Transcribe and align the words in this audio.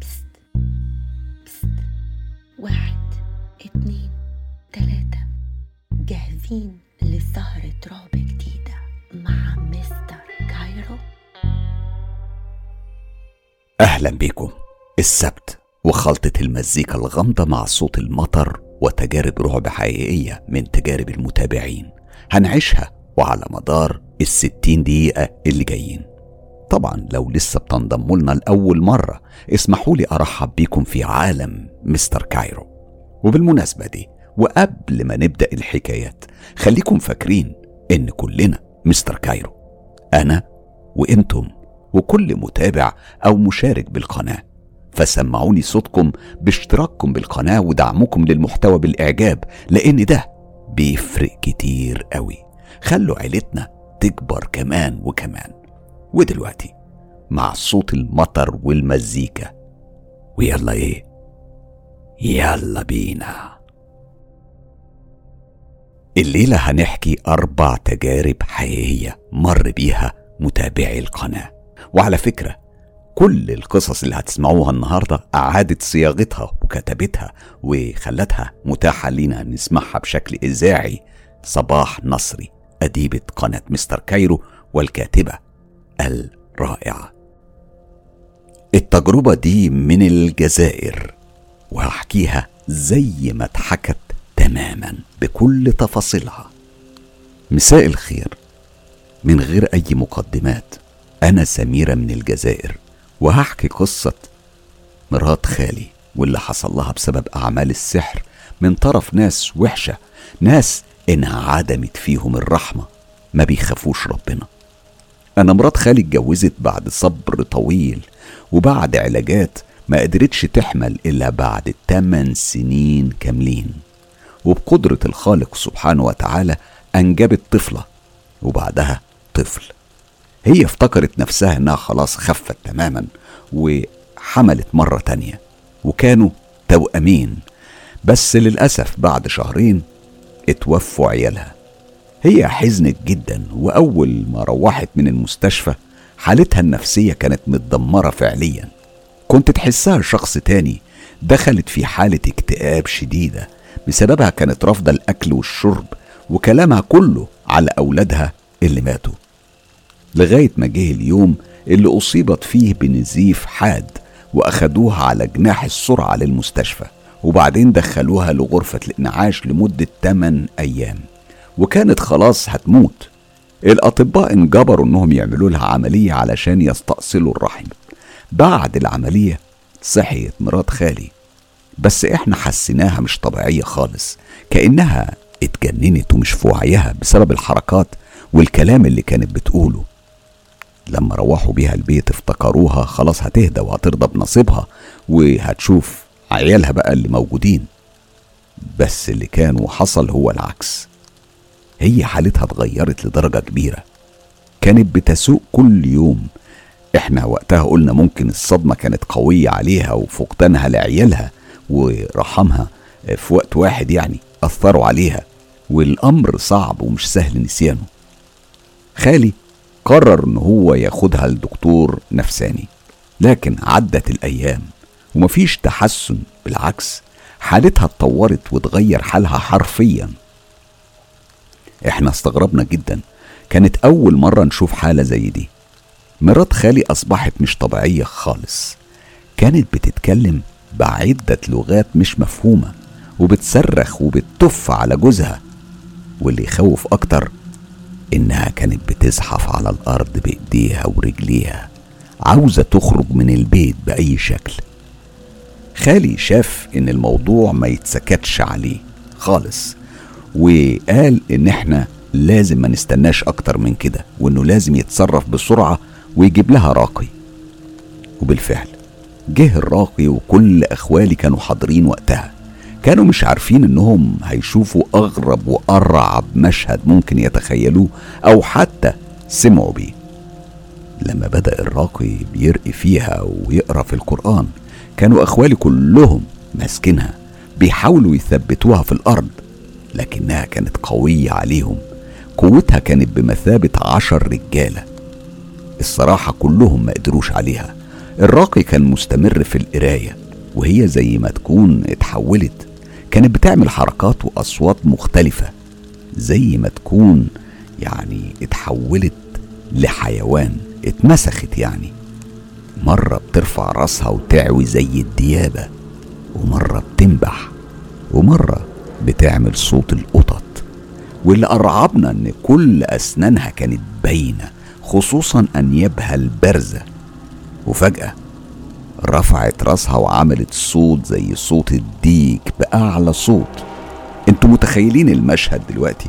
بست 0.00 0.26
بست. 1.46 1.66
واحد 2.58 3.14
اتنين 3.66 4.10
تلاتة. 4.72 5.26
جاهزين 5.92 6.78
لسهرة 7.02 7.72
رعب 7.92 8.10
جديدة 8.14 8.74
مع 9.14 9.54
مستر 9.56 10.46
كايرو؟ 10.48 10.96
أهلا 13.80 14.10
بيكم 14.10 14.50
السبت 14.98 15.58
وخلطة 15.84 16.32
المزيكا 16.40 16.94
الغامضة 16.94 17.44
مع 17.44 17.64
صوت 17.64 17.98
المطر 17.98 18.60
وتجارب 18.82 19.42
رعب 19.42 19.68
حقيقية 19.68 20.44
من 20.48 20.70
تجارب 20.70 21.08
المتابعين. 21.08 21.90
هنعيشها 22.30 22.90
وعلى 23.16 23.44
مدار 23.50 24.02
الستين 24.20 24.82
دقيقة 24.82 25.28
اللي 25.46 25.64
جايين. 25.64 26.09
طبعا 26.70 27.06
لو 27.12 27.30
لسه 27.30 27.60
بتنضموا 27.60 28.18
لنا 28.18 28.32
لأول 28.32 28.82
مرة 28.82 29.20
اسمحوا 29.54 29.96
لي 29.96 30.06
أرحب 30.12 30.50
بيكم 30.56 30.84
في 30.84 31.04
عالم 31.04 31.68
مستر 31.84 32.22
كايرو. 32.22 32.66
وبالمناسبة 33.24 33.86
دي 33.86 34.08
وقبل 34.36 35.04
ما 35.04 35.16
نبدأ 35.16 35.46
الحكايات 35.52 36.24
خليكم 36.56 36.98
فاكرين 36.98 37.54
إن 37.90 38.06
كلنا 38.06 38.58
مستر 38.84 39.18
كايرو 39.18 39.52
أنا 40.14 40.42
وإنتم 40.96 41.48
وكل 41.92 42.36
متابع 42.36 42.92
أو 43.26 43.36
مشارك 43.36 43.90
بالقناة. 43.90 44.42
فسمعوني 44.92 45.62
صوتكم 45.62 46.12
باشتراككم 46.40 47.12
بالقناة 47.12 47.60
ودعمكم 47.60 48.24
للمحتوى 48.24 48.78
بالإعجاب 48.78 49.44
لأن 49.70 50.04
ده 50.04 50.26
بيفرق 50.68 51.40
كتير 51.42 52.06
قوي. 52.12 52.36
خلوا 52.82 53.18
عيلتنا 53.18 53.68
تكبر 54.00 54.48
كمان 54.52 55.00
وكمان. 55.02 55.59
ودلوقتي 56.14 56.74
مع 57.30 57.52
صوت 57.52 57.94
المطر 57.94 58.58
والمزيكا. 58.62 59.50
ويلا 60.38 60.72
إيه؟ 60.72 61.04
يلا 62.22 62.82
بينا. 62.82 63.60
الليلة 66.16 66.56
هنحكي 66.56 67.16
أربع 67.28 67.76
تجارب 67.76 68.36
حقيقية 68.42 69.18
مر 69.32 69.70
بيها 69.70 70.12
متابعي 70.40 70.98
القناة. 70.98 71.50
وعلى 71.92 72.16
فكرة 72.18 72.56
كل 73.14 73.50
القصص 73.50 74.02
اللي 74.02 74.14
هتسمعوها 74.14 74.70
النهاردة 74.70 75.20
أعادت 75.34 75.82
صياغتها 75.82 76.52
وكتبتها 76.62 77.32
وخلتها 77.62 78.52
متاحة 78.64 79.10
لينا 79.10 79.42
نسمعها 79.42 79.98
بشكل 79.98 80.38
إذاعي. 80.42 81.00
صباح 81.42 82.04
نصري 82.04 82.50
أديبة 82.82 83.20
قناة 83.36 83.62
مستر 83.70 84.00
كايرو 84.00 84.42
والكاتبة 84.74 85.49
الرائعة. 86.06 87.12
التجربة 88.74 89.34
دي 89.34 89.70
من 89.70 90.02
الجزائر 90.02 91.14
وهحكيها 91.72 92.48
زي 92.68 93.32
ما 93.34 93.44
اتحكت 93.44 93.96
تماما 94.36 94.94
بكل 95.20 95.72
تفاصيلها. 95.78 96.50
مساء 97.50 97.86
الخير. 97.86 98.28
من 99.24 99.40
غير 99.40 99.64
أي 99.74 99.84
مقدمات 99.90 100.74
أنا 101.22 101.44
سميرة 101.44 101.94
من 101.94 102.10
الجزائر 102.10 102.76
وهحكي 103.20 103.68
قصة 103.68 104.12
مرات 105.10 105.46
خالي 105.46 105.86
واللي 106.16 106.38
حصل 106.40 106.76
لها 106.76 106.92
بسبب 106.92 107.28
أعمال 107.36 107.70
السحر 107.70 108.22
من 108.60 108.74
طرف 108.74 109.14
ناس 109.14 109.56
وحشة 109.56 109.96
ناس 110.40 110.82
إنها 111.08 111.50
عدمت 111.50 111.96
فيهم 111.96 112.36
الرحمة 112.36 112.84
ما 113.34 113.44
بيخافوش 113.44 114.06
ربنا. 114.06 114.46
أنا 115.38 115.52
مرات 115.52 115.76
خالي 115.76 116.00
اتجوزت 116.00 116.52
بعد 116.58 116.88
صبر 116.88 117.42
طويل 117.42 118.00
وبعد 118.52 118.96
علاجات 118.96 119.58
ما 119.88 120.00
قدرتش 120.00 120.40
تحمل 120.40 120.98
إلا 121.06 121.30
بعد 121.30 121.74
8 121.88 122.34
سنين 122.34 123.10
كاملين 123.20 123.72
وبقدرة 124.44 124.98
الخالق 125.06 125.54
سبحانه 125.54 126.04
وتعالى 126.04 126.56
أنجبت 126.94 127.40
طفلة 127.50 127.84
وبعدها 128.42 129.00
طفل. 129.34 129.62
هي 130.44 130.64
افتكرت 130.64 131.18
نفسها 131.18 131.56
إنها 131.56 131.76
خلاص 131.76 132.16
خفت 132.16 132.56
تماما 132.64 133.06
وحملت 133.52 134.66
مرة 134.72 134.98
تانية 134.98 135.40
وكانوا 135.84 136.30
توأمين 136.68 137.36
بس 138.04 138.36
للأسف 138.36 138.94
بعد 138.98 139.28
شهرين 139.28 139.82
اتوفوا 140.48 141.10
عيالها. 141.10 141.54
هي 142.22 142.48
حزنت 142.48 142.96
جدا 143.06 143.42
وأول 143.56 144.24
ما 144.32 144.44
روحت 144.44 144.88
من 144.96 145.08
المستشفى 145.08 145.74
حالتها 146.18 146.60
النفسية 146.60 147.12
كانت 147.12 147.40
متدمرة 147.46 148.10
فعليا. 148.10 148.68
كنت 149.28 149.50
تحسها 149.50 150.02
شخص 150.02 150.38
تاني 150.38 150.80
دخلت 151.22 151.68
في 151.68 151.86
حالة 151.86 152.20
اكتئاب 152.28 152.86
شديدة 152.86 153.48
بسببها 153.88 154.30
كانت 154.30 154.64
رافضة 154.64 154.90
الأكل 154.90 155.32
والشرب 155.32 155.84
وكلامها 156.30 156.80
كله 156.80 157.26
على 157.46 157.70
أولادها 157.78 158.32
اللي 158.62 158.80
ماتوا. 158.80 159.12
لغاية 160.14 160.50
ما 160.56 160.66
جه 160.66 160.90
اليوم 160.90 161.34
اللي 161.68 161.96
أصيبت 161.96 162.44
فيه 162.44 162.74
بنزيف 162.74 163.44
حاد 163.46 163.90
وأخدوها 164.34 165.02
على 165.04 165.26
جناح 165.26 165.64
السرعة 165.64 166.16
للمستشفى 166.16 166.84
وبعدين 167.24 167.72
دخلوها 167.72 168.32
لغرفة 168.32 168.80
الإنعاش 168.88 169.46
لمدة 169.46 169.86
8 170.02 170.46
أيام. 170.58 170.98
وكانت 171.60 172.00
خلاص 172.00 172.48
هتموت. 172.48 173.08
الأطباء 173.64 174.32
انجبروا 174.32 174.86
إنهم 174.86 175.12
يعملوا 175.12 175.50
لها 175.50 175.64
عملية 175.66 176.12
علشان 176.12 176.62
يستأصلوا 176.62 177.32
الرحم. 177.36 177.64
بعد 178.32 178.76
العملية 178.76 179.40
صحيت 179.82 180.32
مرات 180.40 180.70
خالي. 180.70 181.10
بس 181.78 182.04
إحنا 182.04 182.36
حسيناها 182.36 183.00
مش 183.00 183.18
طبيعية 183.18 183.62
خالص. 183.62 184.18
كأنها 184.50 185.14
اتجننت 185.42 186.14
ومش 186.14 186.30
في 186.30 186.48
وعيها 186.48 186.94
بسبب 187.00 187.32
الحركات 187.32 187.86
والكلام 188.32 188.86
اللي 188.86 189.02
كانت 189.02 189.30
بتقوله. 189.34 189.84
لما 190.88 191.14
روحوا 191.14 191.52
بيها 191.52 191.74
البيت 191.74 192.10
افتكروها 192.10 192.84
خلاص 192.84 193.22
هتهدى 193.22 193.60
وهترضى 193.60 194.06
بنصيبها 194.06 194.66
وهتشوف 195.08 196.02
عيالها 196.30 196.70
بقى 196.70 196.92
اللي 196.92 197.08
موجودين. 197.08 197.66
بس 198.78 199.10
اللي 199.10 199.26
كان 199.26 199.56
وحصل 199.60 200.10
هو 200.10 200.30
العكس. 200.30 200.89
هي 201.80 202.04
حالتها 202.04 202.44
اتغيرت 202.44 203.06
لدرجة 203.06 203.38
كبيرة. 203.38 203.84
كانت 204.60 204.94
بتسوق 204.94 205.42
كل 205.52 205.86
يوم. 205.86 206.26
إحنا 206.96 207.24
وقتها 207.24 207.62
قلنا 207.62 207.92
ممكن 207.92 208.28
الصدمة 208.28 208.74
كانت 208.74 209.04
قوية 209.04 209.50
عليها 209.50 209.92
وفقدانها 209.92 210.68
لعيالها 210.68 211.30
ورحمها 211.70 212.68
في 213.16 213.34
وقت 213.34 213.56
واحد 213.56 213.90
يعني 213.90 214.20
أثروا 214.42 214.86
عليها. 214.86 215.24
والأمر 215.70 216.38
صعب 216.38 216.82
ومش 216.82 217.12
سهل 217.12 217.42
نسيانه. 217.42 217.82
خالي 218.96 219.32
قرر 219.84 220.26
إن 220.26 220.36
هو 220.36 220.74
ياخدها 220.74 221.26
لدكتور 221.26 222.00
نفساني. 222.12 222.68
لكن 223.20 223.56
عدت 223.62 224.10
الأيام 224.10 224.62
ومفيش 225.14 225.56
تحسن. 225.56 226.18
بالعكس 226.44 227.02
حالتها 227.40 227.84
اتطورت 227.84 228.52
وتغير 228.52 229.02
حالها 229.02 229.38
حرفيا. 229.38 230.08
إحنا 231.88 232.10
استغربنا 232.10 232.62
جدا. 232.62 233.00
كانت 233.50 233.76
أول 233.76 234.16
مرة 234.16 234.44
نشوف 234.44 234.72
حالة 234.72 235.02
زي 235.02 235.30
دي. 235.30 235.48
مرات 236.20 236.52
خالي 236.52 236.82
أصبحت 236.90 237.32
مش 237.40 237.56
طبيعية 237.56 238.04
خالص. 238.04 238.76
كانت 239.36 239.66
بتتكلم 239.72 240.40
بعدة 240.78 241.38
لغات 241.48 241.86
مش 241.94 242.20
مفهومة 242.20 242.72
وبتصرخ 243.18 244.02
وبتف 244.02 244.70
على 244.70 244.96
جوزها. 244.96 245.40
واللي 246.20 246.44
يخوف 246.44 246.86
أكتر 246.92 247.30
إنها 248.14 248.48
كانت 248.56 248.80
بتزحف 248.88 249.56
على 249.56 249.70
الأرض 249.70 250.08
بإيديها 250.24 250.86
ورجليها 250.86 251.68
عاوزة 252.20 252.62
تخرج 252.62 253.04
من 253.10 253.30
البيت 253.30 253.76
بأي 253.86 254.18
شكل. 254.18 254.52
خالي 255.76 256.18
شاف 256.18 256.68
إن 256.76 256.88
الموضوع 256.88 257.52
ما 257.52 257.66
يتسكتش 257.68 258.40
عليه 258.40 258.76
خالص. 259.18 259.76
وقال 260.34 261.20
إن 261.30 261.48
إحنا 261.48 261.86
لازم 262.12 262.58
ما 262.58 262.68
نستناش 262.68 263.24
أكتر 263.24 263.58
من 263.58 263.74
كده 263.74 264.04
وإنه 264.20 264.44
لازم 264.44 264.76
يتصرف 264.76 265.28
بسرعة 265.28 265.78
ويجيب 266.16 266.50
لها 266.50 266.72
راقي. 266.72 267.06
وبالفعل 268.22 268.66
جه 269.28 269.56
الراقي 269.56 270.08
وكل 270.08 270.64
أخوالي 270.64 271.14
كانوا 271.14 271.38
حاضرين 271.38 271.86
وقتها. 271.86 272.32
كانوا 272.82 273.04
مش 273.04 273.24
عارفين 273.24 273.64
إنهم 273.64 274.16
هيشوفوا 274.24 274.82
أغرب 274.94 275.40
وأرعب 275.46 276.24
مشهد 276.34 276.80
ممكن 276.86 277.18
يتخيلوه 277.18 277.88
أو 278.24 278.42
حتى 278.42 278.92
سمعوا 279.28 279.72
بيه. 279.72 279.92
لما 281.06 281.26
بدأ 281.26 281.58
الراقي 281.58 282.16
بيرقي 282.32 282.72
فيها 282.72 283.20
ويقرأ 283.46 283.82
في 283.82 283.92
القرآن 283.92 284.46
كانوا 284.96 285.22
أخوالي 285.22 285.54
كلهم 285.54 286.20
ماسكينها 286.54 287.14
بيحاولوا 287.58 288.14
يثبتوها 288.16 288.82
في 288.82 288.92
الأرض. 288.92 289.28
لكنها 289.94 290.44
كانت 290.44 290.76
قوية 290.82 291.30
عليهم. 291.30 291.76
قوتها 292.36 292.78
كانت 292.78 293.08
بمثابة 293.16 293.70
عشر 293.82 294.28
رجالة. 294.32 294.84
الصراحة 295.80 296.34
كلهم 296.38 296.86
ما 296.86 296.92
قدروش 296.92 297.32
عليها. 297.32 297.74
الراقي 298.18 298.62
كان 298.62 298.82
مستمر 298.82 299.44
في 299.44 299.56
القراية 299.58 300.16
وهي 300.54 300.88
زي 300.88 301.18
ما 301.18 301.28
تكون 301.28 301.82
اتحولت. 301.86 302.66
كانت 303.10 303.34
بتعمل 303.34 303.68
حركات 303.68 304.24
وأصوات 304.24 304.76
مختلفة 304.84 305.50
زي 306.16 306.56
ما 306.58 306.68
تكون 306.68 307.28
يعني 307.82 308.20
اتحولت 308.42 309.12
لحيوان 309.72 310.56
اتمسخت 310.84 311.58
يعني. 311.58 311.92
مرة 312.84 313.20
بترفع 313.30 313.72
راسها 313.72 314.08
وتعوي 314.08 314.64
زي 314.64 314.84
الديابة 315.00 315.68
ومرة 316.34 316.82
بتنبح 316.94 317.48
ومرة 318.10 318.66
بتعمل 319.06 319.56
صوت 319.56 319.92
القطط 319.92 320.42
واللي 321.24 321.46
أرعبنا 321.46 322.10
إن 322.10 322.32
كل 322.42 322.84
أسنانها 322.84 323.50
كانت 323.50 323.80
باينة 324.04 324.50
خصوصا 324.82 325.46
أنيابها 325.56 326.14
البارزة. 326.14 326.82
وفجأة 327.66 328.12
رفعت 329.06 329.62
راسها 329.62 329.96
وعملت 329.96 330.54
صوت 330.54 331.06
زي 331.06 331.34
صوت 331.34 331.72
الديك 331.72 332.52
بأعلى 332.60 333.12
صوت. 333.12 333.64
أنتوا 334.28 334.50
متخيلين 334.50 335.08
المشهد 335.08 335.62
دلوقتي؟ 335.70 336.08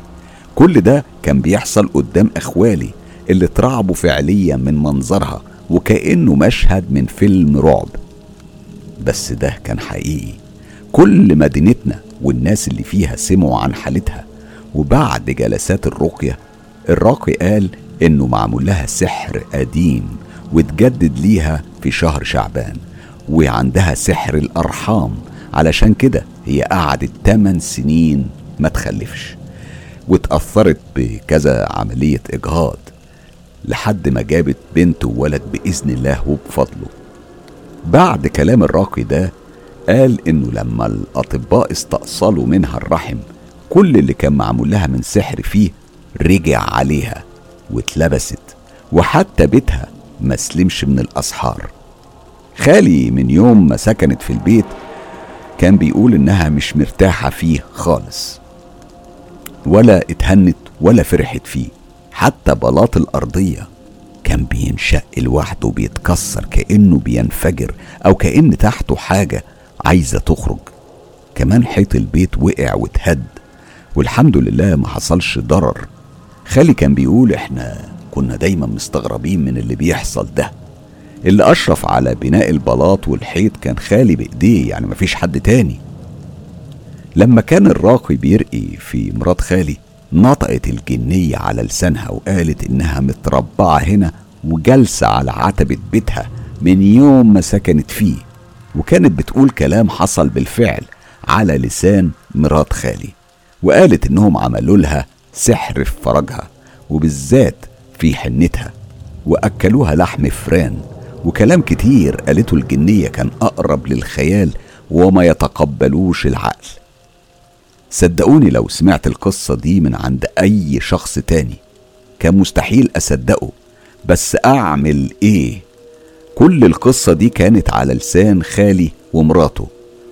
كل 0.56 0.82
ده 0.82 1.06
كان 1.24 1.42
بيحصل 1.42 1.90
قدام 1.94 2.30
إخوالي 2.38 2.90
اللي 3.30 3.46
اترعبوا 3.46 3.96
فعليا 3.96 4.56
من 4.56 4.84
منظرها 4.84 5.42
وكأنه 5.70 6.36
مشهد 6.36 6.84
من 6.92 7.06
فيلم 7.06 7.58
رعب. 7.58 7.90
بس 9.06 9.32
ده 9.32 9.58
كان 9.64 9.80
حقيقي. 9.80 10.34
كل 10.92 11.38
مدينتنا 11.38 12.00
والناس 12.24 12.68
اللي 12.68 12.84
فيها 12.84 13.16
سمعوا 13.16 13.58
عن 13.58 13.74
حالتها. 13.74 14.26
وبعد 14.76 15.26
جلسات 15.26 15.88
الرقية 15.88 16.38
الراقي 16.90 17.34
قال 17.34 17.70
إنه 18.02 18.28
معمول 18.28 18.66
لها 18.66 18.86
سحر 18.86 19.44
قديم 19.54 20.18
وتجدد 20.54 21.20
ليها 21.20 21.64
في 21.82 21.92
شهر 21.92 22.24
شعبان 22.24 22.78
وعندها 23.30 23.94
سحر 23.94 24.36
الأرحام. 24.36 25.12
علشان 25.54 25.94
كده 25.94 26.26
هي 26.46 26.62
قعدت 26.62 27.12
8 27.26 27.60
سنين 27.60 28.30
ما 28.60 28.70
تخلفش. 28.70 29.36
واتأثرت 30.08 30.80
بكذا 30.96 31.68
عملية 31.70 32.22
إجهاض 32.34 32.78
لحد 33.66 34.10
ما 34.10 34.22
جابت 34.22 34.58
بنت 34.76 35.06
وولد 35.06 35.42
بإذن 35.54 35.90
الله 35.90 36.22
وبفضله. 36.28 36.88
بعد 37.88 38.28
كلام 38.28 38.64
الراقي 38.64 39.04
ده 39.04 39.32
قال 39.90 40.28
إنه 40.28 40.52
لما 40.52 40.86
الأطباء 40.86 41.72
استأصلوا 41.72 42.46
منها 42.46 42.78
الرحم 42.78 43.18
كل 43.70 43.96
اللي 43.98 44.14
كان 44.14 44.34
معمول 44.34 44.72
لها 44.72 44.88
من 44.88 45.02
سحر 45.02 45.42
فيه 45.44 45.70
رجع 46.22 46.60
عليها 46.60 47.24
واتلبست 47.72 48.40
وحتى 48.92 49.48
بيتها 49.48 49.88
ما 50.22 50.36
سلمش 50.36 50.86
من 50.86 51.00
الأسحار. 51.00 51.72
خالي 52.58 53.12
من 53.12 53.30
يوم 53.30 53.68
ما 53.68 53.78
سكنت 53.78 54.22
في 54.22 54.30
البيت 54.34 54.66
كان 55.58 55.78
بيقول 55.78 56.14
إنها 56.14 56.50
مش 56.50 56.78
مرتاحة 56.78 57.30
فيه 57.30 57.64
خالص 57.74 58.40
ولا 59.66 59.98
اتهنت 59.98 60.58
ولا 60.82 61.04
فرحت 61.04 61.48
فيه. 61.48 61.68
حتى 62.12 62.56
بلاط 62.56 62.98
الأرضية 62.98 63.68
كان 64.24 64.44
بينشق 64.46 65.04
لوحده 65.18 65.68
وبيتكسر 65.68 66.46
كأنه 66.46 66.98
بينفجر 67.00 67.74
أو 68.06 68.16
كأن 68.16 68.58
تحته 68.58 68.96
حاجة 68.96 69.44
عايزة 69.86 70.20
تخرج. 70.20 70.60
كمان 71.36 71.66
حيط 71.66 71.96
البيت 71.96 72.38
وقع 72.38 72.74
واتهد. 72.74 73.24
والحمد 73.96 74.38
لله 74.38 74.76
ما 74.76 74.88
حصلش 74.88 75.40
ضرر. 75.40 75.88
خالي 76.46 76.74
كان 76.74 76.94
بيقول 76.94 77.34
إحنا 77.34 77.78
كنا 78.12 78.36
دايما 78.36 78.68
مستغربين 78.68 79.46
من 79.46 79.58
اللي 79.58 79.76
بيحصل 79.76 80.28
ده. 80.36 80.52
اللي 81.26 81.52
أشرف 81.52 81.86
على 81.86 82.16
بناء 82.16 82.50
البلاط 82.50 83.08
والحيط 83.08 83.58
كان 83.58 83.78
خالي 83.78 84.16
بإيديه 84.16 84.70
يعني 84.70 84.88
مفيش 84.88 85.16
حد 85.16 85.42
تاني. 85.42 85.80
لما 87.16 87.42
كان 87.42 87.68
الراقي 87.68 88.16
بيرقي 88.16 88.68
في 88.80 89.12
مرات 89.16 89.42
خالي 89.42 89.78
نطقت 90.14 90.68
الجنية 90.68 91.38
على 91.38 91.62
لسانها 91.62 92.10
وقالت 92.12 92.64
إنها 92.70 93.00
متربعة 93.00 93.78
هنا 93.78 94.12
وجالسة 94.44 95.08
على 95.08 95.32
عتبة 95.32 95.78
بيتها 95.92 96.30
من 96.62 96.82
يوم 96.82 97.34
ما 97.34 97.42
سكنت 97.42 97.92
فيه. 97.92 98.16
وكانت 98.76 99.12
بتقول 99.12 99.50
كلام 99.50 99.90
حصل 99.90 100.30
بالفعل 100.30 100.84
على 101.28 101.58
لسان 101.58 102.12
مرات 102.36 102.74
خالي 102.74 103.10
وقالت 103.64 104.06
إنهم 104.08 104.38
عملوا 104.38 104.78
لها 104.78 105.06
سحر 105.34 105.84
في 105.84 105.92
فرجها 106.04 106.48
وبالذات 106.90 107.56
في 108.00 108.16
حنتها 108.16 108.74
وأكلوها 109.26 109.96
لحم 109.96 110.30
فران 110.30 110.78
وكلام 111.26 111.62
كتير 111.62 112.16
قالته 112.16 112.56
الجنية 112.56 113.08
كان 113.08 113.30
أقرب 113.42 113.88
للخيال 113.88 114.52
وما 114.92 115.26
يتقبلوش 115.26 116.26
العقل 116.28 116.68
صدقوني 117.92 118.50
لو 118.50 118.68
سمعت 118.70 119.08
القصة 119.08 119.56
دي 119.56 119.80
من 119.80 119.96
عند 119.96 120.26
أي 120.42 120.80
شخص 120.82 121.20
تاني 121.20 121.56
كان 122.20 122.38
مستحيل 122.38 122.92
أصدقه 122.98 123.50
بس 124.06 124.38
أعمل 124.46 125.14
إيه؟ 125.24 125.62
كل 126.36 126.64
القصة 126.66 127.14
دي 127.14 127.30
كانت 127.30 127.70
على 127.74 127.94
لسان 127.94 128.44
خالي 128.44 128.92
ومراته 129.14 129.68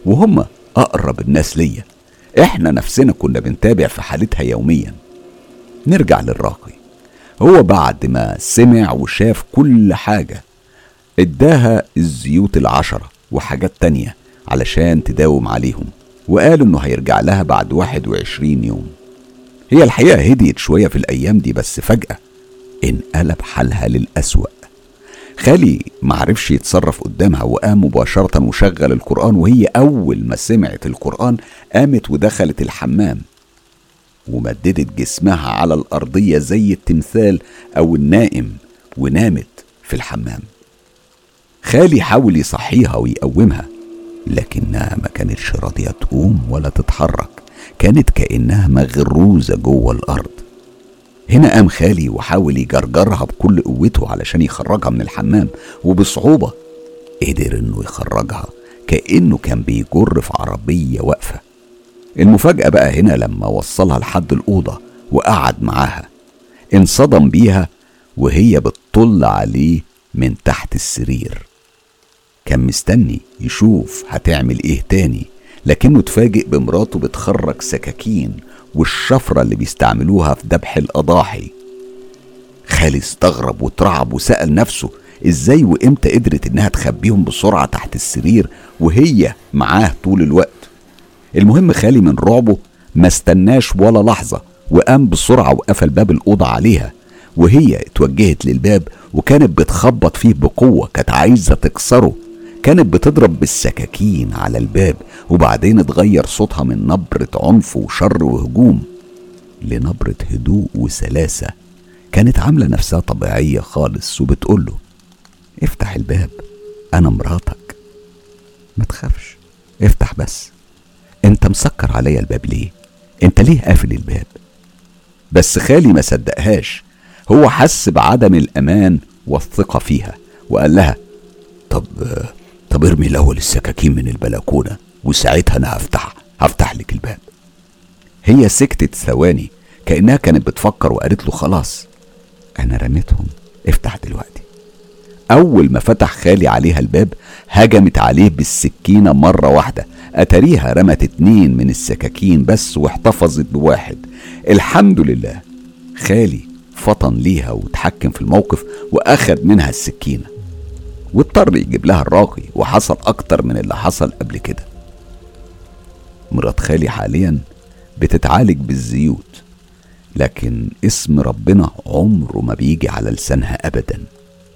وهم 0.06 0.46
أقرب 0.78 1.20
الناس 1.20 1.58
ليا. 1.58 1.84
إحنا 2.40 2.72
نفسنا 2.72 3.12
كنا 3.12 3.40
بنتابع 3.40 3.88
في 3.88 4.02
حالتها 4.02 4.42
يوميا. 4.44 4.94
نرجع 5.88 6.22
للراقي. 6.22 6.72
هو 7.42 7.64
بعد 7.64 8.06
ما 8.06 8.36
سمع 8.40 8.92
وشاف 8.92 9.44
كل 9.52 9.94
حاجة 9.94 10.44
إداها 11.20 11.84
الزيوت 11.98 12.58
العشرة 12.58 13.10
وحاجات 13.32 13.72
تانية 13.80 14.16
علشان 14.48 15.04
تداوم 15.04 15.48
عليهم 15.48 15.86
وقال 16.28 16.62
إنه 16.62 16.78
هيرجع 16.78 17.20
لها 17.20 17.44
بعد 17.44 17.74
21 17.74 18.64
يوم. 18.64 18.88
هي 19.70 19.84
الحقيقة 19.84 20.22
هديت 20.32 20.58
شوية 20.60 20.88
في 20.88 20.96
الأيام 20.96 21.38
دي 21.40 21.54
بس 21.54 21.80
فجأة 21.80 22.18
انقلب 22.84 23.42
حالها 23.42 23.88
للأسوأ. 23.88 24.48
خالي 25.40 25.80
معرفش 26.02 26.52
يتصرف 26.52 27.02
قدامها 27.02 27.44
وقام 27.44 27.84
مباشرة 27.84 28.44
وشغل 28.44 28.92
القرآن 28.92 29.36
وهي 29.36 29.66
أول 29.66 30.24
ما 30.28 30.36
سمعت 30.36 30.86
القرآن 30.86 31.38
قامت 31.76 32.10
ودخلت 32.12 32.62
الحمام 32.62 33.22
ومددت 34.28 34.98
جسمها 34.98 35.50
على 35.50 35.74
الأرضية 35.74 36.38
زي 36.38 36.74
التمثال 36.74 37.40
أو 37.78 37.96
النائم 37.96 38.54
ونامت 38.98 39.48
في 39.84 39.96
الحمام. 39.96 40.40
خالي 41.64 42.02
حاول 42.02 42.38
يصحيها 42.38 42.96
ويقومها 42.96 43.66
لكنها 44.28 44.98
ما 45.02 45.08
كانتش 45.14 45.56
راضية 45.56 45.90
تقوم 45.90 46.42
ولا 46.50 46.70
تتحرك 46.70 47.30
كانت 47.80 48.10
كأنها 48.10 48.68
مغروزة 48.68 49.56
جوه 49.56 49.92
الأرض. 49.94 50.30
هنا 51.30 51.54
قام 51.54 51.68
خالي 51.68 52.10
وحاول 52.10 52.58
يجرجرها 52.58 53.26
بكل 53.26 53.62
قوته 53.62 54.10
علشان 54.12 54.42
يخرجها 54.42 54.90
من 54.90 55.02
الحمام 55.02 55.48
وبصعوبة 55.84 56.52
قدر 57.28 57.60
إنه 57.60 57.84
يخرجها 57.84 58.46
كأنه 58.88 59.38
كان 59.38 59.62
بيجر 59.62 60.22
في 60.22 60.30
عربية 60.40 61.02
واقفة. 61.02 61.40
المفاجأة 62.20 62.70
بقى 62.70 63.00
هنا 63.00 63.14
لما 63.14 63.48
وصلها 63.48 64.00
لحد 64.00 64.34
الأوضة 64.34 64.80
وقعد 65.12 65.64
معاها 65.64 66.08
انصدم 66.74 67.30
بيها 67.30 67.68
وهي 68.18 68.60
بتطل 68.60 69.24
عليه 69.24 69.82
من 70.14 70.36
تحت 70.46 70.76
السرير. 70.76 71.46
كان 72.46 72.60
مستني 72.60 73.22
يشوف 73.40 74.06
هتعمل 74.10 74.64
إيه 74.64 74.84
تاني 74.90 75.26
لكنه 75.66 76.00
اتفاجئ 76.00 76.48
بمراته 76.48 77.00
بتخرج 77.00 77.62
سكاكين 77.62 78.32
والشفرة 78.76 79.42
اللي 79.42 79.56
بيستعملوها 79.56 80.34
في 80.34 80.44
ذبح 80.52 80.78
الأضاحي. 80.78 81.52
خالي 82.68 82.98
استغرب 82.98 83.62
واترعب 83.62 84.14
وسأل 84.14 84.54
نفسه 84.56 84.90
إزاي 85.28 85.64
وإمتى 85.64 86.10
قدرت 86.10 86.48
إنها 86.48 86.70
تخبيهم 86.70 87.24
بسرعة 87.24 87.66
تحت 87.66 87.96
السرير 87.96 88.48
وهي 88.80 89.34
معاه 89.54 89.92
طول 90.04 90.22
الوقت. 90.22 90.50
المهم 91.36 91.72
خالي 91.74 92.02
من 92.02 92.16
رعبه 92.20 92.58
ما 92.96 93.08
استناش 93.08 93.76
ولا 93.76 94.12
لحظة 94.12 94.42
وقام 94.72 95.10
بسرعة 95.10 95.54
وقفل 95.54 95.90
باب 95.90 96.12
الأوضة 96.12 96.48
عليها 96.48 96.92
وهي 97.38 97.76
اتوجهت 97.82 98.46
للباب 98.46 98.84
وكانت 99.14 99.58
بتخبط 99.60 100.18
فيه 100.18 100.34
بقوة 100.34 100.90
كانت 100.94 101.10
عايزة 101.10 101.56
تكسره. 101.56 102.14
كانت 102.64 102.94
بتضرب 102.94 103.40
بالسكاكين 103.40 104.34
على 104.34 104.58
الباب 104.58 104.96
وبعدين 105.30 105.80
اتغير 105.80 106.26
صوتها 106.26 106.64
من 106.64 106.88
نبرة 106.88 107.28
عنف 107.36 107.78
وشر 107.78 108.24
وهجوم 108.24 108.84
لنبرة 109.62 110.16
هدوء 110.32 110.68
وسلاسة 110.76 111.48
كانت 112.12 112.40
عاملة 112.40 112.68
نفسها 112.68 113.00
طبيعية 113.00 113.60
خالص 113.60 114.22
وبتقوله 114.22 114.74
افتح 115.64 115.96
الباب 115.96 116.30
أنا 116.94 117.10
مراتك. 117.10 117.76
ما 118.78 118.86
تخافش 118.86 119.38
افتح 119.82 120.14
بس. 120.18 120.50
انت 121.26 121.48
مسكر 121.48 121.92
عليا 121.92 122.20
الباب 122.20 122.46
ليه؟ 122.46 122.72
انت 123.24 123.42
ليه 123.42 123.62
قافل 123.62 123.92
الباب؟ 123.92 124.26
بس 125.32 125.60
خالي 125.60 125.88
ما 125.94 126.02
صدقهاش 126.02 126.84
هو 127.32 127.50
حس 127.50 127.90
بعدم 127.90 128.36
الأمان 128.36 129.00
والثقة 129.28 129.80
فيها 129.80 130.16
وقال 130.50 130.76
لها 130.76 130.96
طب 131.70 131.86
طب 132.70 132.86
ارمي 132.86 133.08
الأول 133.08 133.38
السكاكين 133.38 133.96
من 133.96 134.08
البلكونة 134.08 134.78
وساعتها 135.04 135.58
أنا 135.58 135.78
هفتح 135.78 136.14
هفتح 136.40 136.76
لك 136.76 136.94
الباب. 136.94 137.18
هي 138.24 138.50
سكتت 138.50 138.96
ثواني 138.96 139.52
كأنها 139.86 140.16
كانت 140.16 140.48
بتفكر 140.48 140.94
وقالت 140.94 141.26
له 141.26 141.32
خلاص. 141.32 141.88
أنا 142.60 142.78
رميتهم 142.78 143.26
افتح 143.68 143.98
دلوقتي. 144.04 144.42
أول 145.32 145.72
ما 145.72 145.80
فتح 145.80 146.12
خالي 146.12 146.48
عليها 146.48 146.80
الباب 146.80 147.14
هجمت 147.50 147.98
عليه 147.98 148.30
بالسكينة 148.30 149.14
مرة 149.14 149.48
واحدة. 149.48 149.86
أتاريها 150.16 150.74
رمت 150.74 151.04
اتنين 151.04 151.58
من 151.58 151.70
السكاكين 151.70 152.46
بس 152.46 152.78
واحتفظت 152.78 153.46
بواحد. 153.52 153.98
الحمد 154.50 155.00
لله 155.00 155.42
خالي 155.98 156.42
فطن 156.76 157.14
ليها 157.16 157.52
وتحكم 157.52 158.10
في 158.10 158.22
الموقف 158.22 158.64
واخد 158.92 159.46
منها 159.46 159.70
السكينة. 159.70 160.26
واضطر 161.14 161.58
يجيب 161.58 161.86
لها 161.86 162.02
الراقي 162.02 162.44
وحصل 162.56 162.98
أكتر 163.06 163.46
من 163.46 163.58
اللي 163.58 163.76
حصل 163.76 164.12
قبل 164.12 164.38
كده. 164.38 164.66
مرات 166.32 166.60
خالي 166.60 166.90
حاليا 166.90 167.38
بتتعالج 167.98 168.58
بالزيوت 168.58 169.42
لكن 170.16 170.70
اسم 170.86 171.20
ربنا 171.20 171.70
عمره 171.86 172.40
ما 172.42 172.54
بيجي 172.54 172.90
على 172.90 173.12
لسانها 173.12 173.68
ابدا. 173.68 174.00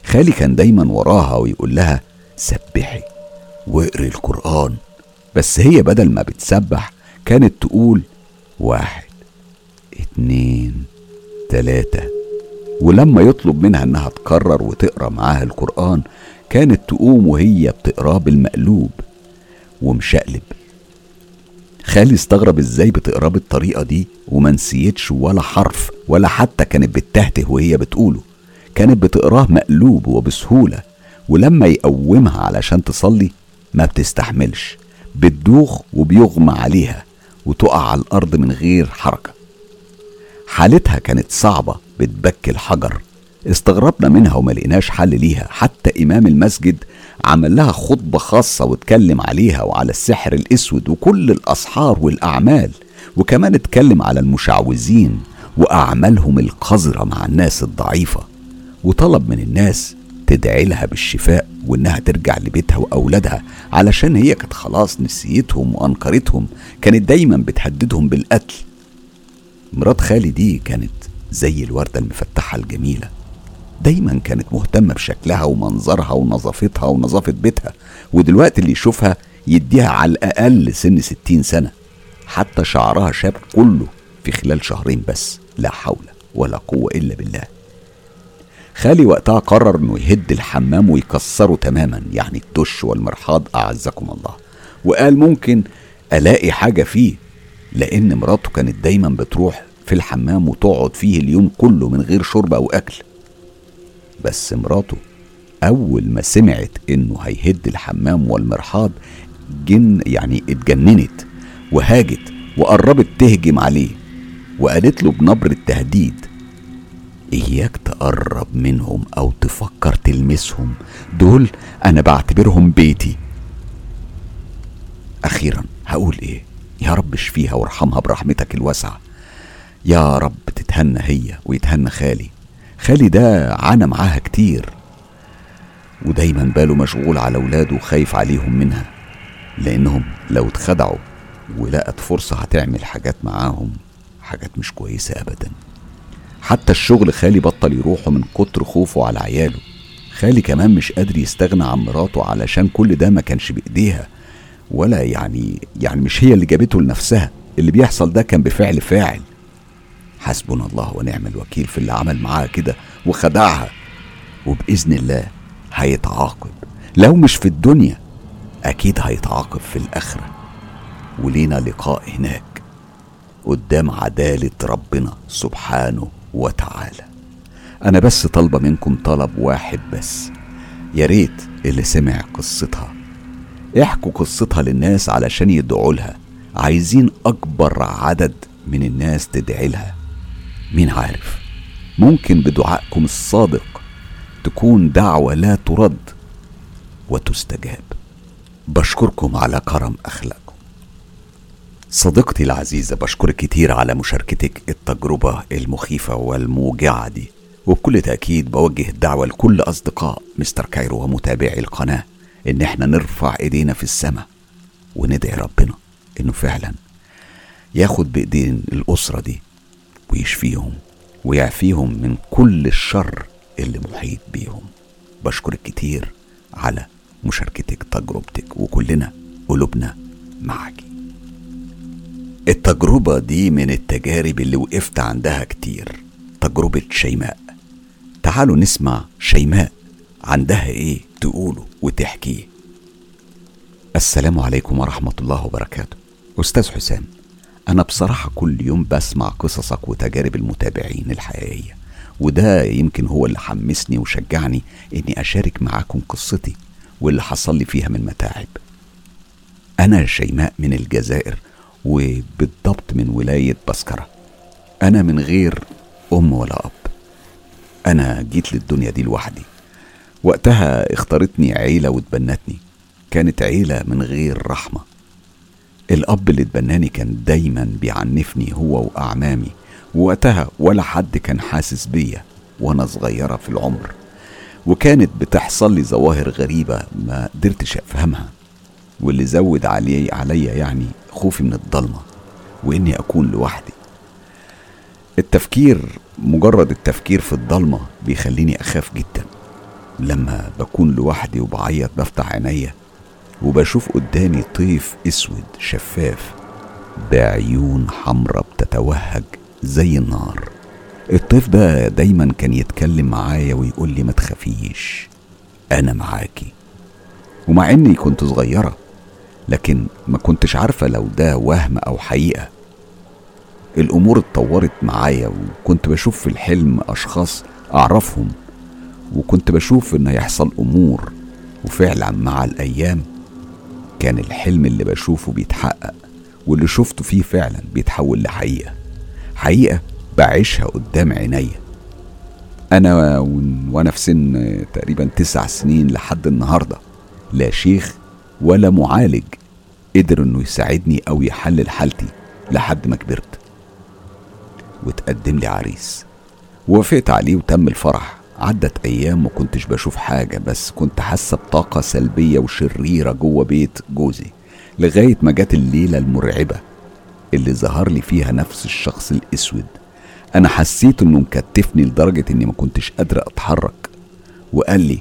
خالي 0.06 0.32
كان 0.32 0.56
دايما 0.56 0.92
وراها 0.94 1.36
ويقول 1.36 1.76
لها 1.76 2.02
سبحي 2.38 3.02
واقري 3.68 4.08
القرآن. 4.08 4.76
بس 5.36 5.60
هي 5.60 5.82
بدل 5.82 6.10
ما 6.10 6.22
بتسبح 6.22 6.92
كانت 7.26 7.54
تقول 7.62 8.02
واحد 8.60 9.04
اتنين 10.00 10.84
تلاتة. 11.50 12.04
ولما 12.82 13.22
يطلب 13.22 13.62
منها 13.64 13.84
إنها 13.84 14.10
تكرر 14.10 14.64
وتقرأ 14.64 15.10
معاها 15.10 15.44
القرآن 15.44 16.02
كانت 16.54 16.82
تقوم 16.88 17.28
وهي 17.28 17.72
بتقراه 17.72 18.18
بالمقلوب 18.18 18.92
ومشقلب. 19.82 20.42
خالي 21.84 22.14
استغرب 22.14 22.60
إزاي 22.60 22.92
بتقراه 22.92 23.28
بالطريقة 23.28 23.84
دي 23.84 24.08
وما 24.28 24.52
نسيتش 24.52 25.12
ولا 25.12 25.42
حرف 25.42 25.92
ولا 26.08 26.28
حتى 26.28 26.66
كانت 26.66 26.96
بتهته 26.96 27.52
وهي 27.52 27.78
بتقوله. 27.78 28.22
كانت 28.76 29.04
بتقراه 29.04 29.48
مقلوب 29.50 30.08
وبسهولة 30.08 30.80
ولما 31.30 31.68
يقومها 31.68 32.42
علشان 32.42 32.84
تصلي 32.84 33.32
ما 33.74 33.86
بتستحملش 33.86 34.78
بتدوخ 35.16 35.82
وبيغمى 35.94 36.52
عليها 36.52 37.04
وتقع 37.46 37.90
على 37.90 38.02
الأرض 38.02 38.36
من 38.36 38.52
غير 38.52 38.86
حركة. 38.86 39.34
حالتها 40.48 41.00
كانت 41.00 41.32
صعبة 41.32 41.76
بتبكي 42.00 42.52
الحجر. 42.52 43.02
استغربنا 43.48 44.10
منها 44.10 44.34
وما 44.36 44.52
لقيناش 44.52 44.90
حل 44.90 45.20
ليها. 45.20 45.48
حتى 45.50 46.04
إمام 46.04 46.28
المسجد 46.28 46.76
عمل 47.26 47.56
لها 47.56 47.72
خطبة 47.72 48.18
خاصة 48.18 48.66
واتكلم 48.66 49.22
عليها 49.22 49.64
وعلى 49.64 49.90
السحر 49.90 50.34
الأسود 50.34 50.90
وكل 50.90 51.32
الأسحار 51.32 52.00
والأعمال 52.02 52.72
وكمان 53.18 53.56
اتكلم 53.56 54.02
على 54.02 54.20
المشعوذين 54.20 55.20
وأعمالهم 55.58 56.40
القذرة 56.40 57.04
مع 57.04 57.26
الناس 57.26 57.64
الضعيفة. 57.64 58.20
وطلب 58.84 59.30
من 59.30 59.40
الناس 59.40 59.96
تدعي 60.28 60.66
لها 60.66 60.86
بالشفاء 60.86 61.48
وإنها 61.68 62.00
ترجع 62.00 62.38
لبيتها 62.38 62.78
وأولادها 62.78 63.44
علشان 63.74 64.16
هي 64.16 64.36
كانت 64.36 64.54
خلاص 64.54 65.02
نسيتهم 65.02 65.76
وانكرتهم 65.76 66.48
كانت 66.82 67.10
دايما 67.10 67.38
بتهددهم 67.38 68.08
بالقتل. 68.08 68.56
مرات 69.74 70.02
خالي 70.02 70.30
دي 70.30 70.62
كانت 70.66 70.92
زي 71.32 71.64
الوردة 71.64 72.00
المفتحة 72.00 72.58
الجميلة. 72.58 73.10
دايما 73.84 74.20
كانت 74.24 74.46
مهتمة 74.52 74.94
بشكلها 74.94 75.44
ومنظرها 75.44 76.12
ونظافتها 76.12 76.86
ونظافة 76.86 77.32
بيتها 77.32 77.74
ودلوقتي 78.14 78.62
اللي 78.62 78.72
يشوفها 78.72 79.18
يديها 79.48 79.88
على 79.90 80.12
الأقل 80.12 80.74
سن 80.74 81.02
ستين 81.02 81.44
سنة. 81.44 81.72
حتى 82.28 82.66
شعرها 82.66 83.12
شاب 83.12 83.34
كله 83.56 83.88
في 84.24 84.32
خلال 84.32 84.66
شهرين 84.66 85.04
بس 85.08 85.40
لا 85.58 85.70
حول 85.72 86.06
ولا 86.36 86.58
قوة 86.68 86.92
إلا 86.96 87.16
بالله. 87.16 87.42
خالي 88.76 89.06
وقتها 89.06 89.40
قرر 89.40 89.76
إنه 89.78 90.00
يهد 90.00 90.32
الحمام 90.32 90.90
ويكسره 90.90 91.56
تماما 91.56 92.02
يعني 92.14 92.42
الدش 92.48 92.84
والمرحاض 92.84 93.48
أعزكم 93.56 94.06
الله. 94.06 94.36
وقال 94.86 95.18
ممكن 95.20 95.64
ألاقي 96.14 96.52
حاجة 96.52 96.84
فيه 96.84 97.16
لأن 97.74 98.14
مراته 98.14 98.50
كانت 98.50 98.76
دايما 98.84 99.10
بتروح 99.10 99.64
في 99.86 99.96
الحمام 99.96 100.50
وتقعد 100.50 100.96
فيه 100.96 101.20
اليوم 101.20 101.52
كله 101.58 101.90
من 101.90 102.02
غير 102.02 102.24
شرب 102.24 102.54
أو 102.54 102.70
أكل. 102.70 102.94
بس 104.26 104.54
مراته 104.54 104.98
أول 105.64 106.10
ما 106.10 106.22
سمعت 106.22 106.78
إنه 106.90 107.20
هيهد 107.22 107.68
الحمام 107.68 108.32
والمرحاض 108.32 108.92
جن 109.66 110.02
يعني 110.06 110.44
اتجننت 110.50 111.22
وهاجت 111.72 112.34
وقربت 112.58 113.08
تهجم 113.20 113.60
عليه 113.60 113.90
وقالت 114.60 115.04
له 115.04 115.12
بنبرة 115.12 115.56
تهديد 115.68 116.26
إياك 117.34 117.78
تقرب 117.78 118.48
منهم 118.54 119.06
أو 119.18 119.34
تفكر 119.42 119.96
تلمسهم 119.96 120.74
دول 121.20 121.50
أنا 121.86 122.02
بعتبرهم 122.02 122.72
بيتي. 122.72 123.16
أخيرا 125.24 125.64
هقول 125.86 126.18
إيه؟ 126.22 126.44
يا 126.82 126.94
رب 126.94 127.14
اشفيها 127.14 127.54
وارحمها 127.54 128.00
برحمتك 128.00 128.56
الواسعة. 128.56 129.00
يا 129.86 130.18
رب 130.18 130.36
تتهنى 130.56 131.00
هي 131.02 131.38
ويتهنى 131.46 131.90
خالي. 131.90 132.30
خالي 132.84 133.10
ده 133.10 133.54
عانى 133.56 133.88
معاها 133.88 134.20
كتير 134.20 134.66
ودايما 136.06 136.44
باله 136.44 136.76
مشغول 136.76 137.18
على 137.18 137.38
ولاده 137.38 137.76
وخايف 137.76 138.16
عليهم 138.16 138.54
منها 138.54 138.86
لأنهم 139.58 140.04
لو 140.30 140.48
اتخدعوا 140.48 140.98
ولقت 141.58 142.00
فرصة 142.00 142.36
هتعمل 142.36 142.86
حاجات 142.86 143.16
معاهم 143.24 143.72
حاجات 144.22 144.58
مش 144.58 144.72
كويسة 144.72 145.22
أبداً. 145.22 145.52
حتى 146.42 146.72
الشغل 146.72 147.14
خالي 147.14 147.40
بطل 147.40 147.74
يروحه 147.74 148.12
من 148.12 148.24
كتر 148.36 148.64
خوفه 148.64 149.06
على 149.08 149.20
عياله. 149.20 149.60
خالي 150.14 150.42
كمان 150.42 150.76
مش 150.76 150.92
قادر 150.92 151.18
يستغنى 151.18 151.64
عن 151.64 151.80
مراته 151.80 152.24
علشان 152.26 152.68
كل 152.68 152.96
ده 152.96 153.10
ما 153.10 153.22
كانش 153.22 153.52
بإيديها 153.52 154.08
ولا 154.72 155.02
يعني 155.02 155.60
يعني 155.82 156.02
مش 156.02 156.24
هي 156.24 156.34
اللي 156.34 156.46
جابته 156.46 156.82
لنفسها. 156.82 157.32
اللي 157.60 157.72
بيحصل 157.72 158.14
ده 158.14 158.22
كان 158.22 158.42
بفعل 158.44 158.82
فاعل. 158.82 159.22
حسبنا 160.24 160.66
الله 160.66 160.92
ونعم 160.96 161.28
الوكيل 161.28 161.68
في 161.68 161.78
اللي 161.78 161.94
عمل 161.94 162.22
معاها 162.22 162.48
كده 162.48 162.76
وخدعها. 163.06 163.70
وبإذن 164.46 164.94
الله 164.94 165.28
هيتعاقب. 165.74 166.50
لو 166.98 167.16
مش 167.16 167.36
في 167.36 167.46
الدنيا 167.46 168.00
أكيد 168.64 169.00
هيتعاقب 169.02 169.60
في 169.60 169.76
الآخرة. 169.76 170.30
ولينا 171.24 171.56
لقاء 171.56 172.10
هناك 172.18 172.44
قدام 173.46 173.92
عدالة 173.92 174.52
ربنا 174.64 175.14
سبحانه 175.28 176.08
وتعالى. 176.34 177.04
أنا 177.86 178.00
بس 178.00 178.28
طالبة 178.28 178.60
منكم 178.60 178.96
طلب 179.06 179.32
واحد 179.38 179.80
بس. 179.94 180.32
يا 180.94 181.06
ريت 181.06 181.42
اللي 181.66 181.84
سمع 181.84 182.22
قصتها. 182.34 182.94
احكوا 183.82 184.12
قصتها 184.12 184.62
للناس 184.62 185.10
علشان 185.10 185.50
يدعوا 185.50 185.94
لها. 185.94 186.18
عايزين 186.56 187.10
أكبر 187.26 187.84
عدد 187.84 188.34
من 188.68 188.84
الناس 188.84 189.28
تدعي 189.28 189.68
لها. 189.68 189.96
مين 190.74 190.90
عارف؟ 190.90 191.40
ممكن 192.00 192.42
بدعائكم 192.42 193.06
الصادق 193.06 193.82
تكون 194.44 194.92
دعوة 194.92 195.34
لا 195.34 195.58
ترد 195.66 195.98
وتستجاب. 197.10 197.82
بشكركم 198.68 199.36
على 199.36 199.60
كرم 199.60 199.96
أخلاقكم. 200.06 200.54
صديقتي 201.90 202.44
العزيزة 202.44 202.96
بشكرك 202.96 203.36
كتير 203.36 203.72
على 203.72 203.94
مشاركتك 203.94 204.62
التجربة 204.70 205.44
المخيفة 205.52 206.16
والموجعة 206.16 207.08
دي. 207.08 207.32
وبكل 207.66 208.02
تأكيد 208.02 208.52
بوجه 208.52 208.90
الدعوة 208.90 209.26
لكل 209.26 209.62
أصدقاء 209.62 210.22
مستر 210.40 210.66
كايرو 210.66 211.04
ومتابعي 211.04 211.60
القناة 211.60 212.04
إن 212.48 212.62
إحنا 212.62 212.86
نرفع 212.86 213.36
إيدينا 213.40 213.74
في 213.74 213.84
السماء 213.84 214.28
وندعي 214.96 215.34
ربنا 215.36 215.74
إنه 216.20 216.32
فعلا 216.32 216.74
ياخد 217.76 218.12
بإيدين 218.12 218.64
الأسرة 218.72 219.20
دي. 219.22 219.42
ويشفيهم 220.14 220.74
ويعفيهم 221.26 221.90
من 221.90 222.18
كل 222.32 222.68
الشر 222.68 223.26
اللي 223.60 223.80
محيط 223.80 224.20
بيهم. 224.34 224.62
بشكرك 225.26 225.60
كتير 225.64 226.12
على 226.54 226.86
مشاركتك 227.24 227.84
تجربتك 227.92 228.58
وكلنا 228.58 229.14
قلوبنا 229.48 229.98
معاكي 230.42 230.86
التجربة 232.48 233.20
دي 233.20 233.50
من 233.50 233.70
التجارب 233.72 234.40
اللي 234.40 234.58
وقفت 234.58 235.00
عندها 235.00 235.44
كتير. 235.44 236.00
تجربة 236.42 236.82
شيماء. 236.92 237.38
تعالوا 238.24 238.58
نسمع 238.58 239.06
شيماء 239.20 239.72
عندها 240.24 240.68
إيه 240.68 241.00
تقوله 241.22 241.66
وتحكيه. 241.82 242.48
السلام 243.96 244.40
عليكم 244.40 244.80
ورحمة 244.80 245.14
الله 245.22 245.46
وبركاته. 245.46 245.98
أستاذ 246.40 246.70
حسام 246.70 247.04
أنا 247.70 247.84
بصراحة 247.84 248.32
كل 248.36 248.62
يوم 248.62 248.88
بسمع 248.92 249.28
قصصك 249.30 249.90
وتجارب 249.90 250.36
المتابعين 250.36 251.06
الحقيقية 251.12 251.76
وده 252.20 252.64
يمكن 252.64 253.08
هو 253.08 253.26
اللي 253.26 253.40
حمسني 253.40 253.98
وشجعني 253.98 254.62
إني 254.94 255.22
أشارك 255.22 255.62
معاكم 255.62 256.02
قصتي 256.10 256.56
واللي 257.02 257.22
حصل 257.22 257.58
لي 257.58 257.66
فيها 257.66 257.90
من 257.90 258.06
متاعب. 258.06 258.48
أنا 259.80 260.06
شيماء 260.06 260.54
من 260.60 260.74
الجزائر 260.74 261.38
وبالضبط 261.86 262.94
من 262.94 263.10
ولاية 263.10 263.58
بسكرة. 263.68 264.08
أنا 264.84 265.02
من 265.02 265.20
غير 265.20 265.60
أم 266.14 266.34
ولا 266.34 266.66
أب. 266.66 266.72
أنا 267.88 268.22
جيت 268.32 268.54
للدنيا 268.54 268.92
دي 268.92 269.04
لوحدي. 269.04 269.42
وقتها 270.24 270.94
اختارتني 270.94 271.54
عيلة 271.54 271.90
وتبنتني 271.90 272.58
كانت 273.12 273.42
عيلة 273.42 273.84
من 273.88 274.02
غير 274.02 274.48
رحمة. 274.48 274.82
الأب 275.92 276.30
اللي 276.30 276.42
اتبناني 276.42 276.90
كان 276.90 277.18
دايما 277.26 277.78
بيعنفني 277.82 278.54
هو 278.54 278.84
وأعمامي. 278.84 279.52
ووقتها 279.96 280.48
ولا 280.60 280.82
حد 280.82 281.18
كان 281.18 281.42
حاسس 281.42 281.86
بيا 281.86 282.24
وأنا 282.60 282.86
صغيرة 282.86 283.36
في 283.36 283.50
العمر. 283.50 283.92
وكانت 284.66 285.10
بتحصل 285.20 285.74
لي 285.74 285.84
ظواهر 285.84 286.30
غريبة 286.30 286.84
ما 287.06 287.30
قدرتش 287.36 287.78
أفهمها. 287.78 288.30
واللي 289.02 289.26
زود 289.26 289.66
علي 289.66 290.12
عليا 290.12 290.54
يعني 290.54 290.86
خوفي 291.12 291.44
من 291.44 291.54
الضلمة 291.54 292.00
وإني 292.64 293.00
أكون 293.00 293.32
لوحدي. 293.32 293.74
التفكير 295.20 295.80
مجرد 296.20 296.72
التفكير 296.72 297.22
في 297.22 297.34
الضلمة 297.34 297.80
بيخليني 298.06 298.62
أخاف 298.62 298.94
جدا. 298.96 299.26
لما 300.00 300.50
بكون 300.60 300.92
لوحدي 300.92 301.40
وبعيط 301.40 301.92
بفتح 301.98 302.32
عينيا 302.32 302.74
وبشوف 303.44 303.90
قدامي 303.92 304.44
طيف 304.56 304.96
اسود 305.08 305.44
شفاف 305.60 306.32
بعيون 307.12 307.88
حمرة 307.90 308.44
بتتوهج 308.54 309.24
زي 309.64 309.98
النار. 309.98 310.50
الطيف 311.14 311.50
ده 311.50 311.88
دايما 311.88 312.34
كان 312.38 312.54
يتكلم 312.54 313.06
معايا 313.06 313.56
ويقول 313.56 313.90
لي 313.90 314.04
ما 314.04 314.12
تخافيش 314.12 315.10
أنا 315.72 315.94
معاكي. 315.94 316.46
ومع 317.48 317.70
إني 317.72 317.94
كنت 317.96 318.24
صغيرة 318.24 318.78
لكن 319.50 319.86
ما 320.08 320.18
كنتش 320.18 320.56
عارفة 320.56 320.88
لو 320.88 321.08
ده 321.18 321.38
وهم 321.38 321.78
أو 321.78 321.98
حقيقة. 321.98 322.48
الأمور 323.78 324.20
اتطورت 324.20 324.72
معايا 324.82 325.32
وكنت 325.64 325.90
بشوف 325.90 326.20
في 326.20 326.28
الحلم 326.28 326.80
أشخاص 326.90 327.44
أعرفهم 327.74 328.28
وكنت 329.16 329.52
بشوف 329.52 329.96
ان 329.96 330.08
هيحصل 330.08 330.52
أمور 330.60 331.12
وفعلا 331.66 332.12
مع 332.12 332.44
الأيام 332.44 333.02
كان 334.04 334.20
الحلم 334.20 334.66
اللي 334.66 334.84
بشوفه 334.84 335.32
بيتحقق 335.32 335.94
واللي 336.48 336.68
شفته 336.68 337.04
فيه 337.04 337.22
فعلا 337.22 337.60
بيتحول 337.74 338.24
لحقيقة. 338.24 338.74
حقيقة 339.36 339.80
بعيشها 340.18 340.66
قدام 340.66 341.14
عينيا. 341.14 341.60
أنا 342.72 343.20
وأنا 343.72 343.92
في 343.92 344.00
سن 344.00 344.66
تقريبا 344.74 345.10
تسع 345.16 345.48
سنين 345.48 345.88
لحد 345.88 346.28
النهارده 346.28 346.78
لا 347.34 347.50
شيخ 347.50 347.96
ولا 348.42 348.70
معالج 348.70 349.24
قدر 349.96 350.24
إنه 350.24 350.42
يساعدني 350.42 351.02
أو 351.08 351.22
يحلل 351.22 351.70
حالتي 351.70 352.08
لحد 352.52 352.88
ما 352.88 352.96
كبرت. 352.96 353.40
وتقدم 354.84 355.38
لي 355.38 355.48
عريس. 355.48 356.06
ووافقت 356.68 357.10
عليه 357.10 357.36
وتم 357.36 357.68
الفرح. 357.68 358.18
عدت 358.40 358.86
أيام 358.86 359.24
ما 359.24 359.30
كنتش 359.30 359.66
بشوف 359.66 359.96
حاجة 359.96 360.42
بس 360.48 360.72
كنت 360.72 361.00
حاسة 361.00 361.38
بطاقة 361.38 361.82
سلبية 361.82 362.40
وشريرة 362.40 363.12
جوه 363.12 363.44
بيت 363.46 363.80
جوزي 363.94 364.26
لغاية 364.80 365.18
ما 365.22 365.32
جت 365.32 365.54
الليلة 365.54 365.98
المرعبة 365.98 366.56
اللي 367.34 367.54
ظهر 367.54 367.90
لي 367.90 368.02
فيها 368.02 368.32
نفس 368.32 368.66
الشخص 368.66 369.12
الأسود. 369.12 369.66
أنا 370.36 370.48
حسيت 370.48 371.02
إنه 371.02 371.20
مكتفني 371.20 371.84
لدرجة 371.84 372.26
إني 372.32 372.46
ما 372.46 372.54
كنتش 372.54 372.92
قادر 372.92 373.18
أتحرك 373.28 373.90
وقال 374.54 374.80
لي 374.82 375.00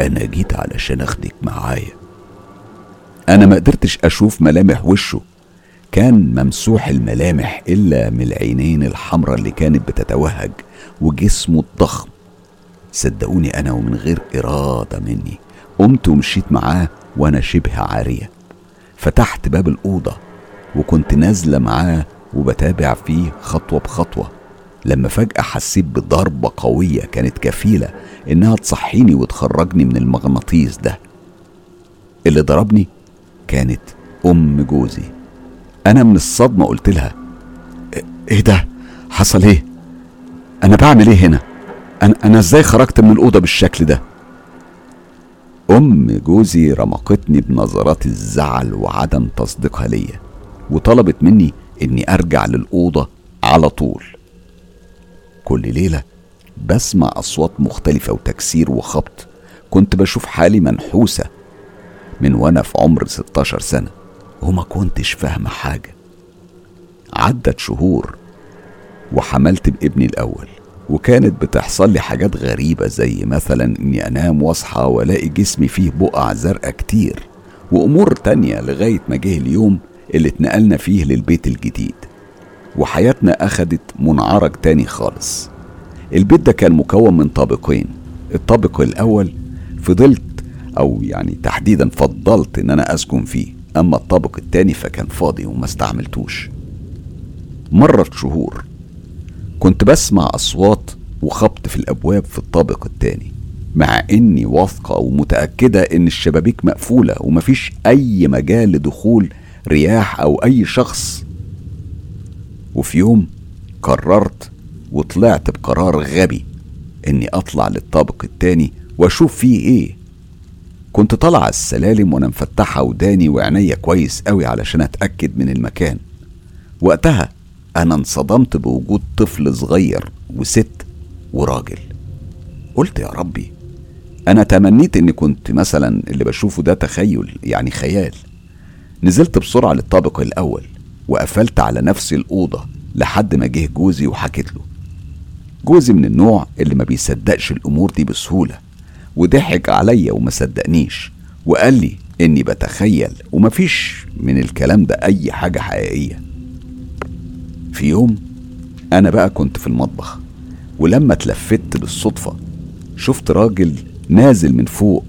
أنا 0.00 0.24
جيت 0.24 0.54
علشان 0.54 1.00
أخدك 1.00 1.34
معايا. 1.42 1.92
أنا 3.28 3.46
ما 3.46 3.54
قدرتش 3.54 3.98
أشوف 4.04 4.42
ملامح 4.42 4.84
وشه. 4.84 5.20
كان 5.92 6.34
ممسوح 6.40 6.88
الملامح 6.88 7.62
إلا 7.68 8.10
من 8.10 8.20
العينين 8.20 8.82
الحمراء 8.82 9.34
اللي 9.38 9.50
كانت 9.50 9.88
بتتوهج 9.88 10.50
وجسمه 11.00 11.60
الضخم. 11.60 12.08
صدقوني 12.94 13.60
أنا 13.60 13.72
ومن 13.72 13.94
غير 13.94 14.22
إرادة 14.36 14.98
مني. 14.98 15.38
قمت 15.78 16.08
ومشيت 16.08 16.44
معاه 16.50 16.88
وأنا 17.16 17.40
شبه 17.40 17.78
عارية. 17.78 18.30
فتحت 18.96 19.48
باب 19.48 19.68
الأوضة 19.68 20.16
وكنت 20.76 21.14
نازلة 21.14 21.58
معاه 21.58 22.06
وبتابع 22.34 22.94
فيه 22.94 23.32
خطوة 23.42 23.80
بخطوة. 23.80 24.30
لما 24.84 25.08
فجأة 25.08 25.42
حسيت 25.42 25.84
بضربة 25.84 26.52
قوية 26.56 27.00
كانت 27.00 27.38
كفيلة 27.38 27.88
إنها 28.30 28.56
تصحيني 28.56 29.14
وتخرجني 29.14 29.84
من 29.84 29.96
المغناطيس 29.96 30.78
ده. 30.78 30.98
اللي 32.26 32.40
ضربني 32.40 32.88
كانت 33.48 33.80
أم 34.26 34.62
جوزي. 34.62 35.02
أنا 35.86 36.02
من 36.02 36.16
الصدمة 36.16 36.66
قلت 36.66 36.88
لها 36.88 37.14
إيه 38.30 38.40
ده؟ 38.40 38.68
حصل 39.10 39.42
إيه؟ 39.42 39.64
أنا 40.64 40.76
بعمل 40.76 41.08
إيه 41.08 41.16
هنا؟ 41.16 41.40
أنا 42.04 42.14
أنا 42.24 42.38
إزاي 42.38 42.62
خرجت 42.62 43.00
من 43.00 43.12
الأوضة 43.12 43.38
بالشكل 43.38 43.84
ده؟ 43.84 44.00
أم 45.70 46.06
جوزي 46.06 46.72
رمقتني 46.72 47.40
بنظرات 47.40 48.06
الزعل 48.06 48.74
وعدم 48.74 49.28
تصديقها 49.36 49.88
ليا 49.88 50.20
وطلبت 50.70 51.16
مني 51.22 51.54
إني 51.82 52.14
أرجع 52.14 52.46
للأوضة 52.46 53.08
على 53.42 53.68
طول. 53.68 54.04
كل 55.44 55.60
ليلة 55.60 56.02
بسمع 56.66 57.10
أصوات 57.16 57.52
مختلفة 57.58 58.12
وتكسير 58.12 58.70
وخبط. 58.70 59.26
كنت 59.70 59.96
بشوف 59.96 60.26
حالي 60.26 60.60
منحوسة 60.60 61.24
من 62.20 62.34
وأنا 62.34 62.62
في 62.62 62.72
عمر 62.78 63.06
16 63.06 63.60
سنة 63.60 63.90
وما 64.42 64.62
كنتش 64.62 65.12
فاهمة 65.12 65.48
حاجة. 65.50 65.94
عدت 67.12 67.58
شهور 67.58 68.16
وحملت 69.12 69.70
بابني 69.70 70.04
الأول. 70.06 70.48
وكانت 70.90 71.42
بتحصل 71.42 71.90
لي 71.90 72.00
حاجات 72.00 72.36
غريبة 72.36 72.86
زي 72.86 73.24
مثلا 73.24 73.64
إني 73.80 74.06
أنام 74.08 74.42
وأصحى 74.42 74.82
وألاقي 74.82 75.28
جسمي 75.28 75.68
فيه 75.68 75.90
بقع 76.00 76.32
زرقاء 76.32 76.70
كتير 76.70 77.22
وأمور 77.72 78.12
تانية 78.12 78.60
لغاية 78.60 79.00
ما 79.08 79.16
جه 79.16 79.38
اليوم 79.38 79.78
اللي 80.14 80.28
اتنقلنا 80.28 80.76
فيه 80.76 81.04
للبيت 81.04 81.46
الجديد. 81.46 81.94
وحياتنا 82.76 83.44
أخدت 83.46 83.80
منعرج 83.98 84.52
تاني 84.62 84.84
خالص. 84.84 85.50
البيت 86.12 86.40
ده 86.40 86.52
كان 86.52 86.72
مكون 86.72 87.16
من 87.16 87.28
طابقين. 87.28 87.86
الطابق 88.34 88.80
الأول 88.80 89.32
فضلت 89.82 90.22
أو 90.78 90.98
يعني 91.02 91.38
تحديدا 91.42 91.88
فضلت 91.88 92.58
إن 92.58 92.70
أنا 92.70 92.94
أسكن 92.94 93.24
فيه. 93.24 93.46
أما 93.76 93.96
الطابق 93.96 94.36
التاني 94.38 94.74
فكان 94.74 95.06
فاضي 95.06 95.46
وما 95.46 95.64
استعملتوش. 95.64 96.50
مرت 97.72 98.14
شهور. 98.14 98.64
كنت 99.64 99.84
بسمع 99.84 100.30
أصوات 100.34 100.90
وخبط 101.22 101.68
في 101.68 101.76
الأبواب 101.76 102.24
في 102.24 102.38
الطابق 102.38 102.84
التاني 102.84 103.32
مع 103.74 104.02
إني 104.10 104.46
واثقة 104.46 104.96
ومتأكدة 104.96 105.82
إن 105.82 106.06
الشبابيك 106.06 106.64
مقفولة 106.64 107.14
ومفيش 107.20 107.72
أي 107.86 108.28
مجال 108.28 108.72
لدخول 108.72 109.32
رياح 109.68 110.20
أو 110.20 110.36
أي 110.36 110.64
شخص. 110.64 111.24
وفي 112.74 112.98
يوم 112.98 113.26
قررت 113.82 114.50
وطلعت 114.92 115.50
بقرار 115.50 116.02
غبي 116.02 116.44
إني 117.08 117.28
أطلع 117.28 117.68
للطابق 117.68 118.24
التاني 118.24 118.72
وأشوف 118.98 119.36
فيه 119.36 119.60
إيه. 119.60 119.96
كنت 120.92 121.14
طالعة 121.14 121.48
السلالم 121.48 122.12
وأنا 122.14 122.28
مفتحة 122.28 122.82
وداني 122.82 123.28
وعينيا 123.28 123.74
كويس 123.74 124.22
قوي 124.26 124.46
علشان 124.46 124.80
أتأكد 124.80 125.38
من 125.38 125.48
المكان. 125.48 125.98
وقتها 126.80 127.28
أنا 127.76 127.94
انصدمت 127.94 128.56
بوجود 128.56 129.02
طفل 129.16 129.54
صغير 129.54 130.10
وست 130.36 130.86
وراجل. 131.32 131.78
قلت 132.74 132.98
يا 132.98 133.08
ربي 133.08 133.52
أنا 134.28 134.42
تمنيت 134.42 134.96
إني 134.96 135.12
كنت 135.12 135.50
مثلا 135.50 136.02
اللي 136.10 136.24
بشوفه 136.24 136.62
ده 136.62 136.74
تخيل 136.74 137.38
يعني 137.42 137.70
خيال. 137.70 138.14
نزلت 139.02 139.38
بسرعة 139.38 139.72
للطابق 139.72 140.20
الأول 140.20 140.62
وقفلت 141.08 141.60
على 141.60 141.80
نفسي 141.80 142.16
الأوضة 142.16 142.64
لحد 142.94 143.34
ما 143.34 143.46
جه 143.46 143.66
جوزي 143.66 144.06
وحكيت 144.06 144.54
له. 144.54 144.60
جوزي 145.64 145.92
من 145.92 146.04
النوع 146.04 146.46
اللي 146.60 146.74
ما 146.74 146.84
بيصدقش 146.84 147.52
الأمور 147.52 147.90
دي 147.90 148.04
بسهولة 148.04 148.58
وضحك 149.16 149.68
عليا 149.68 150.12
وما 150.12 150.30
صدقنيش 150.30 151.12
وقال 151.46 151.74
لي 151.74 151.96
إني 152.20 152.42
بتخيل 152.42 153.12
ومفيش 153.32 154.06
من 154.20 154.38
الكلام 154.38 154.84
ده 154.84 154.94
أي 154.94 155.32
حاجة 155.32 155.58
حقيقية. 155.58 156.20
في 157.74 157.86
يوم 157.88 158.16
أنا 158.92 159.10
بقى 159.10 159.30
كنت 159.30 159.56
في 159.58 159.66
المطبخ 159.66 160.18
ولما 160.78 161.12
اتلفت 161.12 161.76
بالصدفة 161.76 162.36
شفت 162.96 163.30
راجل 163.30 163.74
نازل 164.08 164.54
من 164.54 164.64
فوق 164.64 165.04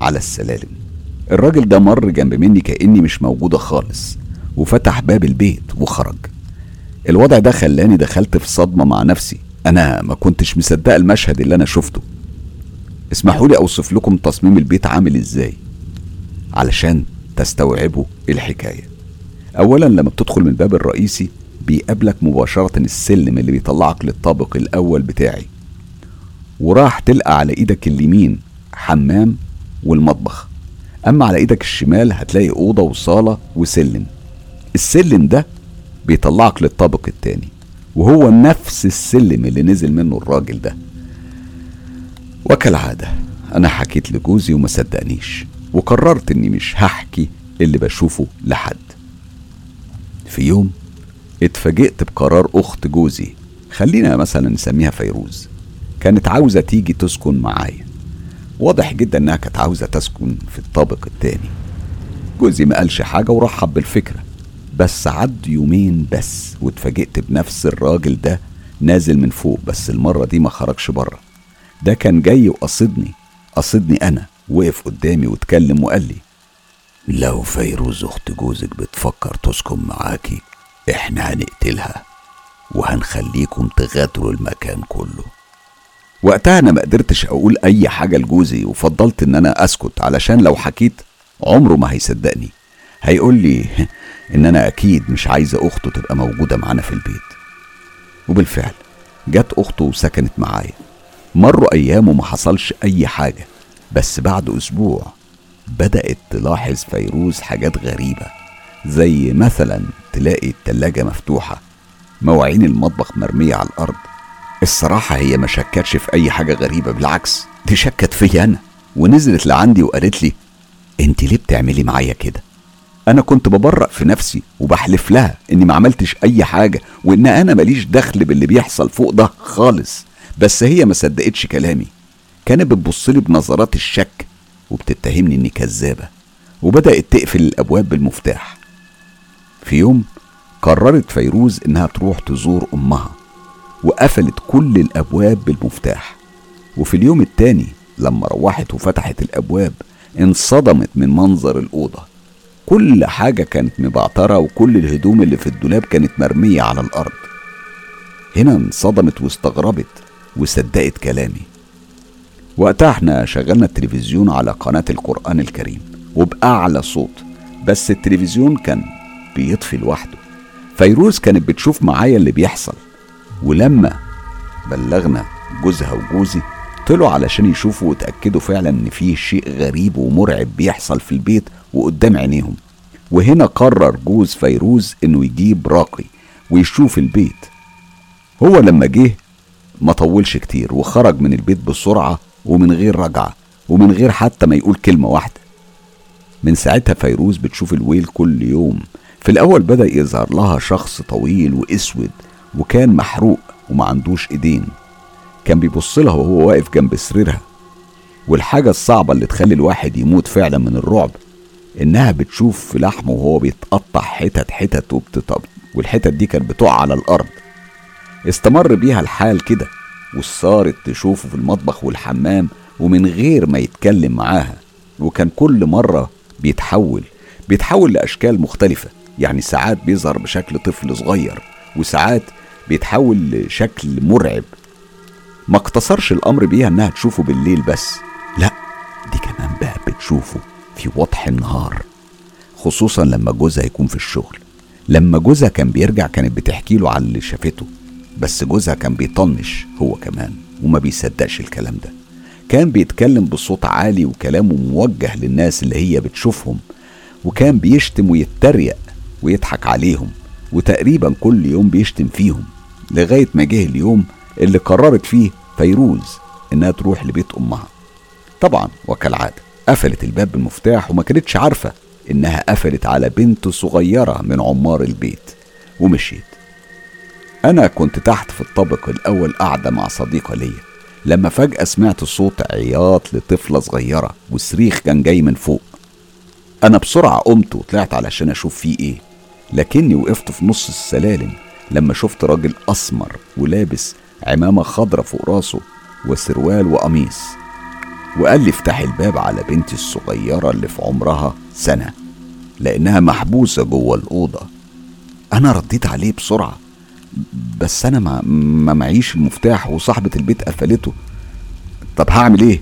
على 0.00 0.18
السلالم. 0.18 0.68
الراجل 1.32 1.68
ده 1.68 1.78
مر 1.78 2.10
جنب 2.10 2.34
مني 2.34 2.60
كأني 2.60 3.00
مش 3.00 3.22
موجودة 3.22 3.58
خالص 3.58 4.18
وفتح 4.56 5.00
باب 5.00 5.24
البيت 5.24 5.62
وخرج. 5.78 6.16
الوضع 7.08 7.38
ده 7.38 7.50
خلاني 7.50 7.96
دخلت 7.96 8.36
في 8.36 8.48
صدمة 8.48 8.84
مع 8.84 9.02
نفسي. 9.02 9.38
أنا 9.66 10.02
ما 10.02 10.14
كنتش 10.14 10.58
مصدقة 10.58 10.96
المشهد 10.96 11.40
اللي 11.40 11.54
أنا 11.54 11.64
شفته. 11.64 12.00
اسمحوا 13.12 13.48
لي 13.48 13.56
أوصف 13.56 13.92
لكم 13.92 14.16
تصميم 14.16 14.58
البيت 14.58 14.86
عامل 14.86 15.16
إزاي 15.16 15.54
علشان 16.54 17.04
تستوعبوا 17.36 18.04
الحكاية. 18.28 18.82
اولا 19.58 19.86
لما 19.86 20.10
بتدخل 20.10 20.40
من 20.42 20.48
الباب 20.48 20.74
الرئيسي 20.74 21.28
بيقابلك 21.66 22.16
مباشرة 22.22 22.78
السلم 22.78 23.38
اللي 23.38 23.52
بيطلعك 23.52 24.04
للطابق 24.04 24.56
الأول 24.56 25.02
بتاعي. 25.02 25.46
وراح 26.60 26.98
تلقى 26.98 27.38
على 27.38 27.52
إيدك 27.58 27.88
اليمين 27.88 28.38
حمام 28.72 29.36
والمطبخ. 29.84 30.48
أما 31.08 31.24
على 31.24 31.38
إيدك 31.38 31.62
الشمال 31.62 32.12
هتلاقي 32.12 32.50
أوضة 32.50 32.82
وصالة 32.82 33.38
وسلم. 33.56 34.06
السلم 34.74 35.26
ده 35.26 35.46
بيطلعك 36.06 36.62
للطابق 36.62 37.08
التاني 37.08 37.48
وهو 37.96 38.30
نفس 38.30 38.86
السلم 38.86 39.44
اللي 39.44 39.62
نزل 39.62 39.92
منه 39.92 40.16
الراجل 40.16 40.60
ده. 40.60 40.76
وكالعادة 42.44 43.08
أنا 43.54 43.68
حكيت 43.68 44.12
لجوزي 44.12 44.54
وما 44.54 44.68
صدقنيش 44.68 45.46
وقررت 45.72 46.30
إني 46.30 46.48
مش 46.48 46.74
هحكي 46.76 47.28
اللي 47.60 47.78
بشوفه 47.78 48.26
لحد. 48.44 48.76
في 50.26 50.42
يوم 50.42 50.70
اتفاجئت 51.42 52.02
بقرار 52.02 52.50
أخت 52.54 52.86
جوزي 52.86 53.34
خلينا 53.72 54.16
مثلا 54.16 54.48
نسميها 54.48 54.90
فيروز. 54.90 55.48
كانت 56.00 56.28
عاوزة 56.28 56.60
تيجي 56.60 56.92
تسكن 56.92 57.38
معايا. 57.38 57.86
واضح 58.60 58.92
جدا 58.92 59.18
إنها 59.18 59.36
كانت 59.36 59.58
عاوزة 59.58 59.86
تسكن 59.86 60.36
في 60.50 60.58
الطابق 60.58 61.06
التاني. 61.06 61.50
جوزي 62.40 62.64
ما 62.64 62.76
قالش 62.76 63.02
حاجة 63.02 63.32
ورحب 63.32 63.74
بالفكرة. 63.74 64.22
بس 64.76 65.06
عد 65.06 65.46
يومين 65.46 66.06
بس 66.12 66.54
واتفاجئت 66.60 67.18
بنفس 67.18 67.66
الراجل 67.66 68.20
ده 68.20 68.40
نازل 68.80 69.18
من 69.18 69.30
فوق 69.30 69.60
بس 69.66 69.90
المرة 69.90 70.24
دي 70.24 70.38
ما 70.38 70.50
خرجش 70.50 70.90
بره. 70.90 71.18
ده 71.82 71.94
كان 71.94 72.22
جاي 72.22 72.48
وقصدني 72.48 73.12
قصدني 73.56 73.96
أنا 73.96 74.26
وقف 74.48 74.82
قدامي 74.82 75.26
واتكلم 75.26 75.84
وقال 75.84 76.08
لي 76.08 76.16
لو 77.08 77.42
فيروز 77.42 78.04
أخت 78.04 78.30
جوزك 78.30 78.76
بتفكر 78.76 79.34
تسكن 79.42 79.78
معاكي 79.86 80.40
إحنا 80.90 81.32
هنقتلها 81.32 82.02
وهنخليكم 82.74 83.68
تغادروا 83.76 84.32
المكان 84.32 84.80
كله. 84.88 85.24
وقتها 86.22 86.58
أنا 86.58 86.72
ما 86.72 86.80
قدرتش 86.80 87.26
أقول 87.26 87.56
أي 87.64 87.88
حاجة 87.88 88.16
لجوزي 88.16 88.64
وفضلت 88.64 89.22
إن 89.22 89.34
أنا 89.34 89.64
أسكت 89.64 90.00
علشان 90.00 90.40
لو 90.40 90.56
حكيت 90.56 91.00
عمره 91.46 91.76
ما 91.76 91.92
هيصدقني. 91.92 92.48
هيقول 93.02 93.34
لي 93.34 93.66
إن 94.34 94.46
أنا 94.46 94.66
أكيد 94.66 95.10
مش 95.10 95.28
عايزة 95.28 95.66
أخته 95.66 95.90
تبقى 95.90 96.16
موجودة 96.16 96.56
معانا 96.56 96.82
في 96.82 96.92
البيت. 96.92 97.22
وبالفعل 98.28 98.72
جت 99.28 99.52
أخته 99.58 99.84
وسكنت 99.84 100.32
معايا. 100.38 100.72
مروا 101.34 101.74
أيام 101.74 102.08
وما 102.08 102.24
حصلش 102.24 102.74
أي 102.84 103.06
حاجة. 103.06 103.46
بس 103.92 104.20
بعد 104.20 104.50
أسبوع 104.50 105.12
بدأت 105.68 106.18
تلاحظ 106.30 106.84
فيروز 106.90 107.40
حاجات 107.40 107.78
غريبة. 107.84 108.26
زي 108.86 109.32
مثلا 109.32 109.80
تلاقي 110.12 110.48
التلاجة 110.48 111.04
مفتوحة 111.04 111.60
مواعين 112.22 112.64
المطبخ 112.64 113.18
مرمية 113.18 113.54
على 113.54 113.68
الأرض. 113.68 113.94
الصراحة 114.62 115.16
هي 115.16 115.36
ما 115.36 115.46
شكتش 115.46 115.96
في 115.96 116.14
أي 116.14 116.30
حاجة 116.30 116.54
غريبة 116.54 116.92
بالعكس 116.92 117.44
دي 117.66 117.76
شكت 117.76 118.14
فيا 118.14 118.44
أنا. 118.44 118.56
ونزلت 118.96 119.46
لعندي 119.46 119.82
وقالت 119.82 120.22
لي 120.22 120.32
انت 121.00 121.22
ليه 121.24 121.36
بتعملي 121.36 121.82
معايا 121.82 122.12
كده؟ 122.12 122.42
أنا 123.08 123.22
كنت 123.22 123.48
ببرأ 123.48 123.86
في 123.86 124.04
نفسي 124.04 124.42
وبحلف 124.60 125.10
لها 125.10 125.36
إني 125.52 125.64
ما 125.64 125.74
عملتش 125.74 126.16
أي 126.24 126.44
حاجة 126.44 126.80
وإن 127.04 127.26
أنا 127.26 127.54
ماليش 127.54 127.84
دخل 127.84 128.24
باللي 128.24 128.46
بيحصل 128.46 128.90
فوق 128.90 129.10
ده 129.12 129.30
خالص. 129.38 130.04
بس 130.38 130.62
هي 130.62 130.84
ما 130.84 130.94
صدقتش 130.94 131.46
كلامي. 131.46 131.86
كانت 132.46 132.62
بتبصلي 132.62 133.20
بنظرات 133.20 133.74
الشك 133.74 134.26
وبتتهمني 134.70 135.34
إني 135.34 135.48
كذابة 135.48 136.08
وبدأت 136.62 137.06
تقفل 137.10 137.40
الأبواب 137.40 137.88
بالمفتاح. 137.88 138.56
في 139.62 139.76
يوم 139.76 140.04
قررت 140.62 141.10
فيروز 141.10 141.60
إنها 141.66 141.86
تروح 141.86 142.18
تزور 142.18 142.66
أمها 142.74 143.10
وقفلت 143.84 144.34
كل 144.48 144.76
الأبواب 144.76 145.38
بالمفتاح. 145.46 146.16
وفي 146.76 146.96
اليوم 146.96 147.20
التاني 147.20 147.66
لما 147.98 148.26
روحت 148.26 148.74
وفتحت 148.74 149.22
الأبواب 149.22 149.72
انصدمت 150.20 150.90
من 150.94 151.16
منظر 151.16 151.58
الأوضة. 151.58 151.98
كل 152.66 153.04
حاجة 153.04 153.42
كانت 153.42 153.72
مبعترة 153.80 154.38
وكل 154.38 154.76
الهدوم 154.76 155.22
اللي 155.22 155.36
في 155.36 155.46
الدولاب 155.46 155.82
كانت 155.82 156.10
مرمية 156.18 156.62
على 156.62 156.80
الأرض. 156.80 157.12
هنا 158.36 158.54
انصدمت 158.54 159.20
واستغربت 159.20 159.86
وصدقت 160.36 160.98
كلامي. 160.98 161.42
وقتها 162.56 162.90
إحنا 162.90 163.24
شغلنا 163.24 163.64
التلفزيون 163.66 164.30
على 164.30 164.50
قناة 164.50 164.84
القرآن 164.90 165.40
الكريم 165.40 165.80
وبأعلى 166.16 166.82
صوت 166.82 167.24
بس 167.66 167.90
التلفزيون 167.90 168.56
كان 168.56 168.84
بيطفي 169.40 169.76
لوحده. 169.76 170.18
فيروز 170.78 171.18
كانت 171.18 171.48
بتشوف 171.48 171.82
معايا 171.82 172.16
اللي 172.16 172.32
بيحصل. 172.32 172.74
ولما 173.42 173.96
بلغنا 174.70 175.24
جوزها 175.62 175.92
وجوزي 175.92 176.40
طلعوا 176.86 177.10
علشان 177.10 177.50
يشوفوا 177.50 177.90
وتأكدوا 177.90 178.40
فعلا 178.40 178.70
إن 178.70 178.88
فيه 178.90 179.14
شيء 179.16 179.48
غريب 179.48 179.96
ومرعب 179.96 180.48
بيحصل 180.56 181.00
في 181.00 181.12
البيت 181.12 181.44
وقدام 181.72 182.16
عينيهم. 182.16 182.56
وهنا 183.10 183.46
قرر 183.46 183.96
جوز 184.06 184.34
فيروز 184.34 184.96
إنه 185.04 185.24
يجيب 185.24 185.68
راقي 185.68 186.04
ويشوف 186.50 186.98
البيت. 186.98 187.46
هو 188.42 188.58
لما 188.58 188.86
جه 188.86 189.16
ما 189.80 189.92
طولش 189.92 190.36
كتير 190.36 190.74
وخرج 190.74 191.20
من 191.20 191.32
البيت 191.32 191.58
بسرعة 191.58 192.18
ومن 192.44 192.72
غير 192.72 192.96
رجعة 192.96 193.34
ومن 193.68 193.90
غير 193.92 194.10
حتى 194.10 194.46
ما 194.46 194.56
يقول 194.56 194.74
كلمة 194.74 195.08
واحدة. 195.08 195.40
من 196.44 196.54
ساعتها 196.54 196.94
فيروز 196.94 197.36
بتشوف 197.36 197.72
الويل 197.72 198.04
كل 198.04 198.42
يوم 198.42 198.78
في 199.20 199.30
الأول 199.30 199.62
بدأ 199.62 199.86
يظهر 199.98 200.34
لها 200.34 200.58
شخص 200.58 201.02
طويل 201.02 201.54
وأسود 201.54 202.10
وكان 202.58 202.96
محروق 202.96 203.38
وما 203.70 203.84
عندوش 203.84 204.30
إيدين. 204.30 204.64
كان 205.44 205.60
بيبص 205.60 205.98
لها 205.98 206.12
وهو 206.14 206.48
واقف 206.48 206.74
جنب 206.74 206.96
سريرها. 206.96 207.40
والحاجة 208.28 208.70
الصعبة 208.70 209.12
اللي 209.12 209.26
تخلي 209.26 209.54
الواحد 209.54 209.96
يموت 209.96 210.28
فعلا 210.28 210.58
من 210.58 210.76
الرعب 210.76 211.10
إنها 211.80 212.10
بتشوف 212.12 212.66
في 212.72 212.78
لحمه 212.78 213.10
وهو 213.12 213.38
بيتقطع 213.38 214.00
حتت 214.00 214.50
حتت 214.50 214.92
وبتطب 214.92 215.42
والحتت 215.74 216.08
دي 216.12 216.26
كانت 216.26 216.50
بتقع 216.50 216.80
على 216.80 216.94
الأرض. 216.94 217.26
استمر 218.28 218.74
بيها 218.74 219.00
الحال 219.00 219.44
كده 219.44 219.66
وصارت 220.18 220.74
تشوفه 220.84 221.28
في 221.28 221.34
المطبخ 221.34 221.84
والحمام 221.84 222.48
ومن 222.80 223.06
غير 223.06 223.46
ما 223.46 223.58
يتكلم 223.58 224.12
معاها. 224.12 224.56
وكان 224.98 225.30
كل 225.36 225.66
مرة 225.66 226.10
بيتحول 226.40 227.02
بيتحول 227.48 227.92
لأشكال 227.92 228.40
مختلفة. 228.40 228.88
يعني 229.20 229.40
ساعات 229.40 229.78
بيظهر 229.84 230.18
بشكل 230.18 230.58
طفل 230.58 230.96
صغير 230.96 231.42
وساعات 231.76 232.22
بيتحول 232.68 233.30
لشكل 233.30 233.88
مرعب. 234.02 234.44
ما 235.48 235.56
اقتصرش 235.56 236.12
الأمر 236.12 236.46
بيها 236.46 236.68
إنها 236.68 236.90
تشوفه 236.90 237.22
بالليل 237.22 237.62
بس. 237.62 237.94
لا 238.38 238.50
دي 239.12 239.18
كمان 239.18 239.50
بقى 239.60 239.74
بتشوفه 239.88 240.40
في 240.76 240.90
وضح 240.96 241.28
النهار 241.28 241.82
خصوصا 242.56 243.04
لما 243.04 243.32
جوزها 243.32 243.64
يكون 243.64 243.86
في 243.86 243.96
الشغل. 243.96 244.38
لما 244.88 245.18
جوزها 245.18 245.48
كان 245.48 245.70
بيرجع 245.70 246.06
كانت 246.06 246.36
بتحكي 246.36 246.76
له 246.76 246.90
على 246.90 247.04
اللي 247.04 247.20
شافته 247.20 247.66
بس 248.18 248.44
جوزها 248.44 248.74
كان 248.74 248.94
بيطنش 248.94 249.66
هو 249.82 249.94
كمان 249.94 250.32
وما 250.62 250.78
بيصدقش 250.78 251.40
الكلام 251.40 251.74
ده. 251.84 251.90
كان 252.48 252.70
بيتكلم 252.70 253.24
بصوت 253.24 253.64
عالي 253.64 254.04
وكلامه 254.04 254.54
موجه 254.56 255.16
للناس 255.16 255.62
اللي 255.62 255.76
هي 255.76 256.00
بتشوفهم 256.00 256.58
وكان 257.24 257.58
بيشتم 257.58 258.10
ويتريق 258.10 258.76
ويضحك 259.22 259.66
عليهم 259.66 260.10
وتقريبا 260.52 261.14
كل 261.20 261.46
يوم 261.46 261.68
بيشتم 261.68 262.08
فيهم 262.08 262.44
لغاية 262.90 263.28
ما 263.34 263.44
جه 263.44 263.64
اليوم 263.66 264.04
اللي 264.40 264.58
قررت 264.58 265.06
فيه 265.06 265.30
فيروز 265.56 266.18
إنها 266.52 266.70
تروح 266.70 267.06
لبيت 267.06 267.26
أمها. 267.38 267.66
طبعا 268.40 268.68
وكالعادة 268.86 269.34
قفلت 269.68 270.04
الباب 270.04 270.32
بالمفتاح 270.32 270.90
وما 270.90 271.02
كانتش 271.02 271.36
عارفة 271.36 271.72
إنها 272.10 272.44
قفلت 272.48 272.86
على 272.86 273.08
بنت 273.08 273.48
صغيرة 273.48 274.22
من 274.22 274.40
عمار 274.40 274.82
البيت 274.82 275.30
ومشيت. 275.80 276.24
أنا 277.44 277.66
كنت 277.66 277.98
تحت 277.98 278.30
في 278.30 278.40
الطابق 278.40 278.88
الأول 278.88 279.32
قاعدة 279.32 279.70
مع 279.70 279.88
صديقة 279.88 280.34
ليا 280.34 280.60
لما 281.06 281.28
فجأة 281.28 281.64
سمعت 281.64 282.04
صوت 282.04 282.52
عياط 282.52 283.14
لطفلة 283.14 283.60
صغيرة 283.60 284.14
وصريخ 284.30 284.78
كان 284.78 285.02
جاي 285.02 285.22
من 285.22 285.34
فوق. 285.34 285.62
أنا 286.64 286.78
بسرعة 286.78 287.18
قمت 287.18 287.54
وطلعت 287.54 287.94
علشان 287.94 288.30
أشوف 288.30 288.54
فيه 288.54 288.76
إيه. 288.80 289.09
لكني 289.52 289.94
وقفت 289.94 290.30
في 290.30 290.44
نص 290.44 290.68
السلالم 290.68 291.32
لما 291.70 291.94
شفت 291.94 292.24
راجل 292.24 292.54
أسمر 292.68 293.16
ولابس 293.36 293.94
عمامة 294.26 294.62
خضرة 294.62 295.02
فوق 295.02 295.30
راسه 295.30 295.60
وسروال 296.06 296.66
وقميص. 296.66 297.18
وقال 298.20 298.40
لي 298.44 298.50
افتح 298.50 298.78
الباب 298.78 299.18
على 299.18 299.42
بنتي 299.48 299.74
الصغيرة 299.74 300.50
اللي 300.50 300.68
في 300.68 300.82
عمرها 300.82 301.34
سنة 301.54 301.90
لأنها 302.60 303.00
محبوسة 303.00 303.62
جوه 303.62 303.96
الأوضة. 303.96 304.40
أنا 305.32 305.52
رديت 305.52 305.86
عليه 305.86 306.12
بسرعة 306.12 306.58
بس 307.60 307.86
أنا 307.86 307.98
ما, 307.98 308.20
ما 308.64 308.74
معيش 308.74 309.14
المفتاح 309.14 309.70
وصاحبة 309.70 310.10
البيت 310.16 310.42
قفلته. 310.42 310.92
طب 311.96 312.10
هعمل 312.10 312.40
إيه؟ 312.40 312.60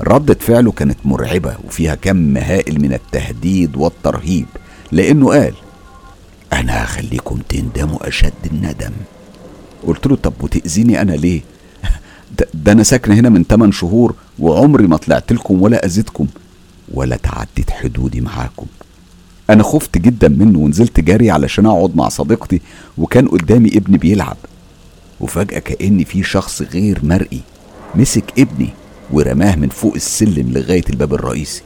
ردة 0.00 0.34
فعله 0.34 0.72
كانت 0.72 0.98
مرعبة 1.04 1.56
وفيها 1.64 1.94
كم 1.94 2.36
هائل 2.36 2.82
من 2.82 2.92
التهديد 2.92 3.76
والترهيب 3.76 4.46
لأنه 4.92 5.28
قال 5.30 5.54
أنا 6.52 6.84
هخليكم 6.84 7.38
تندموا 7.48 8.08
أشد 8.08 8.32
الندم. 8.52 8.92
قلت 9.86 10.06
له 10.06 10.16
طب 10.16 10.32
وتأذيني 10.40 11.02
أنا 11.02 11.12
ليه؟ 11.12 11.40
ده, 12.38 12.46
ده 12.54 12.72
أنا 12.72 12.82
ساكن 12.82 13.12
هنا 13.12 13.28
من 13.28 13.44
8 13.44 13.72
شهور 13.72 14.14
وعمري 14.38 14.86
ما 14.86 14.96
طلعت 14.96 15.32
لكم 15.32 15.62
ولا 15.62 15.84
أذيتكم 15.86 16.26
ولا 16.94 17.16
تعديت 17.16 17.70
حدودي 17.70 18.20
معاكم. 18.20 18.66
أنا 19.50 19.62
خفت 19.62 19.98
جدا 19.98 20.28
منه 20.28 20.58
ونزلت 20.58 21.00
جري 21.00 21.30
علشان 21.30 21.66
أقعد 21.66 21.96
مع 21.96 22.08
صديقتي 22.08 22.60
وكان 22.98 23.28
قدامي 23.28 23.68
ابني 23.68 23.98
بيلعب. 23.98 24.36
وفجأة 25.20 25.58
كأن 25.58 26.04
في 26.04 26.22
شخص 26.22 26.62
غير 26.62 26.98
مرئي 27.02 27.40
مسك 27.94 28.24
ابني 28.38 28.68
ورماه 29.10 29.56
من 29.56 29.68
فوق 29.68 29.94
السلم 29.94 30.52
لغاية 30.52 30.84
الباب 30.90 31.14
الرئيسي. 31.14 31.62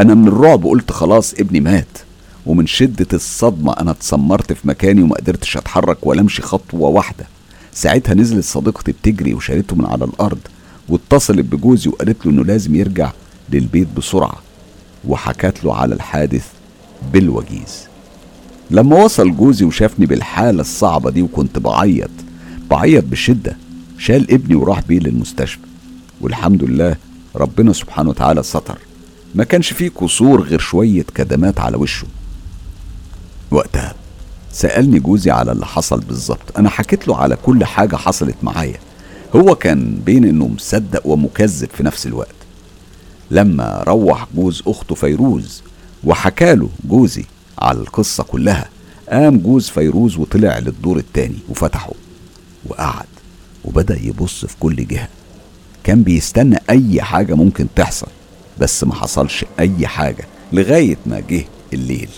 أنا 0.00 0.14
من 0.14 0.28
الرعب 0.28 0.66
قلت 0.66 0.92
خلاص 0.92 1.34
ابني 1.34 1.60
مات. 1.60 2.07
ومن 2.48 2.66
شدة 2.66 3.06
الصدمة 3.12 3.72
أنا 3.72 3.90
اتسمرت 3.90 4.52
في 4.52 4.68
مكاني 4.68 5.02
وما 5.02 5.14
قدرتش 5.14 5.56
أتحرك 5.56 6.06
ولا 6.06 6.20
أمشي 6.20 6.42
خطوة 6.42 6.88
واحدة. 6.88 7.26
ساعتها 7.72 8.14
نزلت 8.14 8.44
صديقتي 8.44 8.92
بتجري 8.92 9.34
وشالته 9.34 9.76
من 9.76 9.86
على 9.86 10.04
الأرض 10.04 10.38
واتصلت 10.88 11.44
بجوزي 11.44 11.90
وقالت 11.90 12.26
له 12.26 12.32
إنه 12.32 12.44
لازم 12.44 12.74
يرجع 12.74 13.12
للبيت 13.50 13.88
بسرعة. 13.96 14.42
وحكت 15.08 15.64
له 15.64 15.74
على 15.74 15.94
الحادث 15.94 16.46
بالوجيز. 17.12 17.86
لما 18.70 19.04
وصل 19.04 19.36
جوزي 19.36 19.64
وشافني 19.64 20.06
بالحالة 20.06 20.60
الصعبة 20.60 21.10
دي 21.10 21.22
وكنت 21.22 21.58
بعيط 21.58 22.10
بعيط 22.70 23.04
بشدة 23.04 23.56
شال 23.98 24.30
ابني 24.30 24.54
وراح 24.54 24.80
بيه 24.80 24.98
للمستشفى. 24.98 25.60
والحمد 26.20 26.64
لله 26.64 26.96
ربنا 27.36 27.72
سبحانه 27.72 28.10
وتعالى 28.10 28.42
ستر. 28.42 28.78
ما 29.34 29.44
كانش 29.44 29.72
فيه 29.72 29.88
كسور 29.88 30.42
غير 30.42 30.58
شوية 30.58 31.04
كدمات 31.14 31.60
على 31.60 31.76
وشه. 31.76 32.06
وقتها. 33.50 33.94
سألني 34.52 34.98
جوزي 34.98 35.30
على 35.30 35.52
اللي 35.52 35.66
حصل 35.66 36.00
بالظبط. 36.00 36.58
أنا 36.58 36.70
حكيت 36.70 37.08
له 37.08 37.16
على 37.16 37.36
كل 37.36 37.64
حاجة 37.64 37.96
حصلت 37.96 38.36
معايا. 38.42 38.78
هو 39.36 39.54
كان 39.54 40.00
بين 40.06 40.24
إنه 40.24 40.48
مصدق 40.48 41.06
ومكذب 41.06 41.68
في 41.76 41.82
نفس 41.82 42.06
الوقت. 42.06 42.34
لما 43.30 43.82
روح 43.86 44.26
جوز 44.34 44.62
أخته 44.66 44.94
فيروز 44.94 45.62
وحكاله 46.04 46.68
جوزي 46.84 47.24
على 47.58 47.78
القصة 47.78 48.22
كلها 48.24 48.68
قام 49.10 49.38
جوز 49.38 49.68
فيروز 49.68 50.16
وطلع 50.16 50.58
للدور 50.58 50.96
التاني 50.96 51.38
وفتحه 51.48 51.92
وقعد 52.66 53.06
وبدأ 53.64 53.98
يبص 54.02 54.44
في 54.44 54.56
كل 54.60 54.86
جهة. 54.86 55.08
كان 55.84 56.02
بيستنى 56.02 56.58
أي 56.70 57.02
حاجة 57.02 57.34
ممكن 57.34 57.66
تحصل 57.76 58.06
بس 58.60 58.84
ما 58.84 58.94
حصلش 58.94 59.44
أي 59.58 59.86
حاجة 59.86 60.24
لغاية 60.52 60.96
ما 61.06 61.20
جه 61.20 61.44
الليل. 61.72 62.10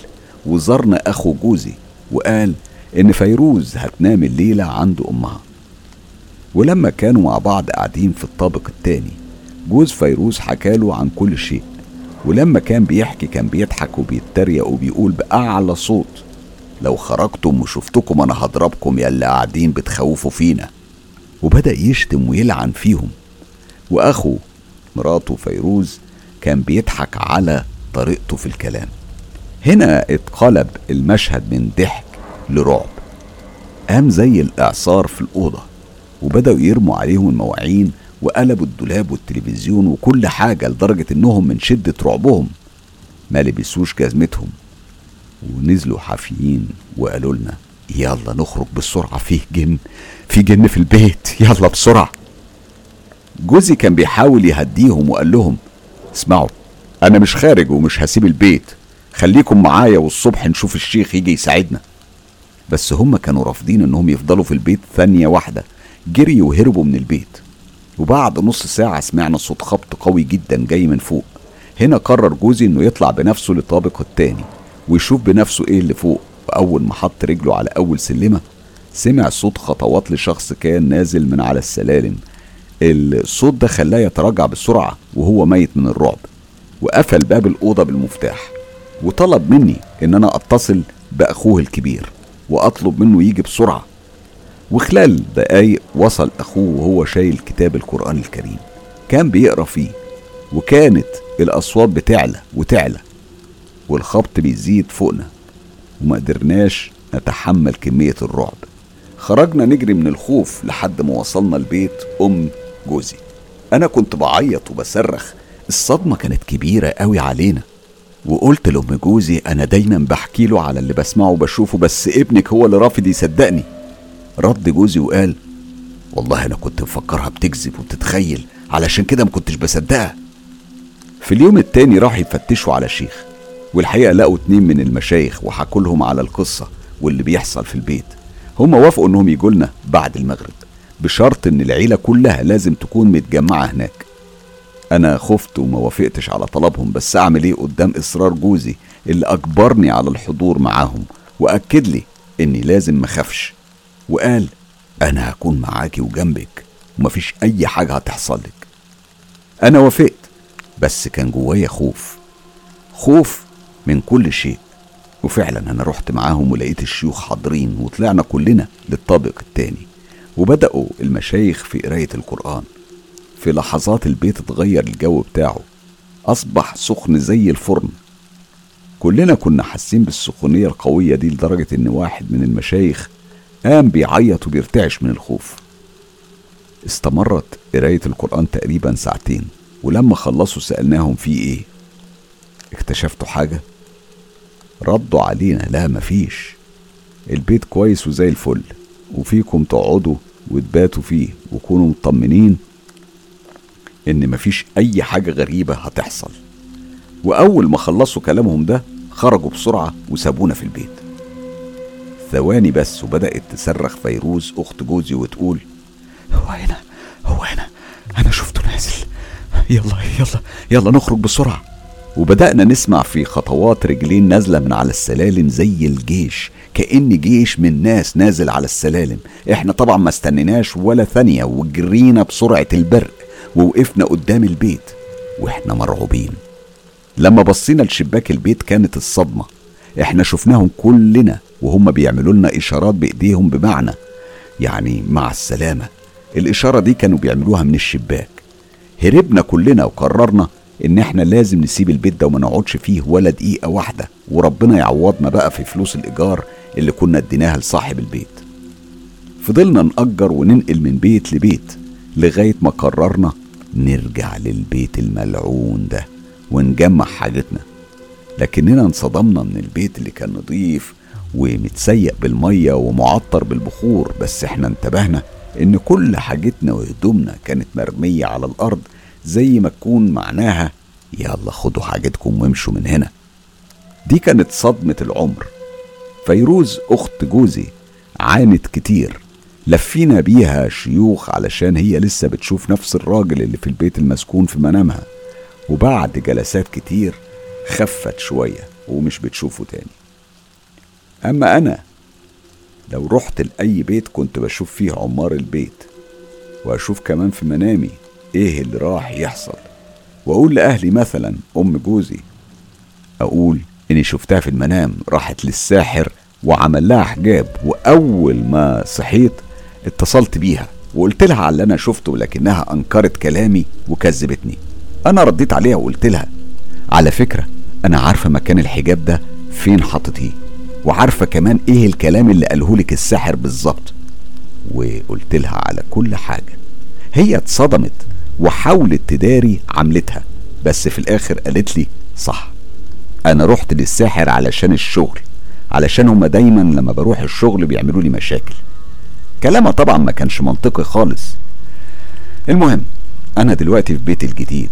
وزارنا 0.46 0.96
أخو 1.06 1.34
جوزي 1.42 1.72
وقال 2.12 2.54
إن 2.98 3.12
فيروز 3.12 3.76
هتنام 3.76 4.24
الليلة 4.24 4.64
عند 4.64 5.00
أمها. 5.10 5.40
ولما 6.54 6.90
كانوا 6.90 7.22
مع 7.22 7.38
بعض 7.38 7.70
قاعدين 7.70 8.12
في 8.12 8.24
الطابق 8.24 8.68
التاني 8.68 9.10
جوز 9.70 9.90
فيروز 9.90 10.38
حكاله 10.38 10.94
عن 10.94 11.10
كل 11.16 11.38
شيء. 11.38 11.62
ولما 12.24 12.60
كان 12.60 12.84
بيحكي 12.84 13.26
كان 13.26 13.48
بيضحك 13.48 13.98
وبيتريق 13.98 14.66
وبيقول 14.66 15.12
بأعلى 15.12 15.74
صوت 15.74 16.24
لو 16.82 16.96
خرجتم 16.96 17.60
وشفتكم 17.60 18.20
أنا 18.20 18.34
هضربكم 18.34 18.98
يا 18.98 19.08
اللي 19.08 19.26
قاعدين 19.26 19.72
بتخوفوا 19.72 20.30
فينا. 20.30 20.68
وبدأ 21.42 21.72
يشتم 21.72 22.28
ويلعن 22.28 22.70
فيهم. 22.70 23.08
وأخو 23.90 24.36
مراته 24.96 25.36
فيروز 25.36 25.98
كان 26.40 26.60
بيضحك 26.60 27.16
على 27.16 27.64
طريقته 27.94 28.36
في 28.36 28.46
الكلام. 28.46 28.88
هنا 29.66 30.04
اتقلب 30.10 30.66
المشهد 30.90 31.54
من 31.54 31.70
ضحك 31.78 32.04
لرعب. 32.50 32.86
قام 33.90 34.10
زي 34.10 34.40
الإعصار 34.40 35.06
في 35.06 35.20
الأوضة 35.20 35.62
وبدأوا 36.22 36.60
يرموا 36.60 36.96
عليهم 36.96 37.28
المواعين 37.28 37.92
وقلبوا 38.22 38.66
الدولاب 38.66 39.10
والتلفزيون 39.12 39.86
وكل 39.86 40.26
حاجة 40.26 40.68
لدرجة 40.68 41.06
إنهم 41.12 41.48
من 41.48 41.60
شدة 41.60 41.94
رعبهم. 42.02 42.48
ما 43.30 43.42
لبسوش 43.42 43.94
جزمتهم. 43.94 44.48
ونزلوا 45.54 45.98
حافيين 45.98 46.68
وقالوا 46.96 47.34
لنا 47.34 47.54
يلا 47.96 48.34
نخرج 48.36 48.66
بسرعة 48.76 49.18
فيه 49.18 49.40
جن 49.52 49.76
في 50.28 50.42
جن 50.42 50.66
في 50.66 50.76
البيت 50.76 51.40
يلا 51.40 51.68
بسرعة. 51.68 52.12
جوزي 53.46 53.76
كان 53.76 53.94
بيحاول 53.94 54.44
يهديهم 54.44 55.10
وقال 55.10 55.30
لهم 55.30 55.56
اسمعوا 56.14 56.48
أنا 57.02 57.18
مش 57.18 57.36
خارج 57.36 57.70
ومش 57.70 58.02
هسيب 58.02 58.24
البيت. 58.26 58.62
خليكم 59.12 59.62
معايا 59.62 59.98
والصبح 59.98 60.46
نشوف 60.46 60.74
الشيخ 60.74 61.14
يجي 61.14 61.32
يساعدنا. 61.32 61.80
بس 62.70 62.92
هم 62.92 63.16
كانوا 63.16 63.44
رافضين 63.44 63.82
إنهم 63.82 64.08
يفضلوا 64.08 64.44
في 64.44 64.54
البيت 64.54 64.80
ثانية 64.96 65.26
واحدة 65.26 65.64
جري 66.06 66.42
وهربوا 66.42 66.84
من 66.84 66.94
البيت. 66.94 67.38
وبعد 67.98 68.38
نص 68.38 68.66
ساعة 68.66 69.00
سمعنا 69.00 69.38
صوت 69.38 69.62
خبط 69.62 69.94
قوي 70.00 70.22
جدا 70.22 70.66
جاي 70.66 70.86
من 70.86 70.98
فوق. 70.98 71.24
هنا 71.80 71.96
قرر 71.96 72.34
جوزي 72.34 72.66
إنه 72.66 72.82
يطلع 72.82 73.10
بنفسه 73.10 73.54
للطابق 73.54 74.00
التاني 74.00 74.44
ويشوف 74.88 75.20
بنفسه 75.20 75.64
إيه 75.68 75.80
اللي 75.80 75.94
فوق. 75.94 76.20
وأول 76.48 76.82
ما 76.82 76.94
حط 76.94 77.24
رجله 77.24 77.56
على 77.56 77.70
أول 77.76 77.98
سلمة 77.98 78.40
سمع 78.94 79.28
صوت 79.28 79.58
خطوات 79.58 80.10
لشخص 80.10 80.52
كان 80.52 80.88
نازل 80.88 81.30
من 81.30 81.40
على 81.40 81.58
السلالم. 81.58 82.16
الصوت 82.82 83.54
ده 83.54 83.66
خلاه 83.66 83.98
يتراجع 83.98 84.46
بسرعة 84.46 84.98
وهو 85.14 85.46
ميت 85.46 85.70
من 85.76 85.86
الرعب. 85.86 86.18
وقفل 86.82 87.18
باب 87.18 87.46
الأوضة 87.46 87.82
بالمفتاح. 87.82 88.38
وطلب 89.02 89.50
مني 89.50 89.76
إن 90.02 90.14
أنا 90.14 90.36
أتصل 90.36 90.82
بأخوه 91.12 91.60
الكبير 91.60 92.10
وأطلب 92.50 93.00
منه 93.00 93.22
يجي 93.22 93.42
بسرعة. 93.42 93.84
وخلال 94.70 95.34
دقايق 95.36 95.82
وصل 95.94 96.30
أخوه 96.40 96.80
وهو 96.80 97.04
شايل 97.04 97.38
كتاب 97.38 97.76
القرآن 97.76 98.18
الكريم. 98.18 98.56
كان 99.08 99.30
بيقرأ 99.30 99.64
فيه 99.64 99.88
وكانت 100.52 101.06
الأصوات 101.40 101.88
بتعلى 101.88 102.40
وتعلى 102.54 102.98
والخبط 103.88 104.40
بيزيد 104.40 104.86
فوقنا 104.92 105.26
وما 106.00 106.16
قدرناش 106.16 106.90
نتحمل 107.14 107.74
كمية 107.74 108.14
الرعب. 108.22 108.54
خرجنا 109.18 109.64
نجري 109.64 109.94
من 109.94 110.06
الخوف 110.06 110.64
لحد 110.64 111.02
ما 111.02 111.12
وصلنا 111.14 111.56
البيت 111.56 112.02
أم 112.20 112.48
جوزي. 112.86 113.16
أنا 113.72 113.86
كنت 113.86 114.16
بعيط 114.16 114.70
وبصرخ 114.70 115.32
الصدمة 115.68 116.16
كانت 116.16 116.44
كبيرة 116.44 116.88
قوي 116.88 117.18
علينا. 117.18 117.60
وقلت 118.26 118.68
لأم 118.68 118.98
جوزي 119.04 119.38
أنا 119.38 119.64
دايما 119.64 119.98
بحكي 119.98 120.46
له 120.46 120.60
على 120.62 120.80
اللي 120.80 120.92
بسمعه 120.92 121.30
وبشوفه 121.30 121.78
بس 121.78 122.08
ابنك 122.08 122.48
هو 122.48 122.66
اللي 122.66 122.76
رافض 122.76 123.06
يصدقني. 123.06 123.62
رد 124.38 124.68
جوزي 124.68 125.00
وقال 125.00 125.34
والله 126.12 126.46
أنا 126.46 126.54
كنت 126.56 126.82
مفكرها 126.82 127.28
بتكذب 127.28 127.72
وبتتخيل 127.78 128.46
علشان 128.70 129.04
كده 129.04 129.24
ما 129.24 129.30
كنتش 129.30 129.54
بصدقها. 129.54 130.16
في 131.20 131.34
اليوم 131.34 131.58
التاني 131.58 131.98
راح 131.98 132.18
يفتشوا 132.18 132.74
على 132.74 132.88
شيخ 132.88 133.24
والحقيقة 133.74 134.12
لقوا 134.12 134.36
اتنين 134.36 134.62
من 134.62 134.80
المشايخ 134.80 135.44
وحكوا 135.44 135.82
لهم 135.82 136.02
على 136.02 136.20
القصة 136.20 136.68
واللي 137.00 137.22
بيحصل 137.22 137.64
في 137.64 137.74
البيت. 137.74 138.04
هم 138.58 138.74
وافقوا 138.74 139.08
إنهم 139.08 139.28
يجوا 139.28 139.50
لنا 139.50 139.70
بعد 139.88 140.16
المغرب 140.16 140.50
بشرط 141.00 141.46
إن 141.46 141.60
العيلة 141.60 141.96
كلها 141.96 142.42
لازم 142.42 142.74
تكون 142.74 143.06
متجمعة 143.12 143.64
هناك. 143.64 144.09
أنا 144.92 145.18
خفت 145.18 145.58
وما 145.58 145.78
وافقتش 145.78 146.30
على 146.30 146.46
طلبهم 146.46 146.92
بس 146.92 147.16
أعمل 147.16 147.44
إيه 147.44 147.54
قدام 147.54 147.92
إصرار 147.98 148.32
جوزي 148.32 148.76
اللي 149.06 149.26
أجبرني 149.26 149.90
على 149.90 150.10
الحضور 150.10 150.58
معاهم؟ 150.58 151.04
وأكد 151.40 151.86
لي 151.88 152.02
إني 152.40 152.60
لازم 152.60 153.00
مخافش 153.00 153.52
وقال 154.08 154.48
أنا 155.02 155.30
هكون 155.30 155.58
معاكي 155.58 156.00
وجنبك 156.00 156.64
ومفيش 156.98 157.34
أي 157.42 157.66
حاجة 157.66 157.94
هتحصل 157.94 158.34
لك. 158.34 158.66
أنا 159.62 159.78
وافقت 159.78 160.12
بس 160.78 161.08
كان 161.08 161.30
جوايا 161.30 161.68
خوف. 161.68 162.16
خوف 162.94 163.42
من 163.86 164.00
كل 164.00 164.32
شيء. 164.32 164.58
وفعلا 165.22 165.58
أنا 165.70 165.82
رحت 165.82 166.10
معاهم 166.10 166.52
ولقيت 166.52 166.82
الشيوخ 166.82 167.20
حاضرين 167.28 167.76
وطلعنا 167.80 168.22
كلنا 168.22 168.66
للطابق 168.88 169.38
التاني. 169.40 169.86
وبدأوا 170.36 170.86
المشايخ 171.00 171.64
في 171.64 171.78
قراية 171.78 172.08
القرآن. 172.14 172.62
في 173.40 173.52
لحظات 173.52 174.06
البيت 174.06 174.38
اتغير 174.40 174.86
الجو 174.86 175.20
بتاعه. 175.20 175.58
أصبح 176.26 176.76
سخن 176.76 177.18
زي 177.18 177.50
الفرن. 177.50 177.88
كلنا 179.00 179.34
كنا 179.34 179.62
حاسين 179.62 180.04
بالسخونية 180.04 180.66
القوية 180.66 181.14
دي 181.14 181.28
لدرجة 181.28 181.66
إن 181.72 181.88
واحد 181.88 182.32
من 182.32 182.42
المشايخ 182.42 183.08
قام 183.66 183.88
بيعيط 183.88 184.46
وبيرتعش 184.46 185.02
من 185.02 185.10
الخوف. 185.10 185.56
استمرت 186.86 187.58
قراية 187.74 188.00
القرآن 188.06 188.50
تقريبا 188.50 188.94
ساعتين 188.94 189.42
ولما 189.82 190.14
خلصوا 190.16 190.62
سألناهم 190.62 191.14
في 191.14 191.38
إيه. 191.38 191.60
اكتشفتوا 192.72 193.26
حاجة؟ 193.28 193.60
ردوا 194.82 195.20
علينا 195.20 195.62
لا 195.70 195.88
مفيش. 195.88 196.54
البيت 197.30 197.64
كويس 197.64 198.06
وزي 198.06 198.28
الفل 198.28 198.62
وفيكم 199.14 199.64
تقعدوا 199.64 200.14
وتباتوا 200.50 201.02
فيه 201.02 201.28
وكونوا 201.52 201.88
مطمنين 201.88 202.56
إن 204.08 204.30
مفيش 204.30 204.66
أي 204.78 205.02
حاجة 205.02 205.30
غريبة 205.30 205.74
هتحصل. 205.74 206.30
وأول 207.24 207.70
ما 207.70 207.78
خلصوا 207.78 208.22
كلامهم 208.22 208.64
ده 208.64 208.82
خرجوا 209.10 209.50
بسرعة 209.50 209.94
وسابونا 210.08 210.54
في 210.54 210.62
البيت. 210.62 210.90
ثواني 212.32 212.70
بس 212.70 213.04
وبدأت 213.04 213.42
تصرخ 213.52 213.96
فيروز 213.96 214.54
أخت 214.58 214.82
جوزي 214.82 215.14
وتقول 215.14 215.58
هو 216.32 216.46
هنا 216.48 216.76
هو 217.26 217.42
هنا 217.42 217.66
أنا 218.18 218.30
شفته 218.30 218.62
نازل. 218.66 218.92
يلا 219.70 219.96
يلا 220.18 220.40
يلا 220.70 220.90
نخرج 220.90 221.18
بسرعة. 221.18 221.62
وبدأنا 222.16 222.64
نسمع 222.64 223.02
في 223.02 223.24
خطوات 223.24 223.86
رجلين 223.86 224.28
نازلة 224.28 224.58
من 224.58 224.72
على 224.72 224.90
السلالم 224.90 225.48
زي 225.48 225.86
الجيش 225.86 226.50
كأن 226.74 227.08
جيش 227.08 227.60
من 227.60 227.82
ناس 227.82 228.16
نازل 228.16 228.50
على 228.50 228.64
السلالم. 228.64 229.18
إحنا 229.52 229.72
طبعا 229.72 229.96
ما 229.96 230.08
استنيناش 230.08 230.76
ولا 230.76 231.04
ثانية 231.04 231.44
وجرينا 231.44 232.22
بسرعة 232.22 232.66
البرق 232.72 233.10
ووقفنا 233.56 234.04
قدام 234.04 234.44
البيت 234.44 234.80
وإحنا 235.40 235.74
مرعوبين. 235.74 236.30
لما 237.18 237.42
بصينا 237.42 237.82
لشباك 237.82 238.30
البيت 238.30 238.62
كانت 238.62 238.96
الصدمة. 238.96 239.44
إحنا 240.00 240.22
شفناهم 240.22 240.70
كلنا 240.78 241.38
وهم 241.62 241.90
بيعملوا 241.90 242.32
لنا 242.32 242.56
إشارات 242.56 242.94
بإيديهم 242.94 243.48
بمعنى 243.48 243.90
يعني 244.60 245.04
مع 245.08 245.30
السلامة. 245.30 245.86
الإشارة 246.36 246.80
دي 246.80 246.94
كانوا 246.94 247.18
بيعملوها 247.18 247.62
من 247.62 247.74
الشباك. 247.74 248.28
هربنا 249.02 249.40
كلنا 249.40 249.84
وقررنا 249.84 250.48
إن 250.84 250.98
إحنا 250.98 251.22
لازم 251.22 251.60
نسيب 251.60 251.90
البيت 251.90 252.20
ده 252.20 252.26
وما 252.26 252.38
نقعدش 252.38 252.76
فيه 252.76 253.02
ولا 253.06 253.30
دقيقة 253.30 253.68
واحدة 253.68 254.08
وربنا 254.28 254.78
يعوضنا 254.78 255.28
بقى 255.28 255.50
في 255.50 255.64
فلوس 255.64 255.96
الإيجار 255.96 256.44
اللي 256.78 256.92
كنا 256.92 257.18
اديناها 257.18 257.56
لصاحب 257.56 257.98
البيت. 257.98 258.26
فضلنا 259.42 259.82
نأجر 259.82 260.32
وننقل 260.32 260.80
من 260.80 260.96
بيت 260.96 261.32
لبيت 261.32 261.72
لغاية 262.16 262.54
ما 262.62 262.70
قررنا 262.70 263.32
نرجع 263.74 264.36
للبيت 264.36 264.98
الملعون 264.98 265.88
ده 265.90 266.06
ونجمع 266.50 267.04
حاجتنا. 267.04 267.58
لكننا 268.38 268.82
انصدمنا 268.82 269.42
من 269.42 269.56
البيت 269.56 269.98
اللي 269.98 270.10
كان 270.10 270.32
نضيف 270.32 270.94
ومتسيق 271.34 272.14
بالمية 272.20 272.72
ومعطر 272.72 273.44
بالبخور 273.44 274.12
بس 274.20 274.44
إحنا 274.44 274.66
انتبهنا 274.66 275.22
إن 275.60 275.76
كل 275.76 276.16
حاجتنا 276.16 276.72
وهدومنا 276.72 277.36
كانت 277.44 277.66
مرمية 277.74 278.26
على 278.26 278.46
الأرض 278.46 278.80
زي 279.24 279.60
ما 279.60 279.68
تكون 279.68 280.10
معناها 280.10 280.72
يلا 281.18 281.50
خدوا 281.50 281.82
حاجتكم 281.82 282.42
وامشوا 282.42 282.72
من 282.72 282.86
هنا 282.86 283.10
دي 284.06 284.18
كانت 284.18 284.50
صدمة 284.50 284.96
العمر. 285.00 285.46
فيروز 286.26 286.78
أخت 286.90 287.24
جوزي 287.24 287.64
عانت 288.20 288.66
كتير. 288.66 289.20
لفينا 289.70 290.20
بيها 290.20 290.68
شيوخ 290.68 291.30
علشان 291.30 291.76
هي 291.76 291.98
لسه 291.98 292.28
بتشوف 292.28 292.70
نفس 292.70 292.96
الراجل 292.96 293.42
اللي 293.42 293.56
في 293.56 293.66
البيت 293.66 293.98
المسكون 293.98 294.46
في 294.46 294.58
منامها. 294.58 295.02
وبعد 295.68 296.12
جلسات 296.12 296.68
كتير 296.68 297.14
خفت 297.68 298.18
شوية 298.18 298.68
ومش 298.88 299.18
بتشوفه 299.18 299.64
تاني. 299.64 299.90
أما 301.24 301.56
أنا 301.56 301.78
لو 302.92 303.06
رحت 303.06 303.40
لأي 303.40 303.82
بيت 303.82 304.08
كنت 304.08 304.38
بشوف 304.38 304.72
فيه 304.72 304.92
عمار 304.92 305.32
البيت 305.32 305.84
وأشوف 306.64 307.00
كمان 307.00 307.30
في 307.30 307.46
منامي 307.46 307.90
إيه 308.34 308.60
اللي 308.60 308.78
راح 308.78 309.10
يحصل. 309.10 309.58
وأقول 310.26 310.54
لأهلي 310.54 310.90
مثلا 310.90 311.34
أم 311.56 311.76
جوزي 311.76 312.20
أقول 313.20 313.60
إني 313.90 314.04
شفتها 314.04 314.40
في 314.40 314.50
المنام 314.50 314.94
راحت 315.08 315.44
للساحر 315.44 316.12
وعمل 316.44 316.88
لها 316.88 317.04
حجاب. 317.04 317.56
وأول 317.64 318.34
ما 318.44 318.84
صحيت 318.86 319.32
اتصلت 319.86 320.38
بيها 320.38 320.68
وقلت 320.94 321.22
لها 321.24 321.36
على 321.36 321.52
اللي 321.52 321.62
أنا 321.62 321.76
شفته 321.76 322.16
لكنها 322.16 322.72
أنكرت 322.72 323.16
كلامي 323.16 323.64
وكذبتني. 323.88 324.58
أنا 325.06 325.24
رديت 325.24 325.52
عليها 325.52 325.76
وقلت 325.76 326.06
لها 326.06 326.26
على 326.92 327.10
فكرة 327.10 327.46
أنا 327.84 328.00
عارفة 328.00 328.30
مكان 328.30 328.58
الحجاب 328.58 329.04
ده 329.04 329.20
فين 329.52 329.82
حاططيه 329.82 330.30
وعارفة 330.84 331.26
كمان 331.26 331.58
إيه 331.68 331.86
الكلام 331.86 332.30
اللي 332.30 332.46
قاله 332.46 332.76
لك 332.76 332.92
الساحر 332.92 333.36
بالظبط. 333.36 333.92
وقلت 334.74 335.34
لها 335.34 335.60
على 335.68 335.82
كل 335.90 336.16
حاجة 336.16 336.52
هي 337.14 337.36
اتصدمت 337.36 337.92
وحاولت 338.38 339.00
تداري 339.08 339.60
عملتها 339.68 340.24
بس 340.64 340.88
في 340.88 340.98
الآخر 340.98 341.38
قالت 341.38 341.76
لي 341.78 341.86
صح 342.16 342.50
أنا 343.26 343.44
رحت 343.46 343.74
للساحر 343.74 344.28
علشان 344.28 344.72
الشغل 344.72 345.18
علشان 345.72 346.08
هما 346.08 346.26
دايما 346.26 346.60
لما 346.60 346.92
بروح 346.92 347.20
الشغل 347.20 347.66
بيعملوا 347.66 348.02
لي 348.02 348.08
مشاكل. 348.08 348.54
كلامها 349.42 349.70
طبعا 349.70 349.98
ما 349.98 350.12
كانش 350.12 350.40
منطقي 350.40 350.84
خالص. 350.84 351.34
المهم 352.48 352.82
أنا 353.38 353.54
دلوقتي 353.54 353.94
في 353.98 354.04
بيتي 354.04 354.26
الجديد 354.26 354.70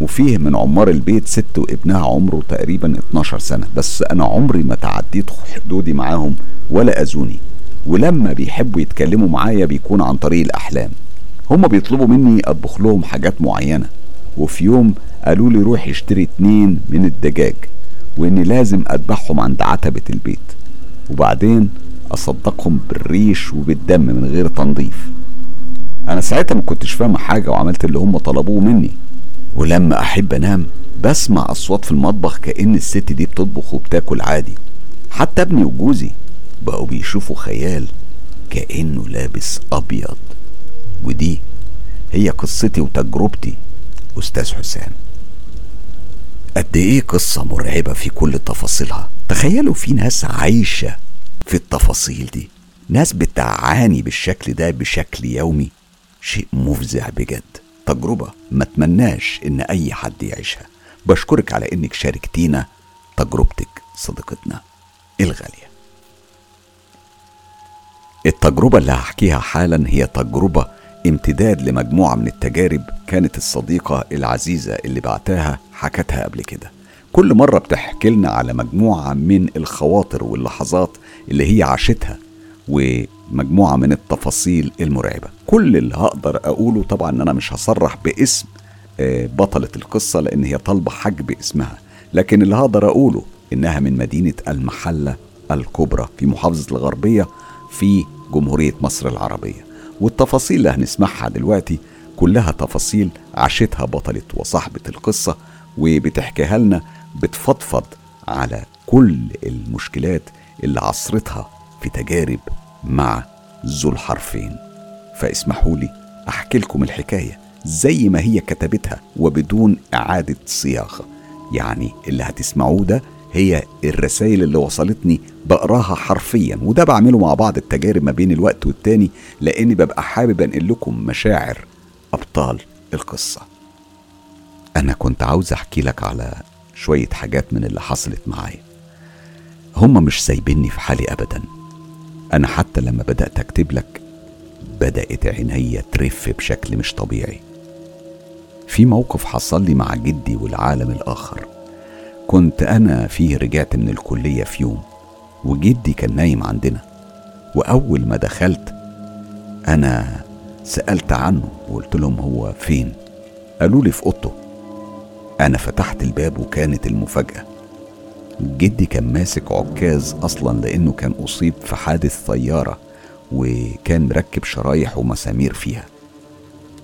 وفيه 0.00 0.38
من 0.38 0.56
عمار 0.56 0.88
البيت 0.88 1.26
ست 1.28 1.58
وابنها 1.58 2.06
عمره 2.06 2.42
تقريبا 2.48 2.98
12 2.98 3.38
سنة 3.38 3.66
بس 3.76 4.02
أنا 4.02 4.24
عمري 4.24 4.62
ما 4.62 4.74
تعديت 4.74 5.30
حدودي 5.54 5.92
معاهم 5.92 6.34
ولا 6.70 7.02
أذوني. 7.02 7.38
ولما 7.86 8.32
بيحبوا 8.32 8.80
يتكلموا 8.80 9.28
معايا 9.28 9.66
بيكون 9.66 10.00
عن 10.02 10.16
طريق 10.16 10.44
الأحلام. 10.44 10.90
هما 11.50 11.68
بيطلبوا 11.68 12.06
مني 12.06 12.40
أطبخ 12.44 12.80
لهم 12.80 13.04
حاجات 13.04 13.42
معينة 13.42 13.86
وفي 14.36 14.64
يوم 14.64 14.94
قالوا 15.26 15.50
لي 15.50 15.58
روح 15.58 15.88
اشتري 15.88 16.22
اتنين 16.22 16.80
من 16.88 17.04
الدجاج 17.04 17.54
وإني 18.16 18.44
لازم 18.44 18.84
أذبحهم 18.92 19.40
عند 19.40 19.62
عتبة 19.62 20.02
البيت. 20.10 20.38
وبعدين 21.10 21.70
أصدقهم 22.14 22.80
بالريش 22.88 23.52
وبالدم 23.52 24.00
من 24.00 24.24
غير 24.24 24.48
تنظيف. 24.48 25.08
أنا 26.08 26.20
ساعتها 26.20 26.54
ما 26.54 26.62
كنتش 26.62 26.92
فاهم 26.92 27.16
حاجة 27.16 27.50
وعملت 27.50 27.84
اللي 27.84 27.98
هم 27.98 28.18
طلبوه 28.18 28.60
مني. 28.60 28.90
ولما 29.56 30.00
أحب 30.00 30.32
أنام 30.34 30.66
بسمع 31.02 31.46
أصوات 31.50 31.84
في 31.84 31.90
المطبخ 31.90 32.38
كأن 32.38 32.74
الست 32.74 33.12
دي 33.12 33.26
بتطبخ 33.26 33.74
وبتاكل 33.74 34.20
عادي. 34.20 34.54
حتى 35.10 35.42
ابني 35.42 35.64
وجوزي 35.64 36.10
بقوا 36.62 36.86
بيشوفوا 36.86 37.36
خيال 37.36 37.86
كأنه 38.50 39.08
لابس 39.08 39.60
أبيض. 39.72 40.16
ودي 41.02 41.40
هي 42.12 42.28
قصتي 42.30 42.80
وتجربتي 42.80 43.54
أستاذ 44.18 44.54
حسام. 44.54 44.92
قد 46.56 46.76
إيه 46.76 47.00
قصة 47.02 47.44
مرعبة 47.44 47.92
في 47.92 48.10
كل 48.10 48.38
تفاصيلها؟ 48.38 49.08
تخيلوا 49.28 49.74
في 49.74 49.92
ناس 49.92 50.24
عايشة 50.24 50.96
في 51.46 51.54
التفاصيل 51.54 52.26
دي. 52.26 52.48
ناس 52.88 53.12
بتعاني 53.12 54.02
بالشكل 54.02 54.52
ده 54.52 54.70
بشكل 54.70 55.24
يومي. 55.24 55.70
شيء 56.20 56.46
مفزع 56.52 57.08
بجد. 57.08 57.42
تجربة 57.86 58.30
ما 58.50 58.64
اتمناش 58.64 59.40
إن 59.46 59.60
أي 59.60 59.94
حد 59.94 60.22
يعيشها. 60.22 60.66
بشكرك 61.06 61.52
على 61.52 61.68
إنك 61.72 61.92
شاركتينا 61.94 62.66
تجربتك 63.16 63.68
صديقتنا 63.96 64.60
الغالية. 65.20 65.68
التجربة 68.26 68.78
اللي 68.78 68.92
هحكيها 68.92 69.38
حالا 69.38 69.84
هي 69.88 70.06
تجربة 70.06 70.66
امتداد 71.06 71.62
لمجموعة 71.68 72.14
من 72.14 72.26
التجارب 72.26 72.84
كانت 73.06 73.36
الصديقة 73.36 74.04
العزيزة 74.12 74.74
اللي 74.74 75.00
بعتها 75.00 75.58
حكتها 75.72 76.24
قبل 76.24 76.42
كده. 76.42 76.70
كل 77.12 77.34
مرة 77.34 77.58
بتحكي 77.58 78.10
لنا 78.10 78.28
على 78.28 78.52
مجموعة 78.52 79.12
من 79.14 79.48
الخواطر 79.56 80.24
واللحظات 80.24 80.96
اللي 81.30 81.58
هي 81.58 81.62
عاشتها 81.62 82.18
ومجموعة 82.68 83.76
من 83.76 83.92
التفاصيل 83.92 84.72
المرعبة. 84.80 85.28
كل 85.46 85.76
اللي 85.76 85.94
هقدر 85.94 86.36
أقوله 86.36 86.82
طبعا 86.82 87.10
أن 87.10 87.20
أنا 87.20 87.32
مش 87.32 87.52
هصرح 87.52 87.96
باسم 88.04 88.46
بطلة 89.38 89.68
القصة 89.76 90.20
لأن 90.20 90.44
هي 90.44 90.58
طالبة 90.58 90.90
حجب 90.90 91.30
اسمها. 91.30 91.78
لكن 92.14 92.42
اللي 92.42 92.56
هقدر 92.56 92.88
أقوله 92.88 93.22
إنها 93.52 93.80
من 93.80 93.96
مدينة 93.96 94.34
المحلة 94.48 95.16
الكبرى 95.50 96.08
في 96.18 96.26
محافظة 96.26 96.76
الغربية 96.76 97.26
في 97.70 98.04
جمهورية 98.32 98.74
مصر 98.80 99.08
العربية. 99.08 99.64
والتفاصيل 100.00 100.56
اللي 100.56 100.68
هنسمعها 100.70 101.28
دلوقتي 101.28 101.78
كلها 102.16 102.50
تفاصيل 102.52 103.08
عاشتها 103.34 103.84
بطلة 103.84 104.22
وصاحبة 104.34 104.80
القصة 104.88 105.36
وبتحكيها 105.78 106.58
لنا 106.58 106.80
بتفضفض 107.22 107.84
على 108.28 108.64
كل 108.86 109.18
المشكلات 109.46 110.22
اللي 110.64 110.80
عصرتها 110.80 111.50
في 111.82 111.88
تجارب 111.90 112.40
مع 112.84 113.24
ذو 113.66 113.90
الحرفين. 113.90 114.56
فاسمحوا 115.20 115.76
لي 115.76 115.90
أحكي 116.28 116.58
لكم 116.58 116.82
الحكاية 116.82 117.38
زي 117.64 118.08
ما 118.08 118.20
هي 118.20 118.40
كتبتها 118.40 119.00
وبدون 119.16 119.76
إعادة 119.94 120.36
صياغة. 120.46 121.04
يعني 121.52 121.92
اللي 122.08 122.22
هتسمعوه 122.22 122.84
ده 122.84 123.02
هي 123.32 123.62
الرسائل 123.84 124.42
اللي 124.42 124.58
وصلتني 124.58 125.20
بقراها 125.46 125.94
حرفيا 125.94 126.58
وده 126.62 126.84
بعمله 126.84 127.18
مع 127.18 127.34
بعض 127.34 127.56
التجارب 127.56 128.02
ما 128.02 128.12
بين 128.12 128.32
الوقت 128.32 128.66
والتاني 128.66 129.10
لأني 129.40 129.74
ببقى 129.74 130.02
حابب 130.02 130.40
أنقل 130.40 130.68
لكم 130.68 130.94
مشاعر 131.06 131.64
أبطال 132.14 132.60
القصة. 132.94 133.40
أنا 134.76 134.92
كنت 134.92 135.22
عاوز 135.22 135.52
أحكي 135.52 135.80
لك 135.80 136.02
على 136.04 136.34
شوية 136.74 137.08
حاجات 137.12 137.52
من 137.52 137.64
اللي 137.64 137.80
حصلت 137.80 138.20
معايا. 138.26 138.63
هما 139.76 140.00
مش 140.00 140.24
سايبيني 140.24 140.70
في 140.70 140.80
حالي 140.80 141.04
ابدا. 141.04 141.42
أنا 142.32 142.46
حتى 142.46 142.80
لما 142.80 143.02
بدأت 143.02 143.38
أكتب 143.38 143.72
لك 143.72 144.00
بدأت 144.80 145.26
عينيا 145.26 145.82
ترف 145.92 146.28
بشكل 146.38 146.76
مش 146.76 146.94
طبيعي. 146.94 147.40
في 148.66 148.84
موقف 148.84 149.24
حصل 149.24 149.64
لي 149.64 149.74
مع 149.74 149.94
جدي 149.94 150.36
والعالم 150.36 150.90
الآخر. 150.90 151.46
كنت 152.26 152.62
أنا 152.62 153.06
فيه 153.06 153.36
رجعت 153.36 153.76
من 153.76 153.88
الكلية 153.88 154.44
في 154.44 154.62
يوم 154.62 154.82
وجدي 155.44 155.92
كان 155.92 156.16
نايم 156.16 156.42
عندنا. 156.42 156.80
وأول 157.54 158.06
ما 158.08 158.16
دخلت 158.16 158.74
أنا 159.68 160.20
سألت 160.64 161.12
عنه 161.12 161.48
وقلت 161.68 161.96
لهم 161.96 162.20
هو 162.20 162.52
فين. 162.60 162.92
قالوا 163.60 163.84
لي 163.84 163.92
في 163.92 164.06
أوضته. 164.06 164.32
أنا 165.40 165.58
فتحت 165.58 166.02
الباب 166.02 166.38
وكانت 166.38 166.86
المفاجأة. 166.86 167.44
جدي 168.40 168.86
كان 168.86 169.12
ماسك 169.12 169.52
عكاز 169.52 170.16
أصلا 170.22 170.60
لأنه 170.60 170.92
كان 170.92 171.14
أصيب 171.24 171.54
في 171.64 171.76
حادث 171.76 172.26
طيارة 172.26 172.78
وكان 173.32 174.08
مركب 174.08 174.44
شرايح 174.44 174.98
ومسامير 174.98 175.52
فيها. 175.54 175.84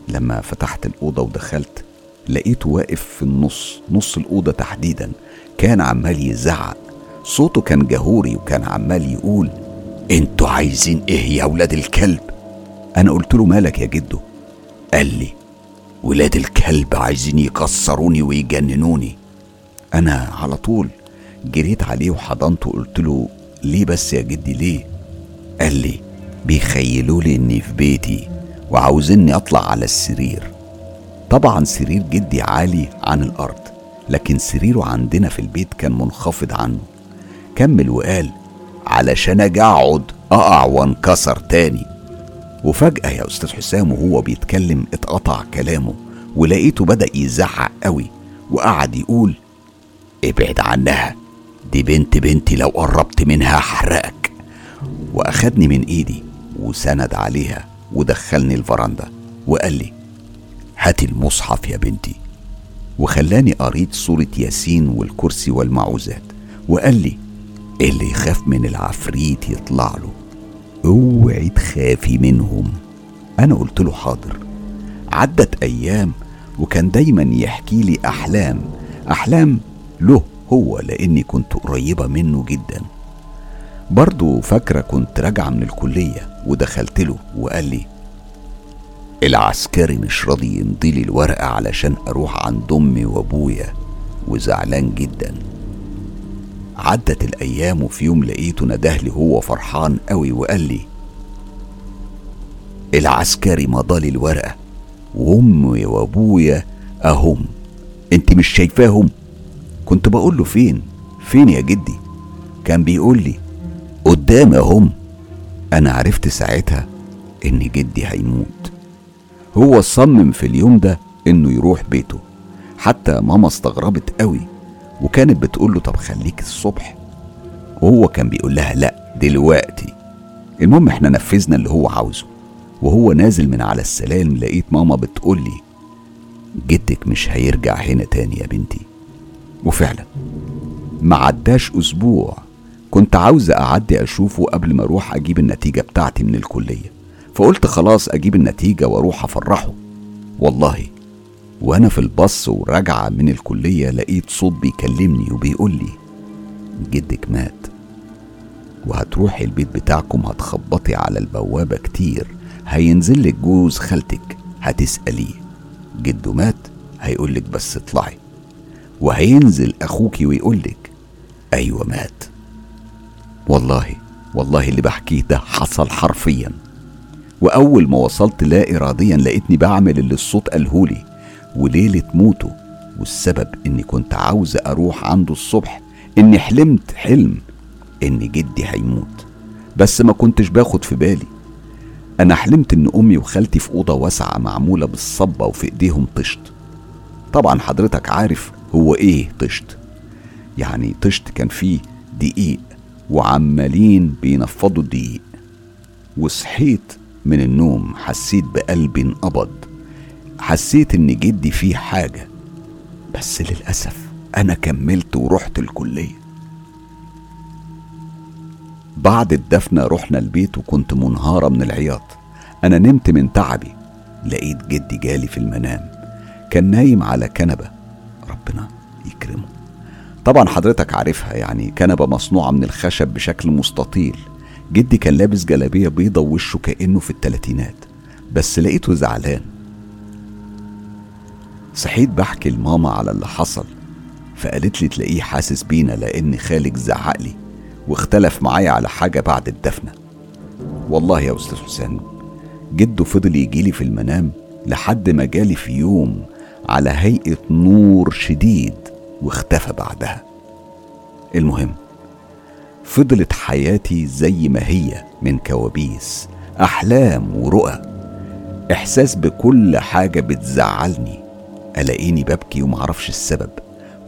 لما 0.09 0.41
فتحت 0.41 0.87
الأوضة 0.87 1.23
ودخلت 1.23 1.85
لقيته 2.29 2.69
واقف 2.69 3.03
في 3.03 3.23
النص 3.23 3.81
نص 3.91 4.17
الأوضة 4.17 4.53
تحديدا. 4.53 5.13
كان 5.59 5.81
عمال 5.81 6.31
يزعق. 6.31 6.77
صوته 7.25 7.61
كان 7.61 7.87
جهوري 7.87 8.37
وكان 8.37 8.65
عمال 8.65 9.13
يقول 9.13 9.51
أنتوا 10.11 10.49
عايزين 10.49 11.03
إيه 11.09 11.37
يا 11.37 11.45
ولاد 11.45 11.73
الكلب؟ 11.73 12.21
أنا 12.97 13.13
قلت 13.13 13.35
له 13.35 13.45
مالك 13.45 13.79
يا 13.79 13.87
جدو 13.87 14.19
قال 14.95 15.07
لي 15.07 15.29
ولاد 16.03 16.37
الكلب 16.37 16.95
عايزين 16.95 17.39
يكسروني 17.39 18.23
ويجننوني. 18.23 19.17
أنا 19.95 20.29
على 20.43 20.57
طول 20.57 20.89
جريت 21.45 21.83
عليه 21.83 22.11
وحضنته 22.11 22.69
وقلت 22.69 23.01
له 23.01 23.29
ليه 23.63 23.85
بس 23.85 24.13
يا 24.13 24.23
جدي 24.23 24.53
ليه؟ 24.53 24.87
قال 25.61 25.75
لي 25.75 26.01
بيخيلوا 26.47 27.23
لي 27.23 27.37
إني 27.37 27.61
في 27.61 27.73
بيتي 27.73 28.29
وعاوزيني 28.71 29.37
أطلع 29.37 29.71
على 29.71 29.85
السرير. 29.85 30.43
طبعا 31.31 31.65
سرير 31.65 32.03
جدي 32.03 32.43
عالي 32.43 32.89
عن 33.03 33.23
الأرض 33.23 33.61
لكن 34.09 34.39
سريره 34.39 34.85
عندنا 34.85 35.29
في 35.29 35.39
البيت 35.39 35.75
كان 35.75 35.93
منخفض 35.93 36.53
عنه. 36.53 36.79
كمل 37.57 37.91
وقال 37.91 38.31
علشان 38.87 39.41
أجي 39.41 39.63
أقعد 39.63 40.03
أقع 40.33 40.65
وانكسر 40.65 41.37
تاني. 41.37 41.87
وفجأة 42.65 43.11
يا 43.11 43.27
أستاذ 43.27 43.49
حسام 43.49 43.93
وهو 43.93 44.21
بيتكلم 44.21 44.87
اتقطع 44.93 45.43
كلامه 45.55 45.95
ولقيته 46.37 46.85
بدأ 46.85 47.07
يزعق 47.15 47.73
قوي 47.83 48.11
وقعد 48.51 48.97
يقول 48.97 49.35
ابعد 50.25 50.61
عنها. 50.61 51.17
دي 51.73 51.83
بنت 51.83 52.19
بنتي 52.19 52.57
لو 52.57 52.69
قربت 52.69 53.23
منها 53.23 53.59
هحرقك. 53.59 54.33
واخدني 55.15 55.69
من 55.69 55.83
إيدي 55.85 56.23
وسند 56.59 57.15
عليها 57.15 57.65
ودخلني 57.93 58.55
الفرندا 58.55 59.11
وقال 59.47 59.73
لي 59.73 59.93
هاتي 60.79 61.07
المصحف 61.07 61.69
يا 61.69 61.77
بنتي. 61.77 62.15
وخلاني 62.99 63.53
قريت 63.53 63.95
سورة 63.95 64.27
ياسين 64.39 64.89
والكرسي 64.89 65.51
والمعوذات 65.51 66.23
وقال 66.69 67.03
لي 67.03 67.19
اللي 67.81 68.11
يخاف 68.11 68.49
من 68.49 68.67
العفريت 68.67 69.51
يطلع 69.51 69.95
له. 69.97 70.11
اوعي 70.85 71.49
تخافي 71.49 72.19
منهم. 72.19 72.73
أنا 73.39 73.55
قلت 73.55 73.81
له 73.81 73.93
حاضر. 73.93 74.37
عدت 75.13 75.63
أيام 75.63 76.13
وكان 76.59 76.91
دايما 76.91 77.23
يحكي 77.23 77.83
لي 77.83 77.99
أحلام. 78.05 78.61
أحلام 79.11 79.61
له 80.01 80.23
هو 80.53 80.79
لأني 80.79 81.23
كنت 81.23 81.55
قريبة 81.55 82.07
منه 82.07 82.45
جدا. 82.49 82.81
برضه 83.91 84.41
فاكرة 84.41 84.81
كنت 84.81 85.21
راجعة 85.21 85.51
من 85.51 85.63
الكلية 85.63 86.29
ودخلت 86.47 87.01
له 87.01 87.17
وقال 87.39 87.65
لي 87.65 87.87
العسكري 89.23 89.97
مش 89.99 90.29
راضي 90.29 90.61
يمضي 90.61 90.91
لي 90.91 91.03
الورقة 91.03 91.47
علشان 91.47 91.95
أروح 92.09 92.47
عند 92.47 92.73
أمي 92.73 93.05
وأبويا 93.05 93.73
وزعلان 94.29 94.95
جدا. 94.95 95.35
عدت 96.77 97.25
الأيام 97.25 97.83
وفي 97.83 98.05
يوم 98.05 98.25
لقيته 98.25 98.67
ندهلي 98.67 99.11
هو 99.13 99.41
فرحان 99.41 99.99
قوي 100.09 100.33
وقال 100.33 100.61
لي 100.61 100.81
العسكري 102.95 103.67
مضالي 103.67 104.09
الورقة 104.09 104.55
وأمي 105.15 105.87
وأبويا 105.87 106.65
أهم 107.05 107.45
أنت 108.13 108.33
مش 108.35 108.49
شايفاهم؟ 108.49 109.09
كنت 109.91 110.09
بقول 110.09 110.37
له 110.37 110.45
فين؟ 110.45 110.83
فين 111.21 111.49
يا 111.49 111.61
جدي؟ 111.61 111.95
كان 112.65 112.85
بيقول 112.85 113.19
لي 113.23 113.35
قدام 114.05 114.55
اهم 114.55 114.91
أنا 115.73 115.93
عرفت 115.93 116.29
ساعتها 116.29 116.87
إن 117.47 117.59
جدي 117.59 118.07
هيموت. 118.07 118.73
هو 119.57 119.81
صمم 119.81 120.33
في 120.33 120.47
اليوم 120.47 120.79
ده 120.79 120.99
إنه 121.27 121.53
يروح 121.53 121.83
بيته. 121.91 122.19
حتى 122.79 123.21
ماما 123.21 123.47
استغربت 123.47 124.21
قوي 124.21 124.41
وكانت 125.03 125.43
بتقول 125.43 125.75
له 125.75 125.81
طب 125.81 125.97
خليك 125.97 126.41
الصبح. 126.41 126.97
وهو 127.83 128.09
كان 128.09 128.29
بيقول 128.29 128.55
لها 128.55 128.75
لا 128.75 129.15
دلوقتي. 129.23 129.95
المهم 130.63 130.89
إحنا 130.89 131.09
نفذنا 131.09 131.57
اللي 131.57 131.71
هو 131.71 131.89
عاوزه. 131.89 132.27
وهو 132.83 133.13
نازل 133.13 133.49
من 133.51 133.63
على 133.63 133.81
السلالم 133.81 134.37
لقيت 134.37 134.65
ماما 134.73 134.97
بتقول 134.97 135.45
لي 135.45 135.61
جدك 136.69 137.09
مش 137.09 137.31
هيرجع 137.31 137.75
هنا 137.75 138.05
تاني 138.05 138.39
يا 138.39 138.47
بنتي. 138.47 138.90
وفعلا. 139.65 140.05
ما 141.03 141.17
عداش 141.17 141.73
أسبوع 141.73 142.39
كنت 142.91 143.17
عاوزة 143.17 143.55
أعدي 143.55 144.03
أشوفه 144.03 144.45
قبل 144.45 144.75
ما 144.75 144.83
أروح 144.83 145.15
أجيب 145.15 145.39
النتيجة 145.39 145.81
بتاعتي 145.81 146.25
من 146.25 146.35
الكلية. 146.35 146.93
فقلت 147.35 147.67
خلاص 147.67 148.09
أجيب 148.09 148.35
النتيجة 148.35 148.89
وأروح 148.89 149.25
أفرحه. 149.25 149.73
والله 150.39 150.87
وأنا 151.61 151.89
في 151.89 151.99
الباص 151.99 152.49
وراجعة 152.49 153.09
من 153.09 153.29
الكلية 153.29 153.91
لقيت 153.91 154.31
صوت 154.31 154.53
بيكلمني 154.53 155.33
وبيقول 155.33 155.71
لي 155.71 155.91
جدك 156.91 157.31
مات. 157.31 157.67
وهتروحي 158.87 159.45
البيت 159.45 159.69
بتاعكم 159.75 160.21
هتخبطي 160.21 160.95
على 160.95 161.19
البوابة 161.19 161.77
كتير. 161.77 162.27
هينزل 162.67 163.23
لك 163.23 163.35
جوز 163.35 163.79
خالتك 163.79 164.37
هتسأليه. 164.61 165.35
جده 166.03 166.33
مات 166.33 166.57
هيقولك 167.01 167.43
بس 167.43 167.77
اطلعي. 167.77 168.20
وهينزل 169.01 169.75
أخوكي 169.83 170.27
ويقولك 170.27 170.91
أيوة 171.55 171.85
مات. 171.85 172.25
والله 173.49 173.87
والله 174.35 174.69
اللي 174.69 174.83
بحكيه 174.83 175.23
ده 175.23 175.39
حصل 175.39 175.91
حرفيا. 175.91 176.51
وأول 177.41 177.89
ما 177.89 177.99
وصلت 177.99 178.45
لا 178.45 178.77
إراديا 178.77 179.17
لقيتني 179.17 179.57
بعمل 179.57 179.99
اللي 179.99 180.15
الصوت 180.15 180.49
قالهولي 180.49 181.05
وليلة 181.57 182.03
موته 182.15 182.53
والسبب 182.99 183.49
إني 183.67 183.83
كنت 183.83 184.15
عاوز 184.15 184.57
أروح 184.67 185.05
عنده 185.05 185.33
الصبح 185.33 185.81
إني 186.19 186.39
حلمت 186.39 186.93
حلم 186.95 187.37
إن 188.03 188.19
جدي 188.19 188.65
هيموت. 188.67 189.27
بس 189.77 190.01
ما 190.01 190.13
كنتش 190.13 190.49
باخد 190.49 190.85
في 190.85 190.95
بالي. 190.97 191.27
أنا 192.21 192.35
حلمت 192.35 192.73
إن 192.73 192.91
أمي 192.95 193.17
وخالتي 193.17 193.59
في 193.59 193.71
أوضة 193.71 193.95
واسعة 193.95 194.39
معمولة 194.39 194.87
بالصبة 194.87 195.47
وفي 195.47 195.65
إيديهم 195.65 196.07
طشت. 196.17 196.39
طبعا 197.33 197.61
حضرتك 197.61 198.11
عارف 198.11 198.53
هو 198.75 198.95
إيه 198.95 199.29
طشت؟ 199.41 199.77
يعني 200.59 200.95
طشت 201.03 201.29
كان 201.29 201.49
فيه 201.49 201.79
دقيق 202.21 202.61
وعمالين 203.11 204.15
بينفضوا 204.23 204.83
الدقيق. 204.83 205.21
وصحيت 206.17 206.93
من 207.25 207.41
النوم 207.41 207.95
حسيت 207.97 208.45
بقلبي 208.45 209.03
انقبض 209.03 209.51
حسيت 210.39 210.95
إن 210.95 211.07
جدي 211.07 211.51
فيه 211.51 211.75
حاجة. 211.75 212.29
بس 213.15 213.43
للأسف 213.43 213.97
أنا 214.37 214.55
كملت 214.55 215.17
ورحت 215.17 215.59
الكلية. 215.59 216.21
بعد 218.97 219.33
الدفنة 219.33 219.87
رحنا 219.87 220.19
البيت 220.19 220.59
وكنت 220.59 220.95
منهارة 220.95 221.49
من 221.49 221.63
العياط. 221.63 222.03
أنا 222.65 222.79
نمت 222.79 223.11
من 223.11 223.33
تعبي. 223.33 223.73
لقيت 224.27 224.67
جدي 224.67 224.97
جالي 224.99 225.27
في 225.27 225.39
المنام. 225.39 225.91
كان 226.51 226.71
نايم 226.71 227.03
على 227.03 227.29
كنبة. 227.29 227.80
ربنا 228.51 228.69
يكرمه. 229.07 229.45
طبعا 230.25 230.49
حضرتك 230.49 230.95
عارفها 230.95 231.35
يعني 231.35 231.71
كنبة 231.79 232.07
مصنوعة 232.07 232.51
من 232.51 232.65
الخشب 232.65 233.09
بشكل 233.09 233.51
مستطيل. 233.51 234.17
جدي 234.73 234.97
كان 234.97 235.15
لابس 235.15 235.45
جلابية 235.45 235.89
بيضة 235.89 236.21
ووشه 236.21 236.59
كأنه 236.59 236.99
في 236.99 237.11
التلاتينات. 237.11 237.75
بس 238.33 238.59
لقيته 238.59 238.95
زعلان. 238.95 239.41
صحيت 241.75 242.09
بحكي 242.09 242.51
لماما 242.51 242.91
على 242.91 243.11
اللي 243.11 243.27
حصل 243.27 243.65
فقالت 244.37 244.83
لي 244.83 244.89
تلاقيه 244.89 245.21
حاسس 245.21 245.63
بينا 245.63 245.93
لأن 245.93 246.39
خالك 246.39 246.77
زعق 246.77 247.23
لي 247.23 247.35
واختلف 247.89 248.43
معايا 248.43 248.71
على 248.71 248.89
حاجة 248.89 249.21
بعد 249.21 249.49
الدفنة. 249.49 249.93
والله 250.91 251.21
يا 251.21 251.37
أستاذ 251.37 251.59
حسام 251.59 252.01
جده 252.75 253.05
فضل 253.05 253.37
يجيلي 253.37 253.73
في 253.73 253.85
المنام 253.85 254.31
لحد 254.67 255.11
ما 255.11 255.25
جالي 255.25 255.55
في 255.55 255.73
يوم 255.73 256.27
على 256.71 256.91
هيئة 256.91 257.37
نور 257.51 258.11
شديد 258.11 258.75
واختفى 259.23 259.73
بعدها. 259.73 260.23
المهم 261.35 261.75
فضلت 262.85 263.33
حياتي 263.33 264.07
زي 264.07 264.49
ما 264.49 264.61
هي 264.63 265.05
من 265.23 265.39
كوابيس 265.39 266.29
أحلام 266.61 267.37
ورؤى. 267.37 267.83
إحساس 268.73 269.15
بكل 269.15 269.79
حاجة 269.79 270.21
بتزعلني. 270.21 271.21
ألاقيني 271.79 272.25
ببكي 272.25 272.63
ومعرفش 272.63 273.09
السبب 273.09 273.51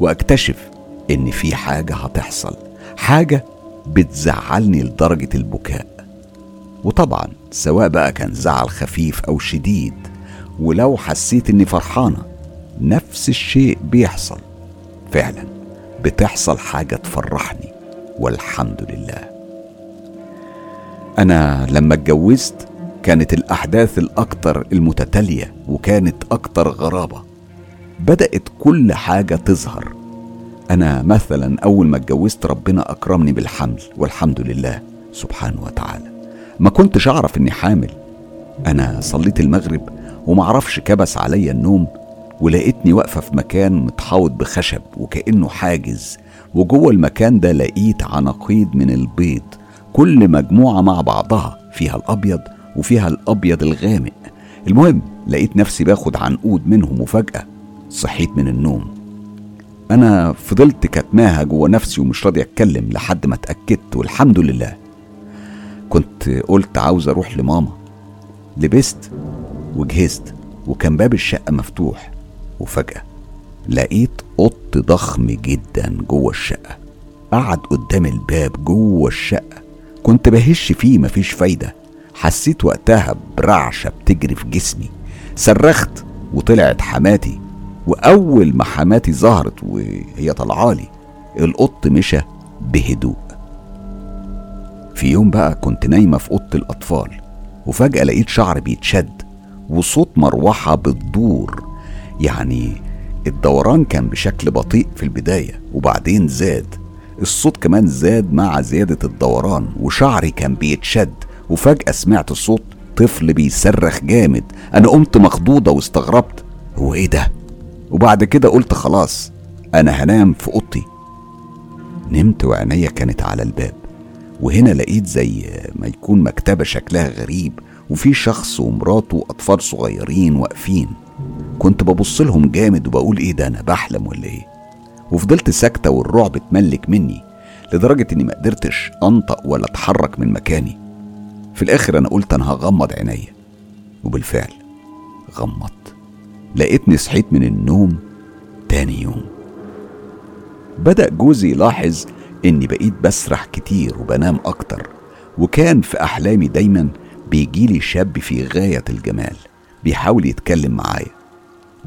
وأكتشف 0.01 0.71
إن 1.11 1.31
في 1.31 1.55
حاجة 1.55 1.95
هتحصل. 1.95 2.57
حاجة 2.97 3.45
بتزعلني 3.87 4.83
لدرجة 4.83 5.29
البكاء. 5.35 5.87
وطبعا 6.85 7.27
سواء 7.51 7.89
بقى 7.89 8.13
كان 8.13 8.35
زعل 8.35 8.71
خفيف 8.71 9.21
أو 9.21 9.39
شديد 9.39 9.95
ولو 10.61 10.97
حسيت 10.97 11.51
إني 11.51 11.65
فرحانة 11.65 12.32
نفس 12.81 13.29
الشيء 13.29 13.79
بيحصل. 13.91 14.39
فعلا 15.13 15.45
بتحصل 16.05 16.59
حاجة 16.59 16.97
تفرحني 16.97 17.69
والحمد 18.19 18.87
لله. 18.91 19.33
أنا 21.19 21.67
لما 21.71 21.95
اتجوزت 21.95 22.69
كانت 23.03 23.33
الأحداث 23.33 23.99
الاكثر 23.99 24.67
المتتالية 24.73 25.55
وكانت 25.69 26.25
أكثر 26.33 26.69
غرابة. 26.69 27.23
بدأت 28.01 28.49
كل 28.59 28.93
حاجة 28.93 29.35
تظهر. 29.35 29.93
أنا 30.71 31.03
مثلا 31.03 31.57
أول 31.65 31.87
ما 31.87 31.97
اتجوزت 31.97 32.47
ربنا 32.47 32.91
أكرمني 32.91 33.33
بالحمل 33.33 33.83
والحمد 33.97 34.41
لله 34.41 34.83
سبحانه 35.13 35.63
وتعالى. 35.65 36.13
ما 36.61 36.71
كنتش 36.71 37.09
أعرف 37.09 37.37
إني 37.37 37.51
حامل. 37.51 37.91
أنا 38.67 39.01
صليت 39.01 39.41
المغرب 39.41 39.89
ومعرفش 40.27 40.81
كبس 40.81 41.17
عليا 41.17 41.53
النوم 41.53 41.87
ولقيتني 42.43 42.93
واقفة 42.93 43.21
في 43.21 43.37
مكان 43.37 43.73
متحوط 43.73 44.31
بخشب 44.31 44.83
وكأنه 44.97 45.49
حاجز 45.49 46.19
وجوه 46.55 46.91
المكان 46.91 47.41
ده 47.41 47.53
لقيت 47.53 48.03
عناقيد 48.03 48.77
من 48.77 48.91
البيض 48.91 49.43
كل 49.93 50.29
مجموعة 50.31 50.81
مع 50.81 51.01
بعضها 51.01 51.59
فيها 51.73 51.97
الأبيض 51.97 52.41
وفيها 52.77 53.09
الأبيض 53.09 53.63
الغامق. 53.63 54.13
المهم 54.67 55.03
لقيت 55.27 55.57
نفسي 55.57 55.85
باخد 55.85 56.17
عنقود 56.17 56.67
منهم 56.67 57.01
وفجأة 57.01 57.45
صحيت 57.91 58.31
من 58.37 58.49
النوم. 58.49 58.95
أنا 59.91 60.33
فضلت 60.33 60.87
كتماها 60.87 61.43
جوه 61.43 61.69
نفسي 61.69 62.01
ومش 62.01 62.27
راضي 62.27 62.41
أتكلم 62.43 62.89
لحد 62.91 63.27
ما 63.27 63.35
اتأكدت 63.35 63.97
والحمد 63.97 64.39
لله. 64.39 64.77
كنت 65.89 66.29
قلت 66.29 66.79
عاوز 66.79 67.09
أروح 67.09 67.37
لماما. 67.39 67.73
لبست 68.57 69.11
وجهزت 69.77 70.35
وكان 70.67 70.97
باب 70.97 71.15
الشقة 71.15 71.53
مفتوح. 71.53 72.11
وفجأة 72.61 73.03
لقيت 73.69 74.23
قط 74.39 74.77
ضخم 74.79 75.27
جدا 75.27 75.97
جوه 76.09 76.31
الشقة. 76.31 76.77
قعد 77.33 77.59
قدام 77.59 78.07
الباب 78.07 78.65
جوه 78.65 79.09
الشقة. 79.09 79.63
كنت 80.03 80.29
بهش 80.29 80.73
فيه 80.73 80.99
مفيش 80.99 81.31
فايدة. 81.31 81.75
حسيت 82.15 82.65
وقتها 82.65 83.15
برعشة 83.37 83.91
بتجري 84.01 84.35
في 84.35 84.45
جسمي. 84.49 84.91
صرخت 85.37 86.05
وطلعت 86.35 86.81
حماتي. 86.81 87.41
وأول 87.87 88.57
ما 88.57 88.65
حماتي 88.65 89.13
ظهرت 89.13 89.63
وهي 89.63 90.33
طالعالي 90.33 90.89
القط 91.41 91.87
مشى 91.87 92.19
بهدوء. 92.61 93.17
في 94.95 95.11
يوم 95.11 95.31
بقى 95.31 95.55
كنت 95.55 95.87
نايمة 95.87 96.19
في 96.19 96.31
أوضة 96.31 96.49
الأطفال 96.55 97.11
وفجأة 97.67 98.05
لقيت 98.05 98.29
شعر 98.29 98.61
بيتشد 98.61 99.23
وصوت 99.71 100.09
مروحة 100.17 100.75
بتدور 100.75 101.72
يعني 102.21 102.73
الدوران 103.27 103.85
كان 103.85 104.07
بشكل 104.09 104.51
بطيء 104.51 104.87
في 104.97 105.03
البداية 105.03 105.61
وبعدين 105.75 106.29
زاد. 106.29 106.67
الصوت 107.23 107.57
كمان 107.57 107.87
زاد 107.87 108.33
مع 108.33 108.61
زيادة 108.61 108.99
الدوران 109.05 109.69
وشعري 109.81 110.31
كان 110.31 110.55
بيتشد 110.55 111.15
وفجأة 111.51 111.93
سمعت 111.93 112.33
صوت 112.33 112.63
طفل 112.97 113.33
بيصرخ 113.33 114.01
جامد. 114.05 114.45
أنا 114.75 114.89
قمت 114.89 115.17
مخضوضة 115.17 115.73
واستغربت 115.73 116.45
هو 116.77 116.95
إيه 116.95 117.07
ده؟ 117.07 117.33
وبعد 117.91 118.25
كده 118.25 118.49
قلت 118.49 118.75
خلاص 118.75 119.33
أنا 119.75 119.91
هنام 119.91 120.33
في 120.33 120.49
أوضتي. 120.49 120.83
نمت 122.11 122.45
وعينيا 122.45 122.91
كانت 122.91 123.23
على 123.23 123.43
الباب 123.43 123.75
وهنا 124.41 124.71
لقيت 124.71 125.07
زي 125.07 125.51
ما 125.77 125.87
يكون 125.87 126.21
مكتبة 126.21 126.65
شكلها 126.65 127.09
غريب 127.09 127.61
وفي 127.91 128.15
شخص 128.15 128.61
ومراته 128.61 129.17
وأطفال 129.17 129.63
صغيرين 129.63 130.37
واقفين. 130.37 130.89
كنت 131.59 131.83
ببص 131.83 132.21
لهم 132.21 132.51
جامد 132.51 132.87
وبقول 132.87 133.19
إيه 133.19 133.33
ده 133.33 133.47
أنا 133.47 133.63
بحلم 133.63 134.07
ولا 134.07 134.25
إيه؟ 134.25 134.47
وفضلت 135.13 135.51
ساكتة 135.51 135.91
والرعب 135.91 136.37
اتملك 136.37 136.91
مني 136.91 137.23
لدرجة 137.73 138.07
إني 138.13 138.25
ما 138.25 138.35
قدرتش 138.35 138.91
أنطق 139.03 139.41
ولا 139.45 139.65
أتحرك 139.65 140.21
من 140.21 140.33
مكاني. 140.33 140.79
في 141.55 141.63
الآخر 141.63 141.99
أنا 141.99 142.09
قلت 142.09 142.35
أنا 142.35 142.51
هغمض 142.51 142.93
عينيا. 142.93 143.33
وبالفعل 144.05 144.53
غمضت. 145.35 145.95
لقيتني 146.57 146.97
صحيت 146.97 147.33
من 147.33 147.45
النوم 147.45 147.99
تاني 148.69 149.03
يوم. 149.03 149.25
بدأ 150.79 151.09
جوزي 151.09 151.51
يلاحظ 151.51 152.05
إني 152.45 152.67
بقيت 152.67 152.95
بسرح 153.03 153.45
كتير 153.45 153.99
وبنام 153.99 154.39
أكتر 154.45 154.89
وكان 155.39 155.81
في 155.81 156.03
أحلامي 156.03 156.49
دايما 156.49 156.89
بيجيلي 157.31 157.81
شاب 157.81 158.19
في 158.19 158.47
غاية 158.47 158.85
الجمال. 158.91 159.37
بيحاول 159.85 160.27
يتكلم 160.27 160.73
معايا. 160.73 161.11